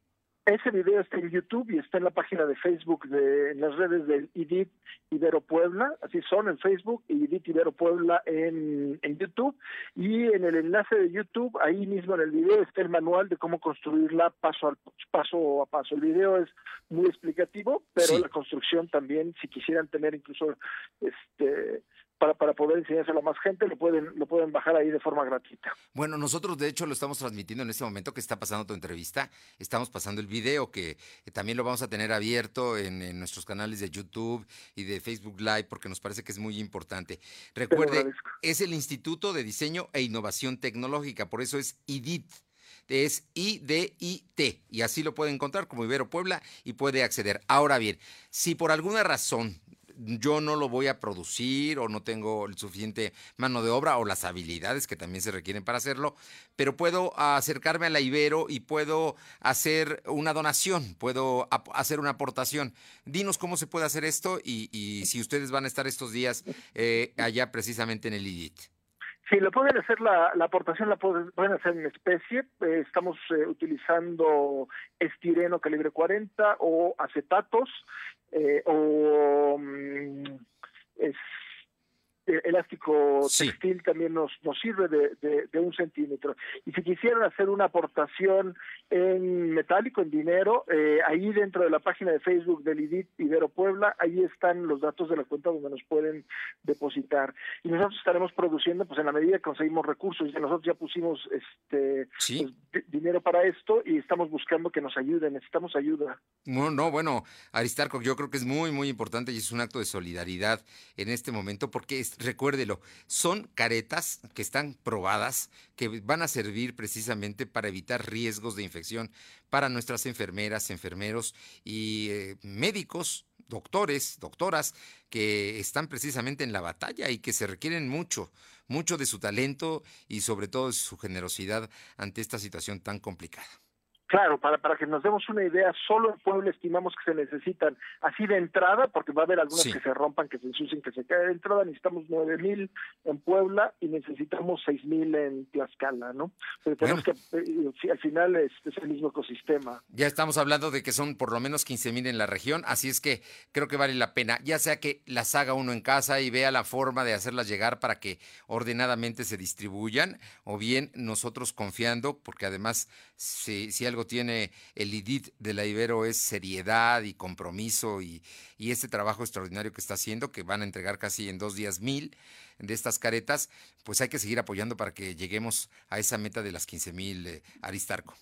Ese 0.47 0.71
video 0.71 1.01
está 1.01 1.19
en 1.19 1.31
YouTube 1.31 1.69
y 1.73 1.79
está 1.79 1.99
en 1.99 2.05
la 2.05 2.11
página 2.11 2.45
de 2.47 2.55
Facebook 2.55 3.09
de 3.09 3.51
en 3.51 3.61
las 3.61 3.75
redes 3.75 4.07
del 4.07 4.31
IDIT 4.33 4.69
Ibero 5.11 5.41
Puebla, 5.41 5.93
así 6.03 6.23
son 6.23 6.49
en 6.49 6.57
Facebook 6.59 7.03
y 7.09 7.25
IDIT 7.25 7.49
Ibero 7.49 7.73
Puebla 7.73 8.23
en, 8.27 8.97
en 9.03 9.19
YouTube 9.19 9.57
y 9.97 10.23
en 10.27 10.45
el 10.45 10.55
enlace 10.55 10.95
de 10.95 11.11
YouTube 11.11 11.59
ahí 11.61 11.85
mismo 11.89 12.15
en 12.15 12.21
el 12.21 12.31
video 12.31 12.63
está 12.63 12.81
el 12.83 12.89
manual 12.91 13.29
de 13.29 13.37
cómo 13.37 13.59
construirla 13.59 14.31
paso 14.31 14.69
a 14.69 14.77
paso 15.11 15.63
a 15.63 15.67
paso. 15.67 15.97
El 15.97 16.03
video 16.03 16.37
es 16.37 16.49
muy 16.91 17.07
explicativo, 17.07 17.83
pero 17.93 18.17
la 18.21 18.29
construcción 18.29 18.87
también 18.87 19.35
si 19.41 19.49
quisieran 19.49 19.89
tener 19.89 20.15
incluso 20.15 20.57
este 21.01 21.83
para, 22.19 22.35
para 22.35 22.55
poder 22.55 22.79
enseñárselo 22.79 23.21
a 23.21 23.23
más 23.23 23.37
gente, 23.43 23.67
lo 23.67 23.77
pueden, 23.77 24.19
lo 24.19 24.27
pueden 24.27 24.53
bajar 24.53 24.77
ahí 24.77 24.91
de 24.91 25.01
forma 25.01 25.25
gratuita. 25.25 25.73
Bueno, 25.95 26.17
nosotros 26.17 26.57
de 26.59 26.69
hecho 26.69 26.87
lo 26.87 26.93
estamos 26.93 27.19
transmitiendo 27.19 27.63
en 27.63 27.71
este 27.71 27.85
momento 27.85 28.15
que 28.15 28.21
está 28.21 28.39
pasando 28.39 28.67
tu 28.67 28.75
entrevista. 28.75 29.31
Estamos 29.59 29.91
pasando 29.91 30.21
el 30.21 30.27
video 30.27 30.71
que, 30.71 30.97
también 31.33 31.57
lo 31.57 31.65
vamos 31.65 31.83
a 31.83 31.89
tener 31.89 32.13
abierto 32.13 32.79
en, 32.79 33.19
nuestros 33.19 33.45
canales 33.45 33.81
de 33.81 33.91
YouTube 33.91 34.47
y 34.75 34.85
de 34.85 35.01
Facebook 35.01 35.41
Live 35.41 35.65
porque 35.65 35.89
nos 35.89 36.01
parece 36.01 36.23
que 36.25 36.33
es 36.33 36.39
muy 36.39 36.59
importante. 36.59 37.21
Recuerde, 37.55 38.13
es 38.43 38.61
el 38.61 38.73
Instituto 38.73 39.33
de 39.33 39.43
Diseño 39.43 39.89
e 39.93 40.03
Innovación 40.03 40.59
Tecnológica, 40.59 41.29
por 41.29 41.43
eso 41.43 41.59
es 41.59 41.79
IDIT 41.87 42.31
es 42.89 43.25
I-D-I-T, 43.35 44.63
y 44.71 44.83
así 44.83 45.03
lo 45.03 45.15
puede 45.15 45.33
encontrar 45.33 45.67
como 45.67 45.85
Ibero 45.85 46.09
Puebla 46.09 46.43
y 46.65 46.75
puede 46.75 47.03
acceder. 47.03 47.41
Ahora 47.49 47.79
bien, 47.79 47.99
si 48.31 48.55
por 48.55 48.71
alguna 48.71 49.03
razón 49.03 49.61
yo 49.97 50.41
no 50.41 50.57
lo 50.57 50.69
voy 50.69 50.87
a 50.87 51.01
producir 51.01 51.79
o 51.79 51.89
no 51.89 52.03
tengo 52.03 52.47
el 52.47 52.57
suficiente 52.57 53.13
mano 53.37 53.63
de 53.63 53.71
obra 53.71 53.99
o 53.99 54.05
las 54.05 54.25
habilidades 54.25 54.87
que 54.87 54.97
también 54.97 55.23
se 55.23 55.31
requieren 55.31 55.65
para 55.65 55.79
hacerlo, 55.79 56.15
pero 56.57 56.77
puedo 56.77 57.19
acercarme 57.19 57.87
a 57.87 57.91
la 57.91 58.01
Ibero 58.01 58.47
y 58.49 58.61
puedo 58.61 59.17
hacer 59.41 60.03
una 60.07 60.33
donación, 60.33 60.95
puedo 60.99 61.49
hacer 61.75 62.01
una 62.01 62.11
aportación. 62.11 62.75
Dinos 63.05 63.39
cómo 63.39 63.57
se 63.57 63.67
puede 63.67 63.87
hacer 63.87 64.05
esto 64.05 64.39
y, 64.43 65.05
si 65.07 65.21
ustedes 65.21 65.51
van 65.51 65.65
a 65.65 65.69
estar 65.69 65.87
estos 65.87 66.13
días 66.13 66.45
eh, 66.75 67.15
allá 67.17 67.51
precisamente 67.51 68.09
en 68.09 68.15
el 68.15 68.27
IDIT. 68.27 68.77
Sí, 69.29 69.41
lo 69.41 69.51
pueden 69.51 69.77
hacer, 69.77 70.01
la, 70.01 70.33
aportación 70.41 70.89
la 70.89 70.97
pueden, 70.97 71.53
hacer 71.53 71.77
en 71.77 71.87
especie. 71.87 72.45
Eh, 72.61 72.85
estamos 72.87 73.19
eh, 73.31 73.45
utilizando 73.45 74.69
estireno 75.01 75.59
calibre 75.59 75.91
40 75.91 76.59
o 76.61 76.95
acetatos 76.97 77.69
eh, 78.33 78.63
o 78.67 79.57
mm, 79.59 80.25
es, 80.99 81.17
elástico 82.27 83.21
textil 83.39 83.83
también 83.83 84.15
nos, 84.15 84.33
nos 84.43 84.59
sirve 84.61 84.89
de, 84.89 85.47
de, 85.47 85.59
un 85.59 85.73
centímetro. 85.73 86.37
Y 86.65 86.73
si 86.73 86.83
quisieran 86.83 87.23
hacer 87.23 87.49
una 87.49 87.65
aportación 87.65 88.57
en 88.91 89.53
metálico, 89.53 90.03
en 90.03 90.11
dinero, 90.11 90.65
eh, 90.71 90.99
ahí 91.07 91.33
dentro 91.33 91.65
de 91.65 91.71
la 91.71 91.79
página 91.79 92.13
de 92.13 92.21
Facebook 92.21 92.63
del 92.63 92.81
IDIT 92.81 93.09
Ibero 93.19 93.49
Puebla, 93.49 93.97
ahí 93.99 94.23
están 94.23 94.67
los 94.67 94.81
datos 94.81 95.09
de 95.09 95.17
la 95.17 95.25
cuenta 95.25 95.51
donde 95.51 95.71
nos 95.71 95.83
pueden 95.85 96.25
depositar. 96.63 97.35
Y 97.63 97.69
nosotros 97.69 97.99
estaremos 97.99 98.33
produciendo, 98.33 98.85
pues 98.85 98.99
en 98.99 99.07
la 99.07 99.13
medida 99.13 99.39
que 99.39 99.43
conseguimos 99.43 99.87
recursos, 99.87 100.33
nosotros 100.35 100.63
ya 100.65 100.75
pusimos 100.75 101.29
este 101.31 102.09
pues, 102.73 102.85
dinero 102.89 103.21
para 103.21 103.45
esto 103.45 103.83
y 103.85 103.99
estamos 103.99 104.31
buscando 104.31 104.71
que 104.71 104.81
nos 104.81 104.97
ayuden, 104.97 105.35
necesitamos 105.35 105.75
ayuda. 105.77 106.21
No, 106.45 106.71
no, 106.71 106.91
bueno, 106.91 107.25
Aristarco, 107.53 108.01
yo 108.03 108.17
creo 108.17 108.31
que 108.31 108.37
es 108.37 108.45
muy, 108.45 108.73
muy 108.73 108.89
importante 108.89 109.33
y 109.33 109.39
es 109.39 109.53
un 109.53 109.61
acto 109.61 109.79
de 109.79 109.85
solidaridad 109.85 110.65
en 110.97 111.09
este 111.09 111.33
momento 111.33 111.71
porque 111.71 112.01
es 112.01 112.16
recuérdelo, 112.19 112.81
son 113.07 113.51
caretas 113.55 114.21
que 114.35 114.43
están 114.43 114.75
probadas, 114.83 115.51
que 115.77 115.89
van 116.01 116.23
a 116.23 116.29
servir 116.29 116.75
precisamente 116.75 117.47
para 117.47 117.69
evitar 117.69 118.11
riesgos 118.11 118.57
de 118.57 118.63
infección 118.63 119.11
para 119.51 119.69
nuestras 119.69 120.07
enfermeras, 120.07 120.71
enfermeros 120.71 121.35
y 121.65 122.09
eh, 122.11 122.37
médicos, 122.43 123.27
doctores, 123.49 124.19
doctoras, 124.19 124.75
que 125.11 125.61
están 125.61 125.89
precisamente 125.89 126.45
en 126.45 126.53
la 126.53 126.61
batalla 126.61 127.11
y 127.11 127.19
que 127.19 127.33
se 127.33 127.47
requieren 127.47 127.89
mucho, 127.89 128.33
mucho 128.67 128.97
de 128.97 129.07
su 129.07 129.19
talento 129.19 129.83
y 130.09 130.21
sobre 130.21 130.49
todo 130.49 130.69
de 130.69 130.73
su 130.73 130.97
generosidad 130.97 131.71
ante 131.97 132.21
esta 132.21 132.39
situación 132.39 132.81
tan 132.81 132.99
complicada. 132.99 133.49
Claro, 134.07 134.39
para, 134.39 134.59
para 134.59 134.77
que 134.77 134.87
nos 134.87 135.03
demos 135.03 135.29
una 135.29 135.43
idea, 135.43 135.73
solo 135.87 136.13
en 136.13 136.21
Puebla 136.21 136.51
estimamos 136.51 136.95
que 136.95 137.11
se 137.11 137.17
necesitan, 137.17 137.77
así 138.01 138.27
de 138.27 138.37
entrada, 138.37 138.87
porque 138.87 139.13
va 139.13 139.23
a 139.23 139.25
haber 139.25 139.41
algunas 139.41 139.65
que 139.65 139.81
se 139.81 139.95
rompan, 139.95 140.29
que 140.29 140.39
se 140.39 140.47
ensucien, 140.47 140.81
que 140.81 140.93
se 140.93 141.05
caigan 141.05 141.27
de 141.27 141.33
entrada, 141.33 141.65
necesitamos 141.65 142.05
nueve 142.09 142.39
mil 142.39 142.71
en 143.05 143.19
Puebla 143.19 143.75
y 143.81 143.89
necesitamos 143.89 144.63
seis 144.65 144.85
mil 144.85 145.13
en 145.15 145.47
Tlaxcala, 145.47 146.13
¿no? 146.13 146.31
Pero 146.63 146.77
tenemos 146.77 147.03
que, 147.03 147.11
eh, 147.11 147.91
al 147.91 147.99
final 147.99 148.37
es, 148.37 148.53
el 148.81 148.89
mismo 148.89 149.09
ecosistema. 149.09 149.83
Ya 149.89 150.07
estamos 150.07 150.39
hablando 150.39 150.71
de 150.71 150.83
que 150.83 150.93
son 150.93 151.17
por 151.17 151.33
lo 151.33 151.41
menos 151.41 151.65
quince 151.65 151.93
mil 151.93 152.07
en 152.07 152.19
la 152.19 152.27
región, 152.27 152.63
así 152.67 152.89
es 152.89 153.01
que 153.01 153.23
creo 153.51 153.67
que 153.67 153.77
vale 153.77 153.95
la 153.95 154.15
pena, 154.15 154.39
ya 154.45 154.61
sea 154.61 154.79
que 154.79 155.03
las 155.07 155.35
haga 155.35 155.55
uno 155.55 155.73
en 155.73 155.81
casa 155.81 156.21
y 156.21 156.31
vea 156.31 156.53
la 156.53 156.63
forma 156.63 157.03
de 157.03 157.15
hacerlas 157.15 157.49
llegar 157.49 157.81
para 157.81 157.99
que 157.99 158.21
ordenadamente 158.47 159.25
se 159.25 159.37
distribuyan, 159.37 160.19
o 160.45 160.59
bien 160.59 160.93
nosotros 160.95 161.53
confiando, 161.53 162.19
porque 162.23 162.47
además 162.47 162.89
si, 163.17 163.73
si 163.73 163.87
algo 163.87 163.96
tiene 164.05 164.51
el 164.75 164.93
IDIT 164.93 165.29
de 165.39 165.55
la 165.55 165.65
Ibero 165.65 166.05
es 166.05 166.17
seriedad 166.17 167.03
y 167.03 167.15
compromiso 167.15 168.03
y, 168.03 168.21
y 168.59 168.73
este 168.73 168.89
trabajo 168.89 169.23
extraordinario 169.23 169.73
que 169.73 169.81
está 169.81 169.95
haciendo, 169.95 170.33
que 170.33 170.43
van 170.43 170.63
a 170.63 170.65
entregar 170.65 170.99
casi 170.99 171.29
en 171.29 171.39
dos 171.39 171.55
días 171.55 171.79
mil 171.79 172.17
de 172.59 172.75
estas 172.75 172.99
caretas, 172.99 173.49
pues 173.85 174.01
hay 174.01 174.09
que 174.09 174.19
seguir 174.19 174.39
apoyando 174.39 174.77
para 174.77 174.93
que 174.93 175.15
lleguemos 175.15 175.71
a 175.89 175.99
esa 175.99 176.19
meta 176.19 176.43
de 176.43 176.53
las 176.53 176.67
15 176.67 176.93
mil, 176.93 177.27
eh, 177.27 177.43
Aristarco. 177.63 178.17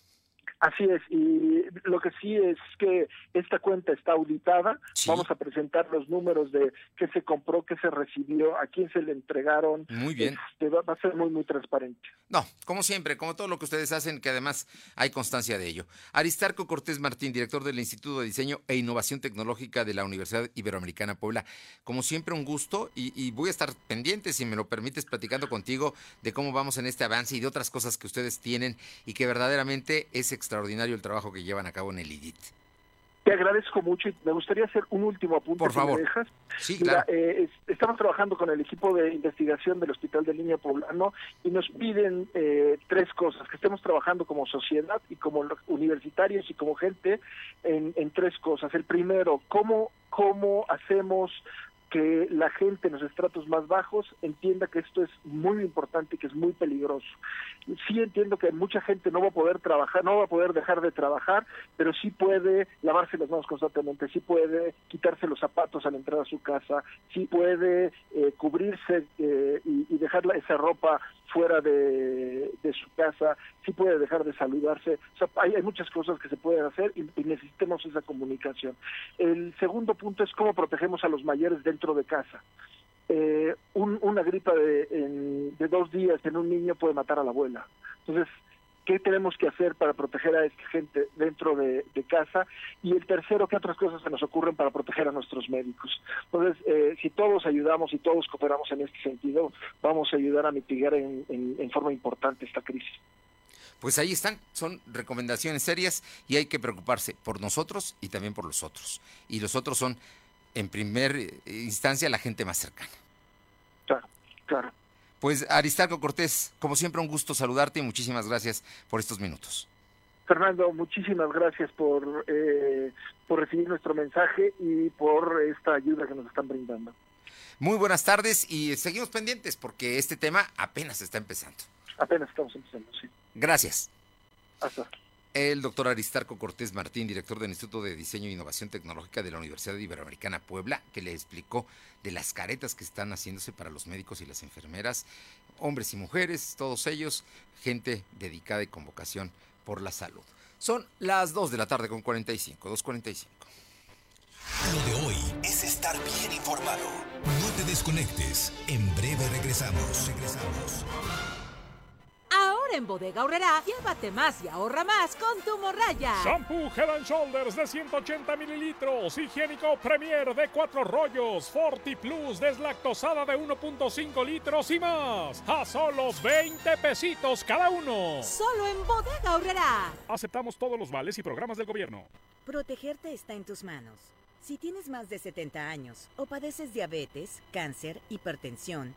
Así 0.64 0.84
es, 0.84 1.02
y 1.10 1.62
lo 1.84 2.00
que 2.00 2.10
sí 2.22 2.36
es 2.36 2.56
que 2.78 3.06
esta 3.34 3.58
cuenta 3.58 3.92
está 3.92 4.12
auditada, 4.12 4.80
vamos 5.06 5.30
a 5.30 5.34
presentar 5.34 5.86
los 5.92 6.08
números 6.08 6.52
de 6.52 6.72
qué 6.96 7.06
se 7.08 7.20
compró, 7.20 7.66
qué 7.66 7.76
se 7.76 7.90
recibió, 7.90 8.56
a 8.56 8.66
quién 8.68 8.90
se 8.90 9.02
le 9.02 9.12
entregaron. 9.12 9.86
Muy 9.90 10.14
bien. 10.14 10.38
Este, 10.52 10.70
va, 10.70 10.80
a 10.86 10.96
ser 11.02 11.16
muy, 11.16 11.28
muy 11.28 11.44
transparente. 11.44 12.08
No, 12.30 12.46
como 12.64 12.82
siempre, 12.82 13.18
como 13.18 13.36
todo 13.36 13.46
lo 13.46 13.58
que 13.58 13.66
ustedes 13.66 13.92
hacen, 13.92 14.22
que 14.22 14.30
además 14.30 14.66
hay 14.96 15.10
constancia 15.10 15.58
de 15.58 15.66
ello. 15.66 15.84
Aristarco 16.14 16.66
Cortés 16.66 16.98
Martín, 16.98 17.34
director 17.34 17.62
del 17.62 17.78
Instituto 17.78 18.20
de 18.20 18.26
Diseño 18.26 18.62
e 18.66 18.76
Innovación 18.76 19.20
Tecnológica 19.20 19.84
de 19.84 19.92
la 19.92 20.04
Universidad 20.06 20.50
Iberoamericana 20.54 21.14
Puebla. 21.14 21.44
Como 21.84 22.02
siempre, 22.02 22.34
un 22.34 22.46
gusto 22.46 22.90
y, 22.94 23.12
y 23.14 23.32
voy 23.32 23.48
a 23.48 23.50
estar 23.50 23.68
pendiente, 23.86 24.32
si 24.32 24.46
me 24.46 24.56
lo 24.56 24.66
permites, 24.66 25.04
platicando 25.04 25.50
contigo 25.50 25.92
de 26.22 26.32
cómo 26.32 26.52
vamos 26.52 26.78
en 26.78 26.86
este 26.86 27.04
avance 27.04 27.36
y 27.36 27.40
de 27.40 27.48
otras 27.48 27.68
cosas 27.68 27.98
que 27.98 28.06
ustedes 28.06 28.38
tienen 28.38 28.78
y 29.04 29.12
que 29.12 29.26
verdaderamente 29.26 30.08
es 30.14 30.32
extraordinario 30.32 30.53
el 30.94 31.02
trabajo 31.02 31.32
que 31.32 31.42
llevan 31.42 31.66
a 31.66 31.72
cabo 31.72 31.90
en 31.92 31.98
el 31.98 32.10
IDIT. 32.10 32.36
Te 33.24 33.32
agradezco 33.32 33.80
mucho 33.80 34.10
y 34.10 34.14
me 34.24 34.32
gustaría 34.32 34.66
hacer 34.66 34.84
un 34.90 35.02
último 35.02 35.36
apunte. 35.36 35.58
Por 35.58 35.72
favor. 35.72 35.94
Me 35.96 36.02
dejas. 36.02 36.28
Sí, 36.58 36.76
Mira, 36.78 37.04
claro. 37.04 37.18
eh, 37.18 37.44
es- 37.44 37.70
estamos 37.72 37.96
trabajando 37.96 38.36
con 38.36 38.50
el 38.50 38.60
equipo 38.60 38.94
de 38.94 39.14
investigación 39.14 39.80
del 39.80 39.92
Hospital 39.92 40.24
de 40.24 40.34
Línea 40.34 40.58
Poblano 40.58 41.14
y 41.42 41.48
nos 41.50 41.66
piden 41.70 42.28
eh, 42.34 42.76
tres 42.86 43.08
cosas, 43.14 43.48
que 43.48 43.56
estemos 43.56 43.80
trabajando 43.80 44.26
como 44.26 44.44
sociedad 44.44 45.00
y 45.08 45.16
como 45.16 45.42
universitarios 45.68 46.50
y 46.50 46.54
como 46.54 46.74
gente 46.74 47.18
en, 47.62 47.94
en 47.96 48.10
tres 48.10 48.38
cosas. 48.40 48.74
El 48.74 48.84
primero, 48.84 49.40
¿cómo, 49.48 49.90
cómo 50.10 50.66
hacemos 50.68 51.30
que 51.94 52.26
la 52.28 52.50
gente 52.50 52.88
en 52.88 52.94
los 52.94 53.02
estratos 53.02 53.46
más 53.46 53.68
bajos 53.68 54.12
entienda 54.20 54.66
que 54.66 54.80
esto 54.80 55.04
es 55.04 55.10
muy 55.22 55.62
importante 55.62 56.16
y 56.16 56.18
que 56.18 56.26
es 56.26 56.34
muy 56.34 56.50
peligroso. 56.52 57.06
Sí 57.86 58.00
entiendo 58.00 58.36
que 58.36 58.50
mucha 58.50 58.80
gente 58.80 59.12
no 59.12 59.20
va 59.20 59.28
a 59.28 59.30
poder 59.30 59.60
trabajar, 59.60 60.04
no 60.04 60.16
va 60.16 60.24
a 60.24 60.26
poder 60.26 60.54
dejar 60.54 60.80
de 60.80 60.90
trabajar, 60.90 61.46
pero 61.76 61.92
sí 61.92 62.10
puede 62.10 62.66
lavarse 62.82 63.16
las 63.16 63.30
manos 63.30 63.46
constantemente, 63.46 64.08
sí 64.08 64.18
puede 64.18 64.74
quitarse 64.88 65.28
los 65.28 65.38
zapatos 65.38 65.86
al 65.86 65.94
entrar 65.94 66.18
a 66.18 66.24
su 66.24 66.42
casa, 66.42 66.82
sí 67.12 67.26
puede 67.26 67.92
eh, 68.12 68.34
cubrirse 68.38 69.04
eh, 69.20 69.60
y, 69.64 69.96
dejar 69.98 70.24
esa 70.34 70.56
ropa 70.56 71.00
fuera 71.32 71.60
de, 71.60 72.50
su 72.62 72.90
casa, 72.96 73.36
sí 73.64 73.72
puede 73.72 73.98
dejar 73.98 74.24
de 74.24 74.32
saludarse. 74.34 74.98
Hay, 75.36 75.54
hay 75.54 75.62
muchas 75.62 75.88
cosas 75.90 76.18
que 76.18 76.28
se 76.28 76.36
pueden 76.36 76.64
hacer 76.64 76.92
y, 76.94 77.02
y 77.16 77.24
necesitamos 77.24 77.84
esa 77.86 78.02
comunicación. 78.02 78.76
El 79.18 79.54
segundo 79.58 79.94
punto 79.94 80.22
es 80.24 80.32
cómo 80.32 80.54
protegemos 80.54 81.02
a 81.02 81.08
los 81.08 81.24
mayores 81.24 81.62
dentro 81.64 81.83
de 81.92 82.04
casa. 82.04 82.42
Eh, 83.10 83.54
un- 83.74 83.98
una 84.00 84.22
gripa 84.22 84.54
de, 84.54 84.88
en- 84.90 85.56
de 85.58 85.68
dos 85.68 85.90
días 85.92 86.18
en 86.24 86.38
un 86.38 86.48
niño 86.48 86.74
puede 86.74 86.94
matar 86.94 87.18
a 87.18 87.24
la 87.24 87.30
abuela. 87.30 87.66
Entonces, 88.06 88.32
¿qué 88.86 88.98
tenemos 88.98 89.36
que 89.36 89.48
hacer 89.48 89.74
para 89.74 89.92
proteger 89.92 90.34
a 90.36 90.46
esta 90.46 90.66
gente 90.68 91.08
dentro 91.16 91.54
de, 91.54 91.84
de 91.94 92.02
casa? 92.04 92.46
Y 92.82 92.92
el 92.92 93.04
tercero, 93.06 93.46
¿qué 93.46 93.56
otras 93.56 93.76
cosas 93.76 94.00
se 94.02 94.08
nos 94.08 94.22
ocurren 94.22 94.56
para 94.56 94.70
proteger 94.70 95.08
a 95.08 95.12
nuestros 95.12 95.50
médicos? 95.50 96.00
Entonces, 96.26 96.56
eh, 96.66 96.96
si 97.02 97.10
todos 97.10 97.44
ayudamos 97.44 97.92
y 97.92 97.98
todos 97.98 98.26
cooperamos 98.28 98.70
en 98.72 98.80
este 98.82 98.98
sentido, 99.02 99.52
vamos 99.82 100.08
a 100.12 100.16
ayudar 100.16 100.46
a 100.46 100.52
mitigar 100.52 100.94
en, 100.94 101.26
en- 101.28 101.56
en 101.58 101.70
forma 101.70 101.92
importante 101.92 102.46
esta 102.46 102.62
crisis. 102.62 102.92
Pues 103.80 103.98
ahí 103.98 104.12
están, 104.12 104.38
son 104.54 104.80
recomendaciones 104.86 105.62
serias 105.62 106.02
y 106.26 106.36
hay 106.36 106.46
que 106.46 106.58
preocuparse 106.58 107.14
por 107.22 107.38
nosotros 107.42 107.96
y 108.00 108.08
también 108.08 108.32
por 108.32 108.46
los 108.46 108.62
otros. 108.62 109.02
Y 109.28 109.40
los 109.40 109.54
otros 109.56 109.76
son, 109.76 109.98
en 110.54 110.68
primer 110.68 111.16
eh, 111.16 111.40
instancia, 111.46 112.08
la 112.08 112.18
gente 112.18 112.44
más 112.44 112.58
cercana. 112.58 112.90
Claro, 113.86 114.06
claro. 114.46 114.72
Pues 115.20 115.46
Aristarco 115.50 116.00
Cortés, 116.00 116.52
como 116.58 116.76
siempre 116.76 117.00
un 117.00 117.08
gusto 117.08 117.34
saludarte 117.34 117.80
y 117.80 117.82
muchísimas 117.82 118.28
gracias 118.28 118.62
por 118.90 119.00
estos 119.00 119.18
minutos. 119.18 119.68
Fernando, 120.26 120.72
muchísimas 120.72 121.30
gracias 121.32 121.70
por, 121.72 122.24
eh, 122.26 122.92
por 123.28 123.40
recibir 123.40 123.68
nuestro 123.68 123.94
mensaje 123.94 124.52
y 124.58 124.90
por 124.90 125.42
esta 125.42 125.74
ayuda 125.74 126.06
que 126.06 126.14
nos 126.14 126.26
están 126.26 126.48
brindando. 126.48 126.94
Muy 127.58 127.76
buenas 127.76 128.04
tardes 128.04 128.50
y 128.50 128.76
seguimos 128.76 129.10
pendientes 129.10 129.56
porque 129.56 129.98
este 129.98 130.16
tema 130.16 130.50
apenas 130.56 131.00
está 131.02 131.18
empezando. 131.18 131.56
Apenas 131.98 132.28
estamos 132.28 132.54
empezando, 132.54 132.88
sí. 133.00 133.08
Gracias. 133.34 133.90
Hasta. 134.60 134.88
El 135.34 135.62
doctor 135.62 135.88
Aristarco 135.88 136.38
Cortés 136.38 136.72
Martín, 136.74 137.08
director 137.08 137.40
del 137.40 137.50
Instituto 137.50 137.82
de 137.82 137.96
Diseño 137.96 138.28
e 138.28 138.32
Innovación 138.32 138.70
Tecnológica 138.70 139.20
de 139.20 139.32
la 139.32 139.38
Universidad 139.38 139.74
Iberoamericana 139.74 140.38
Puebla, 140.38 140.80
que 140.92 141.02
le 141.02 141.12
explicó 141.12 141.66
de 142.04 142.12
las 142.12 142.32
caretas 142.32 142.76
que 142.76 142.84
están 142.84 143.12
haciéndose 143.12 143.50
para 143.50 143.68
los 143.68 143.88
médicos 143.88 144.20
y 144.20 144.26
las 144.26 144.44
enfermeras, 144.44 145.06
hombres 145.58 145.92
y 145.92 145.96
mujeres, 145.96 146.54
todos 146.56 146.86
ellos, 146.86 147.24
gente 147.64 148.04
dedicada 148.20 148.62
y 148.62 148.68
con 148.68 148.84
vocación 148.84 149.32
por 149.64 149.80
la 149.80 149.90
salud. 149.90 150.22
Son 150.60 150.86
las 151.00 151.32
2 151.32 151.50
de 151.50 151.58
la 151.58 151.66
tarde 151.66 151.88
con 151.88 152.00
45, 152.00 152.70
2.45. 152.70 153.26
Lo 154.72 154.84
de 154.84 155.06
hoy 155.06 155.16
es 155.42 155.64
estar 155.64 155.96
bien 156.04 156.30
informado. 156.30 156.88
No 157.40 157.50
te 157.56 157.64
desconectes. 157.64 158.52
En 158.68 158.94
breve 158.94 159.28
regresamos. 159.30 160.06
Regresamos. 160.06 160.84
En 162.74 162.88
Bodega 162.88 163.20
Aurrera, 163.20 163.62
llévate 163.64 164.10
más 164.10 164.42
y 164.42 164.48
ahorra 164.48 164.82
más 164.82 165.14
con 165.14 165.40
tu 165.42 165.56
morraya. 165.58 166.12
Shampoo 166.24 166.72
Head 166.76 166.90
and 166.90 167.06
Shoulders 167.06 167.54
de 167.54 167.68
180 167.68 168.34
mililitros, 168.34 169.16
higiénico 169.16 169.76
Premier 169.76 170.34
de 170.34 170.48
4 170.48 170.82
rollos, 170.82 171.48
Forti 171.50 171.94
Plus 171.94 172.40
deslactosada 172.40 173.24
de 173.26 173.38
1.5 173.38 174.26
litros 174.26 174.72
y 174.72 174.80
más. 174.80 175.40
A 175.46 175.64
solos 175.64 176.20
20 176.20 176.76
pesitos 176.78 177.44
cada 177.44 177.70
uno. 177.70 178.20
Solo 178.24 178.66
en 178.66 178.84
Bodega 178.84 179.30
Aurrera. 179.30 179.92
Aceptamos 180.08 180.56
todos 180.56 180.76
los 180.76 180.90
vales 180.90 181.16
y 181.16 181.22
programas 181.22 181.56
del 181.56 181.66
gobierno. 181.66 182.04
Protegerte 182.44 183.14
está 183.14 183.34
en 183.34 183.44
tus 183.44 183.62
manos. 183.62 183.94
Si 184.42 184.58
tienes 184.58 184.88
más 184.88 185.08
de 185.08 185.20
70 185.20 185.70
años 185.70 186.08
o 186.16 186.26
padeces 186.26 186.74
diabetes, 186.74 187.40
cáncer, 187.52 188.00
hipertensión, 188.10 188.96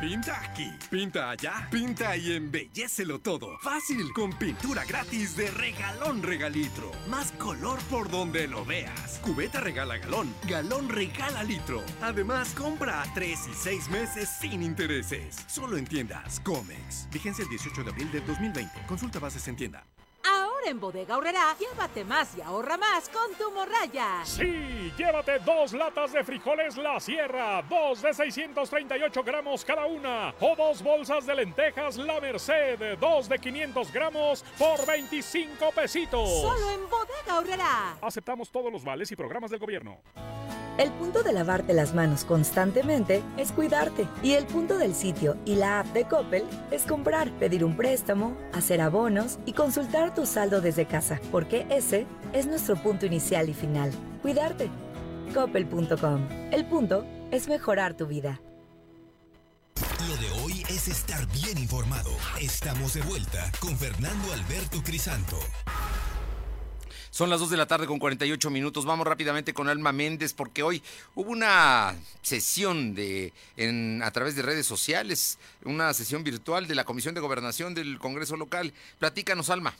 Pinta 0.00 0.40
aquí, 0.40 0.72
pinta 0.90 1.28
allá, 1.28 1.68
pinta 1.70 2.16
y 2.16 2.32
embellecelo 2.32 3.18
todo. 3.18 3.58
Fácil, 3.58 4.10
con 4.14 4.32
pintura 4.32 4.82
gratis 4.86 5.36
de 5.36 5.50
regalón 5.50 6.22
regalitro. 6.22 6.90
Más 7.06 7.32
color 7.32 7.78
por 7.90 8.10
donde 8.10 8.48
lo 8.48 8.64
veas. 8.64 9.20
Cubeta 9.22 9.60
regala 9.60 9.98
galón, 9.98 10.34
galón 10.48 10.88
regala 10.88 11.42
litro. 11.42 11.82
Además, 12.00 12.54
compra 12.54 13.02
a 13.02 13.12
3 13.12 13.48
y 13.52 13.54
6 13.54 13.88
meses 13.90 14.30
sin 14.40 14.62
intereses. 14.62 15.36
Solo 15.46 15.76
en 15.76 15.84
tiendas 15.84 16.40
Comex. 16.40 17.06
Vigencia 17.12 17.42
el 17.42 17.50
18 17.50 17.84
de 17.84 17.90
abril 17.90 18.10
del 18.10 18.24
2020. 18.24 18.86
Consulta 18.86 19.18
bases 19.18 19.46
en 19.48 19.56
tienda. 19.56 19.84
Ahora 20.60 20.72
en 20.72 20.80
Bodega 20.80 21.14
Aurrera, 21.14 21.56
llévate 21.58 22.04
más 22.04 22.36
y 22.36 22.42
ahorra 22.42 22.76
más 22.76 23.08
con 23.08 23.34
tu 23.34 23.50
morraya. 23.50 24.20
Sí, 24.24 24.92
llévate 24.96 25.38
dos 25.38 25.72
latas 25.72 26.12
de 26.12 26.22
frijoles 26.22 26.76
La 26.76 27.00
Sierra, 27.00 27.62
dos 27.62 28.02
de 28.02 28.12
638 28.12 29.22
gramos 29.22 29.64
cada 29.64 29.86
una, 29.86 30.34
o 30.38 30.54
dos 30.56 30.82
bolsas 30.82 31.24
de 31.24 31.34
lentejas 31.34 31.96
La 31.96 32.20
Merced, 32.20 32.98
dos 32.98 33.28
de 33.28 33.38
500 33.38 33.92
gramos 33.92 34.44
por 34.58 34.84
25 34.84 35.70
pesitos. 35.72 36.28
Solo 36.28 36.70
en 36.72 36.90
Bodega 36.90 37.36
Aurrera. 37.36 37.96
Aceptamos 38.02 38.50
todos 38.50 38.70
los 38.70 38.84
vales 38.84 39.10
y 39.10 39.16
programas 39.16 39.50
del 39.50 39.60
gobierno. 39.60 40.02
El 40.80 40.92
punto 40.92 41.22
de 41.22 41.34
lavarte 41.34 41.74
las 41.74 41.92
manos 41.92 42.24
constantemente 42.24 43.22
es 43.36 43.52
cuidarte. 43.52 44.08
Y 44.22 44.32
el 44.32 44.46
punto 44.46 44.78
del 44.78 44.94
sitio 44.94 45.36
y 45.44 45.56
la 45.56 45.80
app 45.80 45.88
de 45.88 46.06
Coppel 46.06 46.44
es 46.70 46.84
comprar, 46.84 47.30
pedir 47.32 47.66
un 47.66 47.76
préstamo, 47.76 48.34
hacer 48.54 48.80
abonos 48.80 49.38
y 49.44 49.52
consultar 49.52 50.14
tu 50.14 50.24
saldo 50.24 50.62
desde 50.62 50.86
casa, 50.86 51.20
porque 51.30 51.66
ese 51.68 52.06
es 52.32 52.46
nuestro 52.46 52.76
punto 52.76 53.04
inicial 53.04 53.50
y 53.50 53.52
final. 53.52 53.92
Cuidarte. 54.22 54.70
Coppel.com. 55.34 56.26
El 56.50 56.64
punto 56.64 57.04
es 57.30 57.46
mejorar 57.46 57.94
tu 57.94 58.06
vida. 58.06 58.40
Lo 60.08 60.16
de 60.16 60.30
hoy 60.42 60.62
es 60.70 60.88
estar 60.88 61.26
bien 61.26 61.58
informado. 61.58 62.10
Estamos 62.40 62.94
de 62.94 63.02
vuelta 63.02 63.52
con 63.60 63.76
Fernando 63.76 64.32
Alberto 64.32 64.82
Crisanto. 64.82 65.36
Son 67.20 67.28
las 67.28 67.40
2 67.40 67.50
de 67.50 67.58
la 67.58 67.66
tarde 67.66 67.86
con 67.86 67.98
48 67.98 68.48
minutos. 68.48 68.86
Vamos 68.86 69.06
rápidamente 69.06 69.52
con 69.52 69.68
Alma 69.68 69.92
Méndez 69.92 70.32
porque 70.32 70.62
hoy 70.62 70.82
hubo 71.14 71.32
una 71.32 71.94
sesión 72.22 72.94
de 72.94 73.34
en, 73.58 74.02
a 74.02 74.10
través 74.10 74.36
de 74.36 74.40
redes 74.40 74.64
sociales, 74.64 75.38
una 75.66 75.92
sesión 75.92 76.24
virtual 76.24 76.66
de 76.66 76.74
la 76.74 76.84
Comisión 76.84 77.14
de 77.14 77.20
Gobernación 77.20 77.74
del 77.74 77.98
Congreso 77.98 78.38
Local. 78.38 78.72
Platícanos, 78.98 79.50
Alma. 79.50 79.74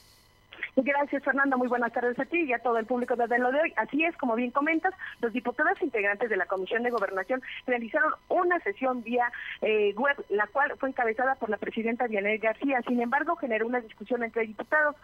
Gracias, 0.77 1.25
Fernanda. 1.25 1.57
Muy 1.57 1.69
buenas 1.69 1.93
tardes 1.93 2.19
a 2.19 2.25
ti 2.25 2.43
y 2.43 2.53
a 2.53 2.59
todo 2.61 2.79
el 2.79 2.87
público 2.87 3.17
desde 3.17 3.39
lo 3.39 3.51
de 3.51 3.61
hoy. 3.61 3.73
Así 3.77 4.05
es, 4.05 4.17
como 4.17 4.37
bien 4.37 4.51
comentas, 4.51 4.95
los 5.21 5.33
diputados 5.33 5.81
integrantes 5.83 6.31
de 6.31 6.37
la 6.37 6.47
Comisión 6.47 6.83
de 6.83 6.91
Gobernación 6.91 7.43
realizaron 7.67 8.13
una 8.29 8.59
sesión 8.61 9.03
vía 9.03 9.31
eh, 9.63 9.93
web, 9.97 10.17
la 10.29 10.47
cual 10.47 10.73
fue 10.79 10.89
encabezada 10.89 11.35
por 11.35 11.51
la 11.51 11.57
presidenta 11.57 12.07
Dianel 12.07 12.39
García. 12.39 12.83
Sin 12.87 13.01
embargo, 13.01 13.37
generó 13.37 13.67
una 13.67 13.81
discusión 13.81 14.23
entre 14.23 14.47
diputados. 14.47 14.97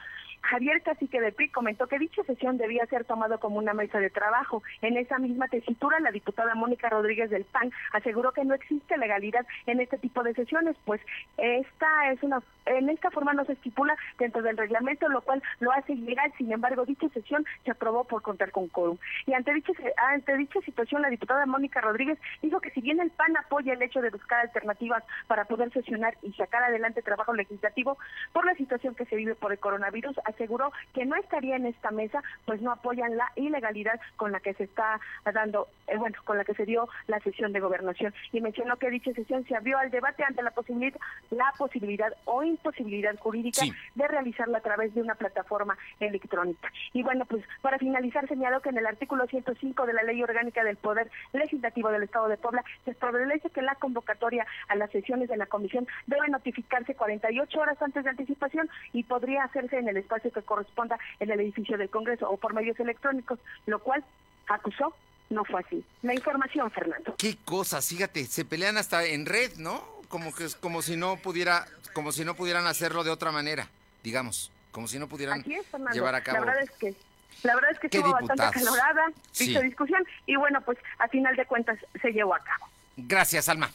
Javier 0.42 0.82
Cacique 0.82 1.20
del 1.20 1.32
PRI 1.32 1.50
comentó 1.50 1.86
que 1.86 1.98
dicha 1.98 2.22
sesión 2.22 2.56
debía 2.56 2.86
ser 2.86 3.04
tomada 3.04 3.38
como 3.38 3.58
una 3.58 3.74
mesa 3.74 3.98
de 3.98 4.10
trabajo. 4.10 4.62
En 4.80 4.96
esa 4.96 5.18
misma 5.18 5.48
tesitura, 5.48 5.98
la 6.00 6.12
diputada 6.12 6.54
Mónica 6.54 6.88
Rodríguez 6.88 7.30
del 7.30 7.44
PAN 7.44 7.72
aseguró 7.92 8.32
que 8.32 8.44
no 8.44 8.54
existe 8.54 8.96
legalidad 8.96 9.46
en 9.66 9.80
este 9.80 9.98
tipo 9.98 10.22
de 10.22 10.34
sesiones, 10.34 10.76
pues 10.84 11.00
esta 11.36 12.12
es 12.12 12.22
una, 12.22 12.42
en 12.66 12.88
esta 12.88 13.10
forma 13.10 13.32
no 13.32 13.44
se 13.44 13.54
estipula 13.54 13.96
dentro 14.18 14.42
del 14.42 14.56
reglamento, 14.56 15.08
lo 15.08 15.20
cual 15.22 15.42
lo 15.60 15.72
hace 15.72 15.92
ilegal. 15.92 16.32
Sin 16.36 16.52
embargo, 16.52 16.84
dicha 16.84 17.08
sesión 17.08 17.44
se 17.64 17.70
aprobó 17.70 18.04
por 18.04 18.22
contar 18.22 18.50
con 18.50 18.68
quórum. 18.68 18.98
Y 19.26 19.34
ante 19.34 19.52
dicha, 19.54 19.72
ante 19.96 20.36
dicha 20.36 20.60
situación, 20.60 21.02
la 21.02 21.10
diputada 21.10 21.46
Mónica 21.46 21.80
Rodríguez 21.80 22.18
dijo 22.42 22.60
que 22.60 22.70
si 22.70 22.80
bien 22.80 23.00
el 23.00 23.10
PAN 23.10 23.36
apoya 23.36 23.72
el 23.72 23.82
hecho 23.82 24.00
de 24.00 24.10
buscar 24.10 24.40
alternativas 24.40 25.02
para 25.26 25.44
poder 25.44 25.72
sesionar 25.72 26.16
y 26.22 26.32
sacar 26.32 26.62
adelante 26.62 27.02
trabajo 27.02 27.32
legislativo 27.32 27.98
por 28.32 28.44
la 28.44 28.54
situación 28.54 28.94
que 28.94 29.06
se 29.06 29.16
vive 29.16 29.34
por 29.34 29.52
el 29.52 29.58
coronavirus, 29.58 30.18
aseguró 30.24 30.72
que 30.94 31.04
no 31.04 31.16
estaría 31.16 31.56
en 31.56 31.66
esta 31.66 31.90
mesa, 31.90 32.22
pues 32.44 32.60
no 32.60 32.72
apoyan 32.72 33.16
la 33.16 33.30
ilegalidad 33.36 34.00
con 34.16 34.32
la 34.32 34.40
que 34.40 34.54
se 34.54 34.64
está 34.64 35.00
dando, 35.32 35.68
eh, 35.86 35.96
bueno, 35.96 36.16
con 36.24 36.38
la 36.38 36.44
que 36.44 36.54
se 36.54 36.66
dio 36.66 36.88
la 37.06 37.20
sesión 37.20 37.52
de 37.52 37.60
gobernación. 37.60 38.14
Y 38.32 38.40
mencionó 38.40 38.76
que 38.76 38.90
dicha 38.90 39.12
sesión 39.12 39.44
se 39.46 39.56
abrió 39.56 39.78
al 39.78 39.90
debate 39.90 40.24
ante 40.24 40.42
la 40.42 40.50
posibilidad, 40.50 40.98
la 41.30 41.52
posibilidad 41.56 42.12
o 42.24 42.42
imposibilidad 42.42 43.16
jurídica 43.18 43.62
de 43.94 44.08
realizarla 44.08 44.58
a 44.58 44.62
través 44.62 44.94
de 44.94 45.02
una 45.02 45.14
plataforma 45.14 45.45
electrónica. 46.00 46.72
Y 46.92 47.02
bueno, 47.02 47.24
pues 47.26 47.44
para 47.62 47.78
finalizar, 47.78 48.26
señaló 48.28 48.60
que 48.60 48.70
en 48.70 48.78
el 48.78 48.86
artículo 48.86 49.26
105 49.26 49.86
de 49.86 49.92
la 49.92 50.02
Ley 50.02 50.22
Orgánica 50.22 50.64
del 50.64 50.76
Poder 50.76 51.10
Legislativo 51.32 51.90
del 51.90 52.04
Estado 52.04 52.28
de 52.28 52.36
Puebla 52.36 52.64
se 52.84 52.90
establece 52.90 53.50
que 53.50 53.62
la 53.62 53.74
convocatoria 53.76 54.46
a 54.68 54.76
las 54.76 54.90
sesiones 54.90 55.28
de 55.28 55.36
la 55.36 55.46
comisión 55.46 55.86
debe 56.06 56.28
notificarse 56.28 56.94
48 56.94 57.60
horas 57.60 57.80
antes 57.80 58.04
de 58.04 58.10
anticipación 58.10 58.68
y 58.92 59.04
podría 59.04 59.44
hacerse 59.44 59.78
en 59.78 59.88
el 59.88 59.96
espacio 59.96 60.32
que 60.32 60.42
corresponda 60.42 60.98
en 61.20 61.30
el 61.30 61.40
edificio 61.40 61.78
del 61.78 61.90
Congreso 61.90 62.28
o 62.30 62.36
por 62.36 62.54
medios 62.54 62.78
electrónicos, 62.80 63.38
lo 63.66 63.78
cual 63.78 64.04
acusó 64.48 64.94
no 65.30 65.44
fue 65.44 65.60
así. 65.60 65.84
La 66.02 66.14
información, 66.14 66.70
Fernando. 66.70 67.14
Qué 67.18 67.36
cosas, 67.44 67.88
fíjate, 67.88 68.24
se 68.26 68.44
pelean 68.44 68.76
hasta 68.76 69.04
en 69.04 69.26
red, 69.26 69.56
¿no? 69.56 69.82
Como 70.08 70.32
que 70.34 70.46
como 70.60 70.82
si 70.82 70.96
no 70.96 71.16
pudiera, 71.16 71.66
como 71.92 72.12
si 72.12 72.24
no 72.24 72.34
pudieran 72.34 72.66
hacerlo 72.66 73.02
de 73.02 73.10
otra 73.10 73.32
manera, 73.32 73.68
digamos, 74.04 74.52
como 74.76 74.86
si 74.86 74.98
no 74.98 75.08
pudieran 75.08 75.42
llevar 75.94 76.14
a 76.16 76.22
cabo. 76.22 76.44
La 76.44 76.44
verdad 76.44 76.62
es 76.62 76.70
que 76.72 76.94
la 77.44 77.54
verdad 77.54 77.70
es 77.70 77.78
que 77.78 77.86
estuvo 77.86 78.12
bastante 78.12 78.42
acalorada 78.42 79.06
esta 79.32 79.60
discusión 79.62 80.06
y 80.26 80.36
bueno, 80.36 80.60
pues 80.60 80.76
a 80.98 81.08
final 81.08 81.34
de 81.34 81.46
cuentas 81.46 81.78
se 82.02 82.12
llevó 82.12 82.34
a 82.34 82.40
cabo. 82.40 82.66
Gracias, 82.94 83.48
Alma. 83.48 83.70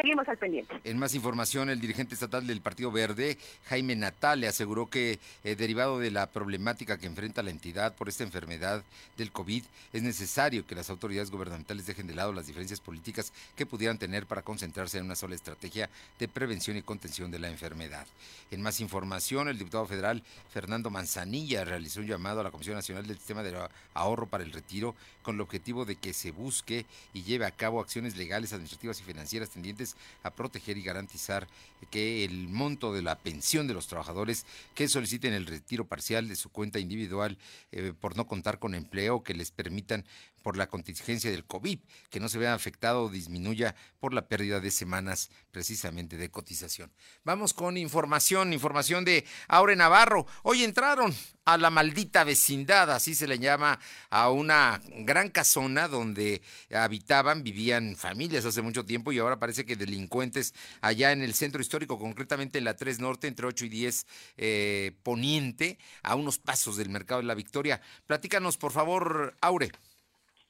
Seguimos 0.00 0.28
al 0.28 0.38
pendiente. 0.38 0.80
En 0.84 0.96
más 0.96 1.16
información, 1.16 1.70
el 1.70 1.80
dirigente 1.80 2.14
estatal 2.14 2.46
del 2.46 2.60
Partido 2.60 2.92
Verde, 2.92 3.36
Jaime 3.64 3.96
Natal, 3.96 4.40
le 4.40 4.46
aseguró 4.46 4.88
que, 4.88 5.18
eh, 5.42 5.56
derivado 5.56 5.98
de 5.98 6.12
la 6.12 6.28
problemática 6.28 6.98
que 6.98 7.06
enfrenta 7.06 7.42
la 7.42 7.50
entidad 7.50 7.96
por 7.96 8.08
esta 8.08 8.22
enfermedad 8.22 8.84
del 9.16 9.32
COVID, 9.32 9.64
es 9.92 10.02
necesario 10.02 10.64
que 10.64 10.76
las 10.76 10.88
autoridades 10.88 11.32
gubernamentales 11.32 11.86
dejen 11.86 12.06
de 12.06 12.14
lado 12.14 12.32
las 12.32 12.46
diferencias 12.46 12.80
políticas 12.80 13.32
que 13.56 13.66
pudieran 13.66 13.98
tener 13.98 14.26
para 14.26 14.42
concentrarse 14.42 14.98
en 14.98 15.06
una 15.06 15.16
sola 15.16 15.34
estrategia 15.34 15.90
de 16.20 16.28
prevención 16.28 16.76
y 16.76 16.82
contención 16.82 17.32
de 17.32 17.40
la 17.40 17.48
enfermedad. 17.48 18.06
En 18.52 18.62
más 18.62 18.78
información, 18.80 19.48
el 19.48 19.58
diputado 19.58 19.86
federal 19.86 20.22
Fernando 20.52 20.90
Manzanilla 20.90 21.64
realizó 21.64 22.00
un 22.00 22.06
llamado 22.06 22.38
a 22.38 22.44
la 22.44 22.52
Comisión 22.52 22.76
Nacional 22.76 23.04
del 23.04 23.18
Sistema 23.18 23.42
de 23.42 23.68
Ahorro 23.94 24.26
para 24.26 24.44
el 24.44 24.52
Retiro 24.52 24.94
con 25.22 25.34
el 25.34 25.40
objetivo 25.40 25.84
de 25.84 25.96
que 25.96 26.12
se 26.12 26.30
busque 26.30 26.86
y 27.12 27.22
lleve 27.22 27.46
a 27.46 27.50
cabo 27.50 27.80
acciones 27.80 28.16
legales, 28.16 28.52
administrativas 28.52 29.00
y 29.00 29.02
financieras 29.02 29.50
tendientes 29.50 29.87
a 30.22 30.30
proteger 30.30 30.76
y 30.78 30.82
garantizar 30.82 31.46
que 31.90 32.24
el 32.24 32.48
monto 32.48 32.92
de 32.92 33.02
la 33.02 33.18
pensión 33.18 33.66
de 33.66 33.74
los 33.74 33.86
trabajadores 33.86 34.46
que 34.74 34.88
soliciten 34.88 35.32
el 35.32 35.46
retiro 35.46 35.86
parcial 35.86 36.28
de 36.28 36.36
su 36.36 36.50
cuenta 36.50 36.78
individual 36.78 37.38
eh, 37.72 37.92
por 37.98 38.16
no 38.16 38.26
contar 38.26 38.58
con 38.58 38.74
empleo 38.74 39.22
que 39.22 39.34
les 39.34 39.50
permitan 39.50 40.04
por 40.48 40.56
la 40.56 40.66
contingencia 40.66 41.30
del 41.30 41.44
COVID, 41.44 41.78
que 42.08 42.20
no 42.20 42.30
se 42.30 42.38
vea 42.38 42.54
afectado 42.54 43.02
o 43.02 43.10
disminuya 43.10 43.74
por 44.00 44.14
la 44.14 44.28
pérdida 44.28 44.60
de 44.60 44.70
semanas 44.70 45.28
precisamente 45.50 46.16
de 46.16 46.30
cotización. 46.30 46.90
Vamos 47.22 47.52
con 47.52 47.76
información, 47.76 48.54
información 48.54 49.04
de 49.04 49.26
Aure 49.48 49.76
Navarro. 49.76 50.26
Hoy 50.44 50.64
entraron 50.64 51.14
a 51.44 51.58
la 51.58 51.68
maldita 51.68 52.24
vecindad, 52.24 52.90
así 52.90 53.14
se 53.14 53.26
le 53.26 53.38
llama 53.38 53.78
a 54.08 54.30
una 54.30 54.80
gran 55.00 55.28
casona 55.28 55.86
donde 55.86 56.40
habitaban, 56.74 57.42
vivían 57.42 57.94
familias 57.94 58.46
hace 58.46 58.62
mucho 58.62 58.86
tiempo 58.86 59.12
y 59.12 59.18
ahora 59.18 59.38
parece 59.38 59.66
que 59.66 59.76
delincuentes 59.76 60.54
allá 60.80 61.12
en 61.12 61.20
el 61.20 61.34
centro 61.34 61.60
histórico, 61.60 61.98
concretamente 61.98 62.56
en 62.56 62.64
la 62.64 62.74
3 62.74 63.00
Norte, 63.00 63.28
entre 63.28 63.46
8 63.46 63.66
y 63.66 63.68
10 63.68 64.06
eh, 64.38 64.92
Poniente, 65.02 65.78
a 66.02 66.14
unos 66.14 66.38
pasos 66.38 66.78
del 66.78 66.88
Mercado 66.88 67.20
de 67.20 67.26
la 67.26 67.34
Victoria. 67.34 67.82
Platícanos, 68.06 68.56
por 68.56 68.72
favor, 68.72 69.36
Aure. 69.42 69.72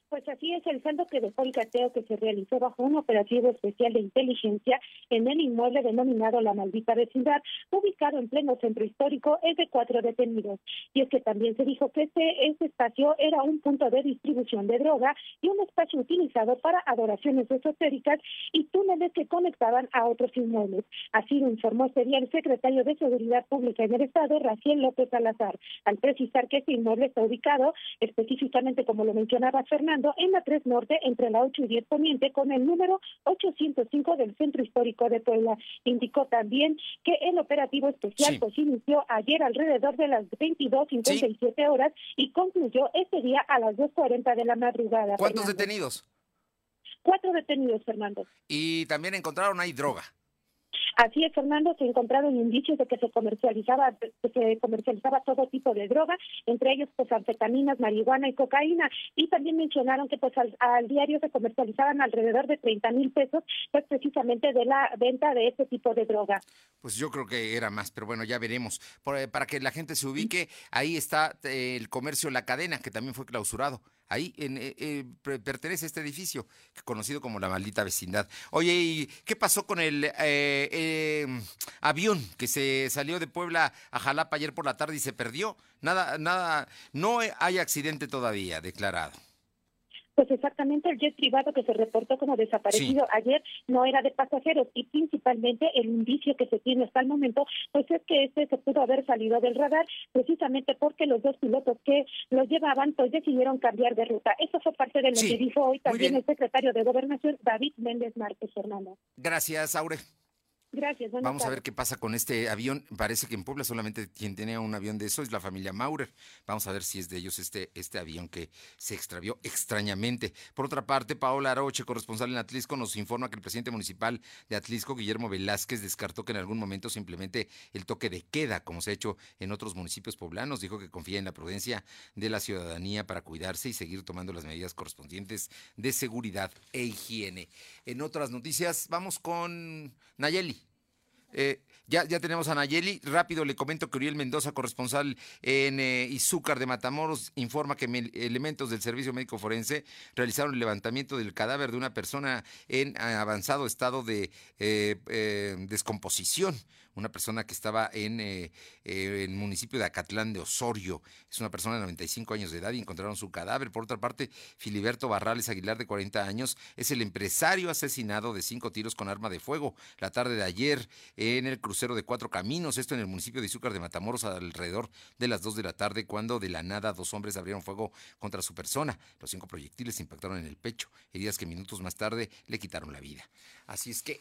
Pues 0.08 0.26
así 0.26 0.54
es 0.54 0.66
el 0.66 0.82
saldo 0.82 1.06
que 1.06 1.20
dejó 1.20 1.42
el 1.42 1.52
cateo 1.52 1.92
que 1.92 2.02
se 2.02 2.16
realizó 2.16 2.58
bajo 2.58 2.82
un 2.82 2.96
operativo 2.96 3.50
especial 3.50 3.92
de 3.92 4.00
inteligencia 4.00 4.80
en 5.10 5.28
el 5.28 5.38
inmueble 5.38 5.82
denominado 5.82 6.40
La 6.40 6.54
Maldita 6.54 6.94
Vecindad, 6.94 7.42
ubicado 7.70 8.18
en 8.18 8.30
pleno 8.30 8.56
centro 8.58 8.86
histórico, 8.86 9.38
es 9.42 9.56
de 9.56 9.68
cuatro 9.68 10.00
detenidos. 10.00 10.60
Y 10.94 11.02
es 11.02 11.10
que 11.10 11.20
también 11.20 11.56
se 11.58 11.66
dijo 11.66 11.90
que 11.90 12.04
este, 12.04 12.46
este 12.46 12.66
espacio 12.66 13.16
era 13.18 13.42
un 13.42 13.60
punto 13.60 13.90
de 13.90 14.02
distribución 14.02 14.66
de 14.66 14.78
droga 14.78 15.14
y 15.42 15.48
un 15.48 15.60
espacio 15.60 16.00
utilizado 16.00 16.56
para 16.56 16.82
adoraciones 16.86 17.50
esotéricas 17.50 18.18
y 18.52 18.64
túneles 18.64 19.12
que 19.12 19.26
conectaban 19.26 19.90
a 19.92 20.06
otros 20.06 20.34
inmuebles. 20.38 20.86
Así 21.12 21.38
lo 21.38 21.50
informó 21.50 21.84
este 21.84 22.06
día 22.06 22.16
el 22.16 22.30
secretario 22.30 22.82
de 22.82 22.96
Seguridad 22.96 23.44
Pública 23.46 23.84
en 23.84 23.92
el 23.92 24.00
Estado, 24.00 24.38
Raciel 24.38 24.80
López 24.80 25.10
Salazar, 25.10 25.58
al 25.84 25.98
precisar 25.98 26.48
que 26.48 26.58
este 26.58 26.72
inmueble 26.72 27.06
está 27.06 27.20
ubicado 27.20 27.74
específicamente, 28.00 28.86
como 28.86 29.04
lo 29.04 29.12
mencionaba 29.12 29.62
Fernando, 29.64 29.97
en 30.16 30.32
la 30.32 30.42
3 30.42 30.66
Norte 30.66 30.98
entre 31.02 31.30
la 31.30 31.42
8 31.42 31.62
y 31.64 31.68
10 31.68 31.86
Poniente 31.86 32.32
con 32.32 32.52
el 32.52 32.64
número 32.64 33.00
805 33.24 34.16
del 34.16 34.36
Centro 34.36 34.62
Histórico 34.62 35.08
de 35.08 35.20
Puebla. 35.20 35.56
Indicó 35.84 36.26
también 36.26 36.78
que 37.04 37.14
el 37.22 37.38
operativo 37.38 37.88
especial 37.88 38.38
pues 38.38 38.56
inició 38.58 39.04
ayer 39.08 39.42
alrededor 39.42 39.96
de 39.96 40.08
las 40.08 40.24
22.57 40.30 41.68
horas 41.68 41.92
y 42.16 42.30
concluyó 42.32 42.90
este 42.94 43.22
día 43.22 43.40
a 43.48 43.58
las 43.58 43.76
2.40 43.76 44.36
de 44.36 44.44
la 44.44 44.56
madrugada. 44.56 45.16
¿Cuántos 45.16 45.46
detenidos? 45.46 46.04
Cuatro 47.02 47.32
detenidos, 47.32 47.82
Fernando. 47.84 48.26
Y 48.48 48.86
también 48.86 49.14
encontraron 49.14 49.60
ahí 49.60 49.72
droga. 49.72 50.02
Así 50.98 51.22
es, 51.22 51.32
Fernando, 51.32 51.76
se 51.78 51.84
encontraron 51.84 52.34
indicios 52.34 52.76
de 52.76 52.84
que 52.84 52.98
se 52.98 53.08
comercializaba, 53.12 53.96
se 54.20 54.58
comercializaba 54.60 55.22
todo 55.24 55.46
tipo 55.46 55.72
de 55.72 55.86
droga, 55.86 56.18
entre 56.44 56.72
ellos 56.72 56.88
pues 56.96 57.12
anfetaminas, 57.12 57.78
marihuana 57.78 58.28
y 58.28 58.34
cocaína, 58.34 58.90
y 59.14 59.28
también 59.28 59.58
mencionaron 59.58 60.08
que 60.08 60.18
pues 60.18 60.32
al, 60.36 60.88
diario 60.88 61.20
se 61.20 61.30
comercializaban 61.30 62.00
alrededor 62.00 62.48
de 62.48 62.56
30 62.56 62.90
mil 62.90 63.12
pesos, 63.12 63.44
pues 63.70 63.84
precisamente 63.88 64.52
de 64.52 64.64
la 64.64 64.90
venta 64.98 65.34
de 65.34 65.46
este 65.46 65.66
tipo 65.66 65.94
de 65.94 66.04
droga. 66.04 66.40
Pues 66.80 66.96
yo 66.96 67.10
creo 67.10 67.26
que 67.26 67.56
era 67.56 67.70
más, 67.70 67.92
pero 67.92 68.08
bueno, 68.08 68.24
ya 68.24 68.40
veremos. 68.40 68.80
Eh, 69.06 69.28
para 69.28 69.46
que 69.46 69.60
la 69.60 69.70
gente 69.70 69.94
se 69.94 70.08
ubique, 70.08 70.48
ahí 70.72 70.96
está 70.96 71.38
eh, 71.44 71.76
el 71.76 71.88
comercio 71.90 72.28
La 72.30 72.44
Cadena, 72.44 72.80
que 72.80 72.90
también 72.90 73.14
fue 73.14 73.24
clausurado. 73.24 73.82
Ahí 74.08 74.32
en, 74.38 74.56
eh, 74.56 74.74
eh, 74.78 75.04
pertenece 75.22 75.84
este 75.84 76.00
edificio, 76.00 76.46
conocido 76.84 77.20
como 77.20 77.38
la 77.38 77.48
maldita 77.48 77.84
vecindad. 77.84 78.26
Oye, 78.50 78.72
¿y 78.72 79.06
qué 79.24 79.36
pasó 79.36 79.66
con 79.66 79.80
el 79.80 80.10
eh, 80.18 81.24
em, 81.24 81.42
avión 81.82 82.26
que 82.38 82.48
se 82.48 82.88
salió 82.90 83.18
de 83.18 83.26
Puebla 83.26 83.72
a 83.90 83.98
Jalapa 83.98 84.36
ayer 84.36 84.54
por 84.54 84.64
la 84.64 84.76
tarde 84.76 84.96
y 84.96 85.00
se 85.00 85.12
perdió? 85.12 85.56
Nada, 85.82 86.16
nada, 86.16 86.68
no 86.92 87.20
hay 87.20 87.58
accidente 87.58 88.08
todavía 88.08 88.60
declarado. 88.60 89.27
Pues 90.18 90.32
exactamente 90.32 90.90
el 90.90 90.98
jet 90.98 91.14
privado 91.14 91.52
que 91.52 91.62
se 91.62 91.72
reportó 91.72 92.18
como 92.18 92.34
desaparecido 92.34 93.06
ayer 93.12 93.40
no 93.68 93.84
era 93.84 94.02
de 94.02 94.10
pasajeros 94.10 94.66
y 94.74 94.82
principalmente 94.88 95.70
el 95.76 95.86
indicio 95.86 96.36
que 96.36 96.48
se 96.48 96.58
tiene 96.58 96.86
hasta 96.86 96.98
el 96.98 97.06
momento 97.06 97.46
pues 97.70 97.88
es 97.88 98.02
que 98.04 98.24
este 98.24 98.48
se 98.48 98.58
pudo 98.58 98.82
haber 98.82 99.06
salido 99.06 99.38
del 99.38 99.54
radar 99.54 99.86
precisamente 100.10 100.74
porque 100.74 101.06
los 101.06 101.22
dos 101.22 101.36
pilotos 101.36 101.78
que 101.84 102.04
lo 102.30 102.42
llevaban 102.42 102.94
pues 102.94 103.12
decidieron 103.12 103.58
cambiar 103.58 103.94
de 103.94 104.06
ruta. 104.06 104.34
Eso 104.40 104.58
fue 104.58 104.72
parte 104.72 105.02
de 105.02 105.12
lo 105.12 105.20
que 105.20 105.38
dijo 105.38 105.64
hoy 105.64 105.78
también 105.78 106.16
el 106.16 106.24
secretario 106.24 106.72
de 106.72 106.82
Gobernación 106.82 107.38
David 107.42 107.74
Méndez 107.76 108.16
Márquez 108.16 108.50
Fernando. 108.52 108.98
Gracias, 109.16 109.76
Aure. 109.76 109.98
Gracias. 110.70 111.10
Vamos 111.22 111.46
a 111.46 111.48
ver 111.48 111.62
qué 111.62 111.72
pasa 111.72 111.96
con 111.96 112.14
este 112.14 112.50
avión. 112.50 112.84
Parece 112.94 113.26
que 113.26 113.34
en 113.34 113.42
Puebla 113.42 113.64
solamente 113.64 114.10
quien 114.10 114.36
tiene 114.36 114.58
un 114.58 114.74
avión 114.74 114.98
de 114.98 115.06
eso 115.06 115.22
es 115.22 115.32
la 115.32 115.40
familia 115.40 115.72
Maurer. 115.72 116.12
Vamos 116.46 116.66
a 116.66 116.72
ver 116.72 116.84
si 116.84 116.98
es 116.98 117.08
de 117.08 117.16
ellos 117.16 117.38
este, 117.38 117.70
este 117.74 117.98
avión 117.98 118.28
que 118.28 118.50
se 118.76 118.94
extravió 118.94 119.38
extrañamente. 119.42 120.34
Por 120.54 120.66
otra 120.66 120.84
parte, 120.84 121.16
Paola 121.16 121.52
Aroche, 121.52 121.84
corresponsal 121.84 122.30
en 122.30 122.36
Atlisco, 122.36 122.76
nos 122.76 122.96
informa 122.96 123.30
que 123.30 123.36
el 123.36 123.40
presidente 123.40 123.70
municipal 123.70 124.20
de 124.50 124.56
Atlisco, 124.56 124.94
Guillermo 124.94 125.30
Velázquez, 125.30 125.80
descartó 125.80 126.26
que 126.26 126.32
en 126.32 126.38
algún 126.38 126.58
momento 126.58 126.90
simplemente 126.90 127.48
el 127.72 127.86
toque 127.86 128.10
de 128.10 128.20
queda, 128.20 128.60
como 128.60 128.82
se 128.82 128.90
ha 128.90 128.94
hecho 128.94 129.16
en 129.40 129.52
otros 129.52 129.74
municipios 129.74 130.16
poblanos. 130.16 130.60
Dijo 130.60 130.78
que 130.78 130.90
confía 130.90 131.18
en 131.18 131.24
la 131.24 131.32
prudencia 131.32 131.82
de 132.14 132.28
la 132.28 132.40
ciudadanía 132.40 133.06
para 133.06 133.22
cuidarse 133.22 133.70
y 133.70 133.72
seguir 133.72 134.02
tomando 134.02 134.34
las 134.34 134.44
medidas 134.44 134.74
correspondientes 134.74 135.50
de 135.76 135.92
seguridad 135.92 136.52
e 136.74 136.82
higiene. 136.82 137.48
En 137.86 138.02
otras 138.02 138.30
noticias, 138.30 138.88
vamos 138.90 139.18
con 139.18 139.94
Nayeli. 140.18 140.57
Eh, 141.32 141.60
ya, 141.86 142.04
ya 142.04 142.20
tenemos 142.20 142.48
a 142.48 142.54
Nayeli. 142.54 143.00
Rápido 143.02 143.44
le 143.44 143.56
comento 143.56 143.90
que 143.90 143.96
Uriel 143.96 144.14
Mendoza, 144.14 144.52
corresponsal 144.52 145.16
en 145.42 145.80
eh, 145.80 146.06
Izúcar 146.10 146.58
de 146.58 146.66
Matamoros, 146.66 147.32
informa 147.34 147.76
que 147.76 147.86
elementos 148.14 148.70
del 148.70 148.82
Servicio 148.82 149.12
Médico 149.12 149.38
Forense 149.38 149.84
realizaron 150.14 150.52
el 150.52 150.60
levantamiento 150.60 151.16
del 151.16 151.32
cadáver 151.34 151.70
de 151.70 151.78
una 151.78 151.94
persona 151.94 152.44
en 152.68 153.00
avanzado 153.00 153.66
estado 153.66 154.02
de 154.02 154.30
eh, 154.58 155.56
descomposición 155.68 156.54
una 156.98 157.10
persona 157.10 157.46
que 157.46 157.54
estaba 157.54 157.88
en 157.92 158.20
eh, 158.20 158.50
eh, 158.84 159.24
el 159.24 159.30
municipio 159.30 159.78
de 159.78 159.84
Acatlán 159.84 160.32
de 160.32 160.40
Osorio. 160.40 161.00
Es 161.30 161.38
una 161.40 161.50
persona 161.50 161.76
de 161.76 161.82
95 161.82 162.34
años 162.34 162.50
de 162.50 162.58
edad 162.58 162.72
y 162.72 162.78
encontraron 162.78 163.16
su 163.16 163.30
cadáver. 163.30 163.70
Por 163.70 163.84
otra 163.84 163.98
parte, 163.98 164.30
Filiberto 164.56 165.08
Barrales 165.08 165.48
Aguilar, 165.48 165.78
de 165.78 165.86
40 165.86 166.24
años, 166.24 166.58
es 166.76 166.90
el 166.90 167.00
empresario 167.00 167.70
asesinado 167.70 168.34
de 168.34 168.42
cinco 168.42 168.72
tiros 168.72 168.94
con 168.94 169.08
arma 169.08 169.30
de 169.30 169.40
fuego 169.40 169.74
la 169.98 170.10
tarde 170.10 170.36
de 170.36 170.42
ayer 170.42 170.88
en 171.16 171.46
el 171.46 171.60
crucero 171.60 171.94
de 171.94 172.02
Cuatro 172.02 172.30
Caminos, 172.30 172.78
esto 172.78 172.94
en 172.94 173.00
el 173.00 173.06
municipio 173.06 173.40
de 173.40 173.46
Izúcar 173.46 173.72
de 173.72 173.80
Matamoros, 173.80 174.24
alrededor 174.24 174.90
de 175.18 175.28
las 175.28 175.42
2 175.42 175.56
de 175.56 175.62
la 175.62 175.72
tarde, 175.72 176.06
cuando 176.06 176.38
de 176.38 176.48
la 176.48 176.62
nada 176.62 176.92
dos 176.92 177.14
hombres 177.14 177.36
abrieron 177.36 177.62
fuego 177.62 177.92
contra 178.18 178.42
su 178.42 178.54
persona. 178.54 178.98
Los 179.20 179.30
cinco 179.30 179.46
proyectiles 179.46 180.00
impactaron 180.00 180.38
en 180.38 180.46
el 180.46 180.56
pecho, 180.56 180.90
heridas 181.12 181.38
que 181.38 181.46
minutos 181.46 181.80
más 181.80 181.94
tarde 181.94 182.28
le 182.46 182.58
quitaron 182.58 182.92
la 182.92 183.00
vida. 183.00 183.28
Así 183.66 183.90
es 183.90 184.02
que 184.02 184.20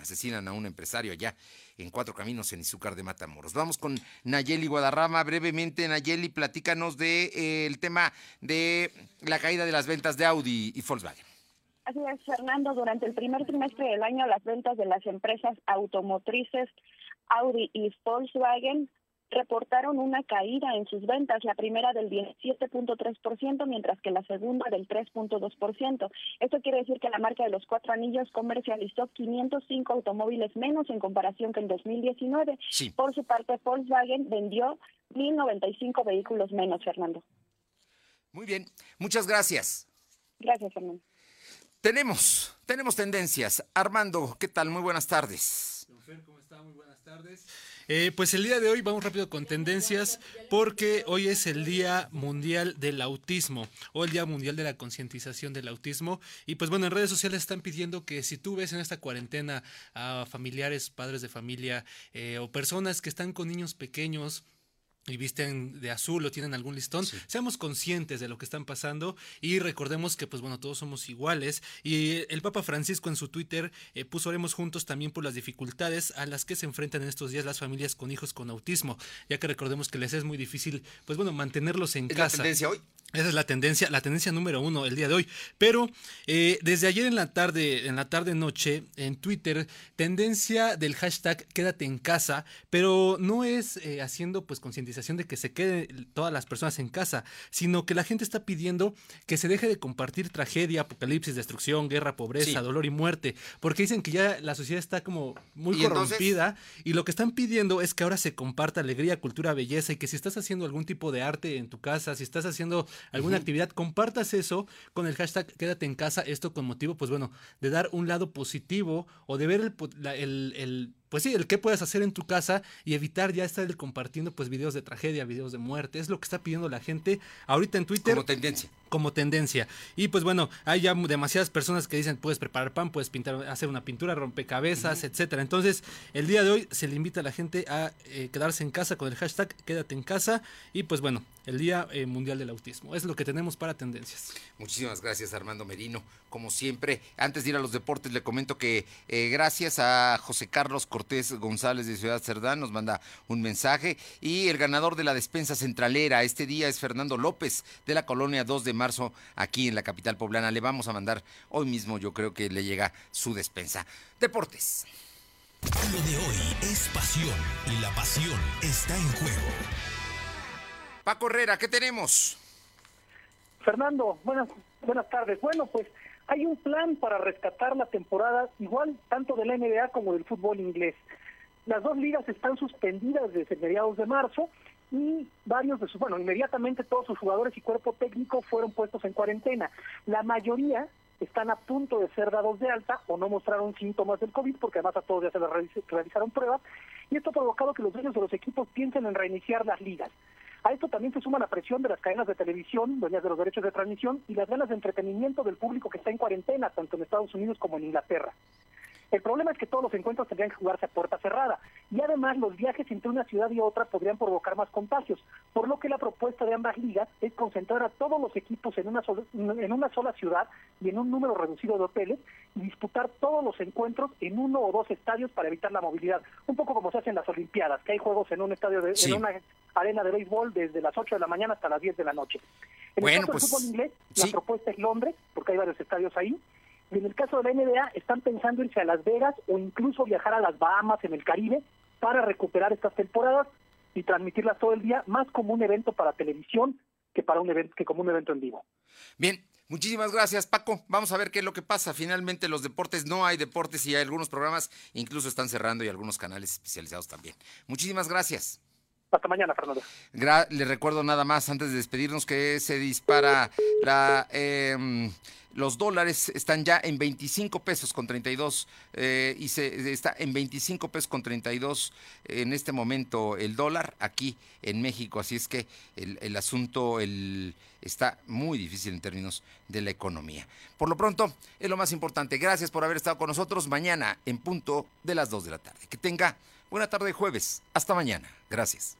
asesinan 0.00 0.48
a 0.48 0.52
un 0.52 0.66
empresario 0.66 1.12
allá 1.12 1.36
en 1.78 1.90
Cuatro 1.90 2.09
Caminos, 2.14 2.52
en 2.52 2.60
Izúcar 2.60 2.94
de 2.94 3.02
Matamoros. 3.02 3.54
Vamos 3.54 3.78
con 3.78 3.96
Nayeli 4.24 4.66
Guadarrama. 4.66 5.22
Brevemente, 5.24 5.86
Nayeli, 5.88 6.28
platícanos 6.28 6.96
del 6.96 7.30
de, 7.30 7.66
eh, 7.66 7.76
tema 7.80 8.12
de 8.40 8.90
la 9.22 9.38
caída 9.38 9.64
de 9.66 9.72
las 9.72 9.86
ventas 9.86 10.16
de 10.16 10.26
Audi 10.26 10.72
y 10.74 10.82
Volkswagen. 10.82 11.24
Así 11.84 11.98
es, 12.12 12.24
Fernando. 12.24 12.74
Durante 12.74 13.06
el 13.06 13.14
primer 13.14 13.44
trimestre 13.46 13.84
del 13.88 14.02
año, 14.02 14.26
las 14.26 14.44
ventas 14.44 14.76
de 14.76 14.84
las 14.84 15.04
empresas 15.06 15.56
automotrices 15.66 16.68
Audi 17.28 17.70
y 17.72 17.94
Volkswagen 18.04 18.88
reportaron 19.30 19.98
una 19.98 20.22
caída 20.22 20.74
en 20.74 20.86
sus 20.86 21.06
ventas, 21.06 21.44
la 21.44 21.54
primera 21.54 21.92
del 21.92 22.10
17.3%, 22.10 23.66
mientras 23.66 24.00
que 24.00 24.10
la 24.10 24.22
segunda 24.24 24.68
del 24.70 24.88
3.2%. 24.88 26.10
Esto 26.40 26.60
quiere 26.60 26.78
decir 26.78 27.00
que 27.00 27.10
la 27.10 27.18
marca 27.18 27.44
de 27.44 27.50
los 27.50 27.64
cuatro 27.66 27.92
anillos 27.92 28.30
comercializó 28.32 29.08
505 29.08 29.92
automóviles 29.92 30.54
menos 30.56 30.88
en 30.90 30.98
comparación 30.98 31.52
que 31.52 31.60
en 31.60 31.68
2019. 31.68 32.58
Por 32.96 33.14
su 33.14 33.24
parte, 33.24 33.58
Volkswagen 33.64 34.28
vendió 34.28 34.78
1.095 35.14 36.04
vehículos 36.04 36.52
menos, 36.52 36.82
Fernando. 36.84 37.22
Muy 38.32 38.46
bien, 38.46 38.66
muchas 38.98 39.26
gracias. 39.26 39.88
Gracias, 40.38 40.72
Fernando. 40.72 41.02
Tenemos, 41.80 42.56
tenemos 42.66 42.94
tendencias. 42.94 43.64
Armando, 43.74 44.36
¿qué 44.38 44.48
tal? 44.48 44.70
Muy 44.70 44.82
buenas 44.82 45.06
tardes. 45.06 45.86
¿cómo 46.26 46.38
está? 46.38 46.62
Muy 46.62 46.72
buenas 46.72 46.98
tardes. 47.02 47.46
Eh, 47.92 48.12
pues 48.14 48.34
el 48.34 48.44
día 48.44 48.60
de 48.60 48.68
hoy 48.68 48.82
vamos 48.82 49.02
rápido 49.02 49.28
con 49.28 49.46
tendencias 49.46 50.20
porque 50.48 51.02
hoy 51.08 51.26
es 51.26 51.48
el 51.48 51.64
Día 51.64 52.08
Mundial 52.12 52.76
del 52.78 53.00
Autismo 53.00 53.66
o 53.92 54.04
el 54.04 54.12
Día 54.12 54.24
Mundial 54.26 54.54
de 54.54 54.62
la 54.62 54.76
Concientización 54.76 55.52
del 55.52 55.66
Autismo. 55.66 56.20
Y 56.46 56.54
pues 56.54 56.70
bueno, 56.70 56.86
en 56.86 56.92
redes 56.92 57.10
sociales 57.10 57.40
están 57.40 57.62
pidiendo 57.62 58.04
que 58.04 58.22
si 58.22 58.38
tú 58.38 58.54
ves 58.54 58.72
en 58.72 58.78
esta 58.78 59.00
cuarentena 59.00 59.64
a 59.92 60.24
familiares, 60.30 60.88
padres 60.88 61.20
de 61.20 61.28
familia 61.28 61.84
eh, 62.12 62.38
o 62.38 62.52
personas 62.52 63.02
que 63.02 63.08
están 63.08 63.32
con 63.32 63.48
niños 63.48 63.74
pequeños, 63.74 64.44
y 65.10 65.16
visten 65.16 65.80
de 65.80 65.90
azul 65.90 66.24
o 66.24 66.30
tienen 66.30 66.54
algún 66.54 66.74
listón, 66.74 67.06
seamos 67.26 67.56
conscientes 67.56 68.20
de 68.20 68.28
lo 68.28 68.38
que 68.38 68.44
están 68.44 68.64
pasando 68.64 69.16
y 69.40 69.58
recordemos 69.58 70.16
que 70.16 70.26
pues 70.26 70.40
bueno, 70.40 70.60
todos 70.60 70.78
somos 70.78 71.08
iguales 71.08 71.62
y 71.82 72.24
el 72.28 72.42
Papa 72.42 72.62
Francisco 72.62 73.08
en 73.08 73.16
su 73.16 73.28
Twitter 73.28 73.72
eh, 73.94 74.04
puso 74.04 74.28
oremos 74.28 74.54
juntos 74.54 74.86
también 74.86 75.10
por 75.10 75.24
las 75.24 75.34
dificultades 75.34 76.12
a 76.16 76.26
las 76.26 76.44
que 76.44 76.56
se 76.56 76.66
enfrentan 76.66 77.02
en 77.02 77.08
estos 77.08 77.30
días 77.30 77.44
las 77.44 77.58
familias 77.58 77.94
con 77.94 78.10
hijos 78.10 78.32
con 78.32 78.50
autismo, 78.50 78.98
ya 79.28 79.38
que 79.38 79.46
recordemos 79.46 79.88
que 79.88 79.98
les 79.98 80.12
es 80.12 80.24
muy 80.24 80.36
difícil 80.36 80.82
pues 81.04 81.16
bueno, 81.16 81.32
mantenerlos 81.32 81.96
en 81.96 82.08
casa. 82.08 82.38
La 82.38 82.42
tendencia 82.42 82.68
hoy? 82.68 82.80
Esa 83.12 83.28
es 83.28 83.34
la 83.34 83.44
tendencia, 83.44 83.90
la 83.90 84.00
tendencia 84.00 84.30
número 84.30 84.60
uno 84.60 84.86
el 84.86 84.94
día 84.94 85.08
de 85.08 85.14
hoy. 85.14 85.28
Pero 85.58 85.90
eh, 86.28 86.60
desde 86.62 86.86
ayer 86.86 87.06
en 87.06 87.16
la 87.16 87.32
tarde, 87.32 87.88
en 87.88 87.96
la 87.96 88.08
tarde 88.08 88.36
noche, 88.36 88.84
en 88.96 89.16
Twitter, 89.16 89.66
tendencia 89.96 90.76
del 90.76 90.94
hashtag 90.94 91.44
quédate 91.48 91.84
en 91.84 91.98
casa, 91.98 92.44
pero 92.70 93.16
no 93.18 93.42
es 93.42 93.78
eh, 93.78 94.00
haciendo 94.00 94.44
pues 94.44 94.60
concientización 94.60 94.99
de 95.08 95.24
que 95.24 95.36
se 95.36 95.52
queden 95.52 96.08
todas 96.12 96.32
las 96.32 96.46
personas 96.46 96.78
en 96.78 96.88
casa, 96.88 97.24
sino 97.50 97.86
que 97.86 97.94
la 97.94 98.04
gente 98.04 98.24
está 98.24 98.44
pidiendo 98.44 98.94
que 99.26 99.36
se 99.36 99.48
deje 99.48 99.68
de 99.68 99.78
compartir 99.78 100.30
tragedia, 100.30 100.82
apocalipsis, 100.82 101.34
destrucción, 101.34 101.88
guerra, 101.88 102.16
pobreza, 102.16 102.62
dolor 102.62 102.86
y 102.86 102.90
muerte, 102.90 103.34
porque 103.60 103.82
dicen 103.82 104.02
que 104.02 104.10
ya 104.10 104.38
la 104.40 104.54
sociedad 104.54 104.78
está 104.78 105.02
como 105.02 105.34
muy 105.54 105.80
corrompida 105.82 106.56
y 106.84 106.92
lo 106.92 107.04
que 107.04 107.10
están 107.10 107.32
pidiendo 107.32 107.80
es 107.80 107.94
que 107.94 108.04
ahora 108.04 108.16
se 108.16 108.34
comparta 108.34 108.80
alegría, 108.80 109.20
cultura, 109.20 109.54
belleza 109.54 109.92
y 109.92 109.96
que 109.96 110.06
si 110.06 110.16
estás 110.16 110.36
haciendo 110.36 110.64
algún 110.64 110.84
tipo 110.84 111.12
de 111.12 111.22
arte 111.22 111.56
en 111.56 111.68
tu 111.68 111.80
casa, 111.80 112.14
si 112.14 112.22
estás 112.22 112.44
haciendo 112.44 112.86
alguna 113.12 113.36
actividad, 113.36 113.70
compartas 113.70 114.34
eso 114.34 114.66
con 114.92 115.06
el 115.06 115.14
hashtag 115.16 115.46
quédate 115.56 115.86
en 115.86 115.94
casa, 115.94 116.22
esto 116.22 116.52
con 116.52 116.64
motivo, 116.64 116.96
pues 116.96 117.10
bueno, 117.10 117.32
de 117.60 117.70
dar 117.70 117.88
un 117.92 118.08
lado 118.08 118.32
positivo 118.32 119.06
o 119.26 119.38
de 119.38 119.46
ver 119.46 119.74
el, 120.16 120.54
el 120.56 120.94
pues 121.10 121.24
sí, 121.24 121.34
el 121.34 121.46
qué 121.46 121.58
puedes 121.58 121.82
hacer 121.82 122.02
en 122.02 122.12
tu 122.12 122.26
casa 122.26 122.62
y 122.84 122.94
evitar 122.94 123.32
ya 123.32 123.44
estar 123.44 123.76
compartiendo 123.76 124.30
pues 124.30 124.48
videos 124.48 124.74
de 124.74 124.80
tragedia, 124.80 125.24
videos 125.24 125.52
de 125.52 125.58
muerte. 125.58 125.98
Es 125.98 126.08
lo 126.08 126.18
que 126.18 126.24
está 126.24 126.42
pidiendo 126.42 126.68
la 126.68 126.80
gente 126.80 127.20
ahorita 127.46 127.78
en 127.78 127.84
Twitter. 127.84 128.14
Como 128.14 128.24
tendencia. 128.24 128.70
Como 128.88 129.12
tendencia. 129.12 129.68
Y 129.96 130.08
pues 130.08 130.24
bueno, 130.24 130.48
hay 130.64 130.82
ya 130.82 130.94
demasiadas 130.94 131.50
personas 131.50 131.88
que 131.88 131.96
dicen 131.96 132.16
puedes 132.16 132.38
preparar 132.38 132.72
pan, 132.72 132.90
puedes 132.90 133.10
pintar, 133.10 133.46
hacer 133.48 133.68
una 133.68 133.84
pintura, 133.84 134.14
rompecabezas, 134.14 135.04
etcétera. 135.04 135.42
Entonces, 135.42 135.82
el 136.14 136.28
día 136.28 136.44
de 136.44 136.50
hoy 136.50 136.68
se 136.70 136.86
le 136.86 136.94
invita 136.94 137.20
a 137.20 137.22
la 137.24 137.32
gente 137.32 137.64
a 137.68 137.92
eh, 138.06 138.30
quedarse 138.32 138.62
en 138.62 138.70
casa 138.70 138.96
con 138.96 139.08
el 139.08 139.16
hashtag 139.16 139.48
quédate 139.64 139.94
en 139.94 140.04
casa. 140.04 140.42
Y 140.72 140.84
pues 140.84 141.00
bueno, 141.00 141.24
el 141.46 141.58
Día 141.58 141.88
eh, 141.92 142.06
Mundial 142.06 142.38
del 142.38 142.50
Autismo. 142.50 142.94
Es 142.94 143.04
lo 143.04 143.16
que 143.16 143.24
tenemos 143.24 143.56
para 143.56 143.74
tendencias. 143.74 144.32
Muchísimas 144.58 145.00
gracias, 145.00 145.34
Armando 145.34 145.64
Merino. 145.64 146.02
Como 146.28 146.50
siempre, 146.50 147.00
antes 147.16 147.42
de 147.42 147.50
ir 147.50 147.56
a 147.56 147.58
los 147.58 147.72
deportes, 147.72 148.12
le 148.12 148.22
comento 148.22 148.56
que 148.56 148.86
eh, 149.08 149.28
gracias 149.30 149.80
a 149.80 150.18
José 150.22 150.46
Carlos 150.46 150.86
Cortés 150.86 150.99
González 151.38 151.86
de 151.86 151.96
Ciudad 151.96 152.22
Cerdán 152.22 152.60
nos 152.60 152.72
manda 152.72 153.00
un 153.28 153.42
mensaje. 153.42 153.96
Y 154.20 154.48
el 154.48 154.58
ganador 154.58 154.96
de 154.96 155.04
la 155.04 155.14
despensa 155.14 155.56
centralera 155.56 156.22
este 156.22 156.46
día 156.46 156.68
es 156.68 156.78
Fernando 156.78 157.16
López 157.16 157.64
de 157.86 157.94
la 157.94 158.06
colonia 158.06 158.44
2 158.44 158.64
de 158.64 158.72
marzo 158.72 159.12
aquí 159.36 159.68
en 159.68 159.74
la 159.74 159.82
capital 159.82 160.16
poblana. 160.16 160.50
Le 160.50 160.60
vamos 160.60 160.88
a 160.88 160.92
mandar 160.92 161.22
hoy 161.48 161.66
mismo, 161.66 161.98
yo 161.98 162.12
creo 162.12 162.34
que 162.34 162.48
le 162.48 162.64
llega 162.64 162.92
su 163.10 163.34
despensa. 163.34 163.86
Deportes. 164.18 164.86
Lo 165.62 166.00
de 166.02 166.16
hoy 166.16 166.56
es 166.62 166.88
pasión 166.94 167.38
y 167.66 167.80
la 167.80 167.90
pasión 167.94 168.38
está 168.62 168.96
en 168.96 169.12
juego. 169.12 169.48
Paco 171.04 171.26
Herrera, 171.28 171.58
¿qué 171.58 171.68
tenemos? 171.68 172.38
Fernando, 173.64 174.18
buenas, 174.24 174.48
buenas 174.80 175.08
tardes. 175.10 175.40
Bueno, 175.40 175.66
pues 175.66 175.86
hay 176.30 176.46
un 176.46 176.56
plan 176.56 176.94
para 176.94 177.18
rescatar 177.18 177.76
la 177.76 177.86
temporada 177.86 178.48
igual 178.60 178.96
tanto 179.08 179.34
de 179.34 179.44
la 179.44 179.56
NBA 179.56 179.88
como 179.88 180.12
del 180.12 180.24
fútbol 180.24 180.60
inglés. 180.60 180.94
Las 181.66 181.82
dos 181.82 181.96
ligas 181.96 182.26
están 182.28 182.56
suspendidas 182.56 183.32
desde 183.32 183.56
mediados 183.56 183.96
de 183.96 184.06
marzo 184.06 184.48
y 184.92 185.26
varios 185.44 185.80
de 185.80 185.88
sus, 185.88 186.00
bueno, 186.00 186.20
inmediatamente 186.20 186.84
todos 186.84 187.06
sus 187.06 187.18
jugadores 187.18 187.56
y 187.56 187.60
cuerpo 187.60 187.94
técnico 187.98 188.42
fueron 188.42 188.70
puestos 188.70 189.04
en 189.04 189.12
cuarentena. 189.12 189.72
La 190.06 190.22
mayoría 190.22 190.86
están 191.18 191.50
a 191.50 191.56
punto 191.56 191.98
de 191.98 192.08
ser 192.10 192.30
dados 192.30 192.60
de 192.60 192.70
alta 192.70 193.00
o 193.08 193.16
no 193.16 193.28
mostraron 193.28 193.74
síntomas 193.74 194.20
del 194.20 194.30
COVID, 194.30 194.54
porque 194.60 194.78
además 194.78 194.98
a 194.98 195.02
todos 195.02 195.24
ya 195.24 195.30
se 195.32 195.40
les 195.40 195.50
realizaron 195.88 196.30
pruebas, 196.30 196.60
y 197.10 197.16
esto 197.16 197.30
ha 197.30 197.34
provocado 197.34 197.74
que 197.74 197.82
los 197.82 197.92
dueños 197.92 198.14
de 198.14 198.20
los 198.20 198.32
equipos 198.32 198.68
piensen 198.68 199.04
en 199.04 199.14
reiniciar 199.14 199.66
las 199.66 199.80
ligas. 199.80 200.10
A 200.62 200.72
esto 200.72 200.88
también 200.88 201.12
se 201.12 201.20
suma 201.20 201.38
la 201.38 201.46
presión 201.46 201.80
de 201.80 201.88
las 201.88 202.00
cadenas 202.00 202.26
de 202.26 202.34
televisión, 202.34 203.00
dueñas 203.00 203.22
de 203.22 203.28
los 203.30 203.38
derechos 203.38 203.64
de 203.64 203.72
transmisión, 203.72 204.22
y 204.28 204.34
las 204.34 204.48
ganas 204.48 204.68
de 204.68 204.74
entretenimiento 204.74 205.42
del 205.42 205.56
público 205.56 205.88
que 205.88 205.98
está 205.98 206.10
en 206.10 206.18
cuarentena, 206.18 206.70
tanto 206.70 206.96
en 206.96 207.02
Estados 207.02 207.34
Unidos 207.34 207.58
como 207.58 207.78
en 207.78 207.84
Inglaterra. 207.84 208.32
El 209.10 209.22
problema 209.22 209.50
es 209.50 209.58
que 209.58 209.66
todos 209.66 209.82
los 209.82 209.94
encuentros 209.94 210.28
tendrían 210.28 210.50
que 210.50 210.56
jugarse 210.56 210.86
a 210.86 210.88
puerta 210.88 211.18
cerrada 211.18 211.58
y 211.90 212.00
además 212.00 212.36
los 212.38 212.56
viajes 212.56 212.88
entre 212.90 213.10
una 213.10 213.24
ciudad 213.24 213.50
y 213.50 213.60
otra 213.60 213.84
podrían 213.84 214.16
provocar 214.16 214.56
más 214.56 214.68
contagios, 214.70 215.18
por 215.52 215.66
lo 215.66 215.78
que 215.80 215.88
la 215.88 215.98
propuesta 215.98 216.44
de 216.44 216.54
ambas 216.54 216.76
ligas 216.78 217.08
es 217.20 217.32
concentrar 217.32 217.82
a 217.82 217.88
todos 217.88 218.20
los 218.20 218.34
equipos 218.36 218.76
en 218.78 218.86
una 218.86 219.02
sola, 219.02 219.22
en 219.34 219.72
una 219.72 219.88
sola 219.88 220.12
ciudad 220.12 220.48
y 220.80 220.90
en 220.90 220.98
un 220.98 221.10
número 221.10 221.34
reducido 221.34 221.76
de 221.76 221.84
hoteles 221.84 222.18
y 222.54 222.60
disputar 222.60 223.08
todos 223.20 223.44
los 223.44 223.58
encuentros 223.60 224.10
en 224.20 224.38
uno 224.38 224.60
o 224.60 224.72
dos 224.72 224.90
estadios 224.90 225.30
para 225.32 225.48
evitar 225.48 225.72
la 225.72 225.80
movilidad, 225.80 226.22
un 226.46 226.54
poco 226.54 226.74
como 226.74 226.90
se 226.92 226.98
hace 226.98 227.10
en 227.10 227.16
las 227.16 227.28
Olimpiadas, 227.28 227.80
que 227.82 227.92
hay 227.92 227.98
juegos 227.98 228.30
en 228.30 228.42
un 228.42 228.52
estadio 228.52 228.80
de, 228.80 228.94
en 229.06 229.14
una 229.14 229.30
arena 229.74 230.04
de 230.04 230.10
béisbol 230.10 230.52
desde 230.52 230.80
las 230.80 230.96
8 230.96 231.16
de 231.16 231.20
la 231.20 231.26
mañana 231.26 231.54
hasta 231.54 231.68
las 231.68 231.80
10 231.80 231.96
de 231.96 232.04
la 232.04 232.12
noche. 232.12 232.40
En 232.96 233.08
el 233.08 233.20
caso 233.20 233.20
del 233.20 233.32
pues, 233.32 233.50
fútbol 233.50 233.64
inglés, 233.64 233.92
la 234.16 234.26
propuesta 234.26 234.70
es 234.70 234.78
Londres, 234.78 235.14
porque 235.34 235.52
hay 235.52 235.58
varios 235.58 235.80
estadios 235.80 236.16
ahí, 236.16 236.38
y 236.90 236.98
en 236.98 237.06
el 237.06 237.14
caso 237.14 237.40
de 237.40 237.54
la 237.54 237.62
NBA, 237.62 237.92
están 237.94 238.20
pensando 238.20 238.64
irse 238.64 238.80
a 238.80 238.84
Las 238.84 239.04
Vegas 239.04 239.34
o 239.46 239.58
incluso 239.58 240.04
viajar 240.04 240.34
a 240.34 240.40
las 240.40 240.58
Bahamas 240.58 241.02
en 241.04 241.14
el 241.14 241.24
Caribe 241.24 241.62
para 242.00 242.22
recuperar 242.22 242.72
estas 242.72 242.94
temporadas 242.94 243.46
y 243.94 244.02
transmitirlas 244.02 244.58
todo 244.58 244.72
el 244.72 244.82
día, 244.82 245.04
más 245.06 245.28
como 245.30 245.52
un 245.52 245.62
evento 245.62 245.92
para 245.92 246.12
televisión 246.12 246.80
que 247.14 247.22
para 247.22 247.40
un 247.40 247.50
evento 247.50 247.74
que 247.76 247.84
como 247.84 248.02
un 248.02 248.10
evento 248.10 248.32
en 248.32 248.40
vivo. 248.40 248.64
Bien, 249.18 249.44
muchísimas 249.68 250.12
gracias, 250.12 250.46
Paco. 250.46 250.84
Vamos 250.88 251.12
a 251.12 251.16
ver 251.16 251.30
qué 251.30 251.40
es 251.40 251.44
lo 251.44 251.52
que 251.52 251.62
pasa. 251.62 251.94
Finalmente 251.94 252.48
los 252.48 252.62
deportes 252.62 253.06
no 253.06 253.26
hay 253.26 253.36
deportes 253.36 253.86
y 253.86 253.94
hay 253.94 254.02
algunos 254.02 254.28
programas 254.28 254.70
incluso 254.92 255.28
están 255.28 255.48
cerrando 255.48 255.84
y 255.84 255.88
algunos 255.88 256.18
canales 256.18 256.52
especializados 256.52 257.08
también. 257.08 257.34
Muchísimas 257.66 258.08
gracias. 258.08 258.60
Hasta 259.10 259.28
mañana, 259.28 259.54
Fernando. 259.54 259.82
le 260.50 260.64
recuerdo 260.64 261.02
nada 261.02 261.24
más 261.24 261.48
antes 261.48 261.70
de 261.70 261.76
despedirnos 261.76 262.26
que 262.26 262.60
se 262.60 262.78
dispara 262.78 263.50
la... 263.82 264.26
Eh, 264.32 265.10
los 265.54 265.78
dólares 265.78 266.30
están 266.34 266.64
ya 266.64 266.80
en 266.82 266.96
25 266.96 267.60
pesos 267.60 267.92
con 267.92 268.06
32 268.06 268.68
eh, 268.92 269.34
y 269.38 269.48
se 269.48 269.92
está 269.92 270.14
en 270.16 270.32
25 270.32 270.88
pesos 270.88 271.08
con 271.08 271.22
32 271.22 271.92
en 272.26 272.52
este 272.52 272.70
momento 272.70 273.36
el 273.36 273.56
dólar 273.56 273.94
aquí 273.98 274.36
en 274.62 274.80
México. 274.80 275.18
Así 275.18 275.36
es 275.36 275.48
que 275.48 275.66
el, 275.96 276.36
asunto 276.36 277.00
el, 277.00 277.54
está 277.82 278.18
muy 278.28 278.58
difícil 278.58 278.94
en 278.94 279.00
términos 279.00 279.42
de 279.66 279.80
la 279.80 279.90
economía. 279.90 280.46
Por 280.78 280.88
lo 280.88 280.96
pronto, 280.96 281.32
es 281.58 281.68
lo 281.68 281.76
más 281.76 281.90
importante. 281.90 282.38
Gracias 282.38 282.70
por 282.70 282.84
haber 282.84 282.96
estado 282.96 283.18
con 283.18 283.26
nosotros 283.26 283.66
mañana 283.66 284.18
en 284.26 284.38
punto 284.38 284.86
de 285.02 285.16
las 285.16 285.30
2 285.30 285.44
de 285.44 285.50
la 285.50 285.58
tarde. 285.58 285.80
Que 285.88 285.96
tenga 285.96 286.36
buena 286.70 286.88
tarde 286.88 287.12
jueves. 287.12 287.62
Hasta 287.74 287.92
mañana. 287.92 288.30
Gracias. 288.48 288.99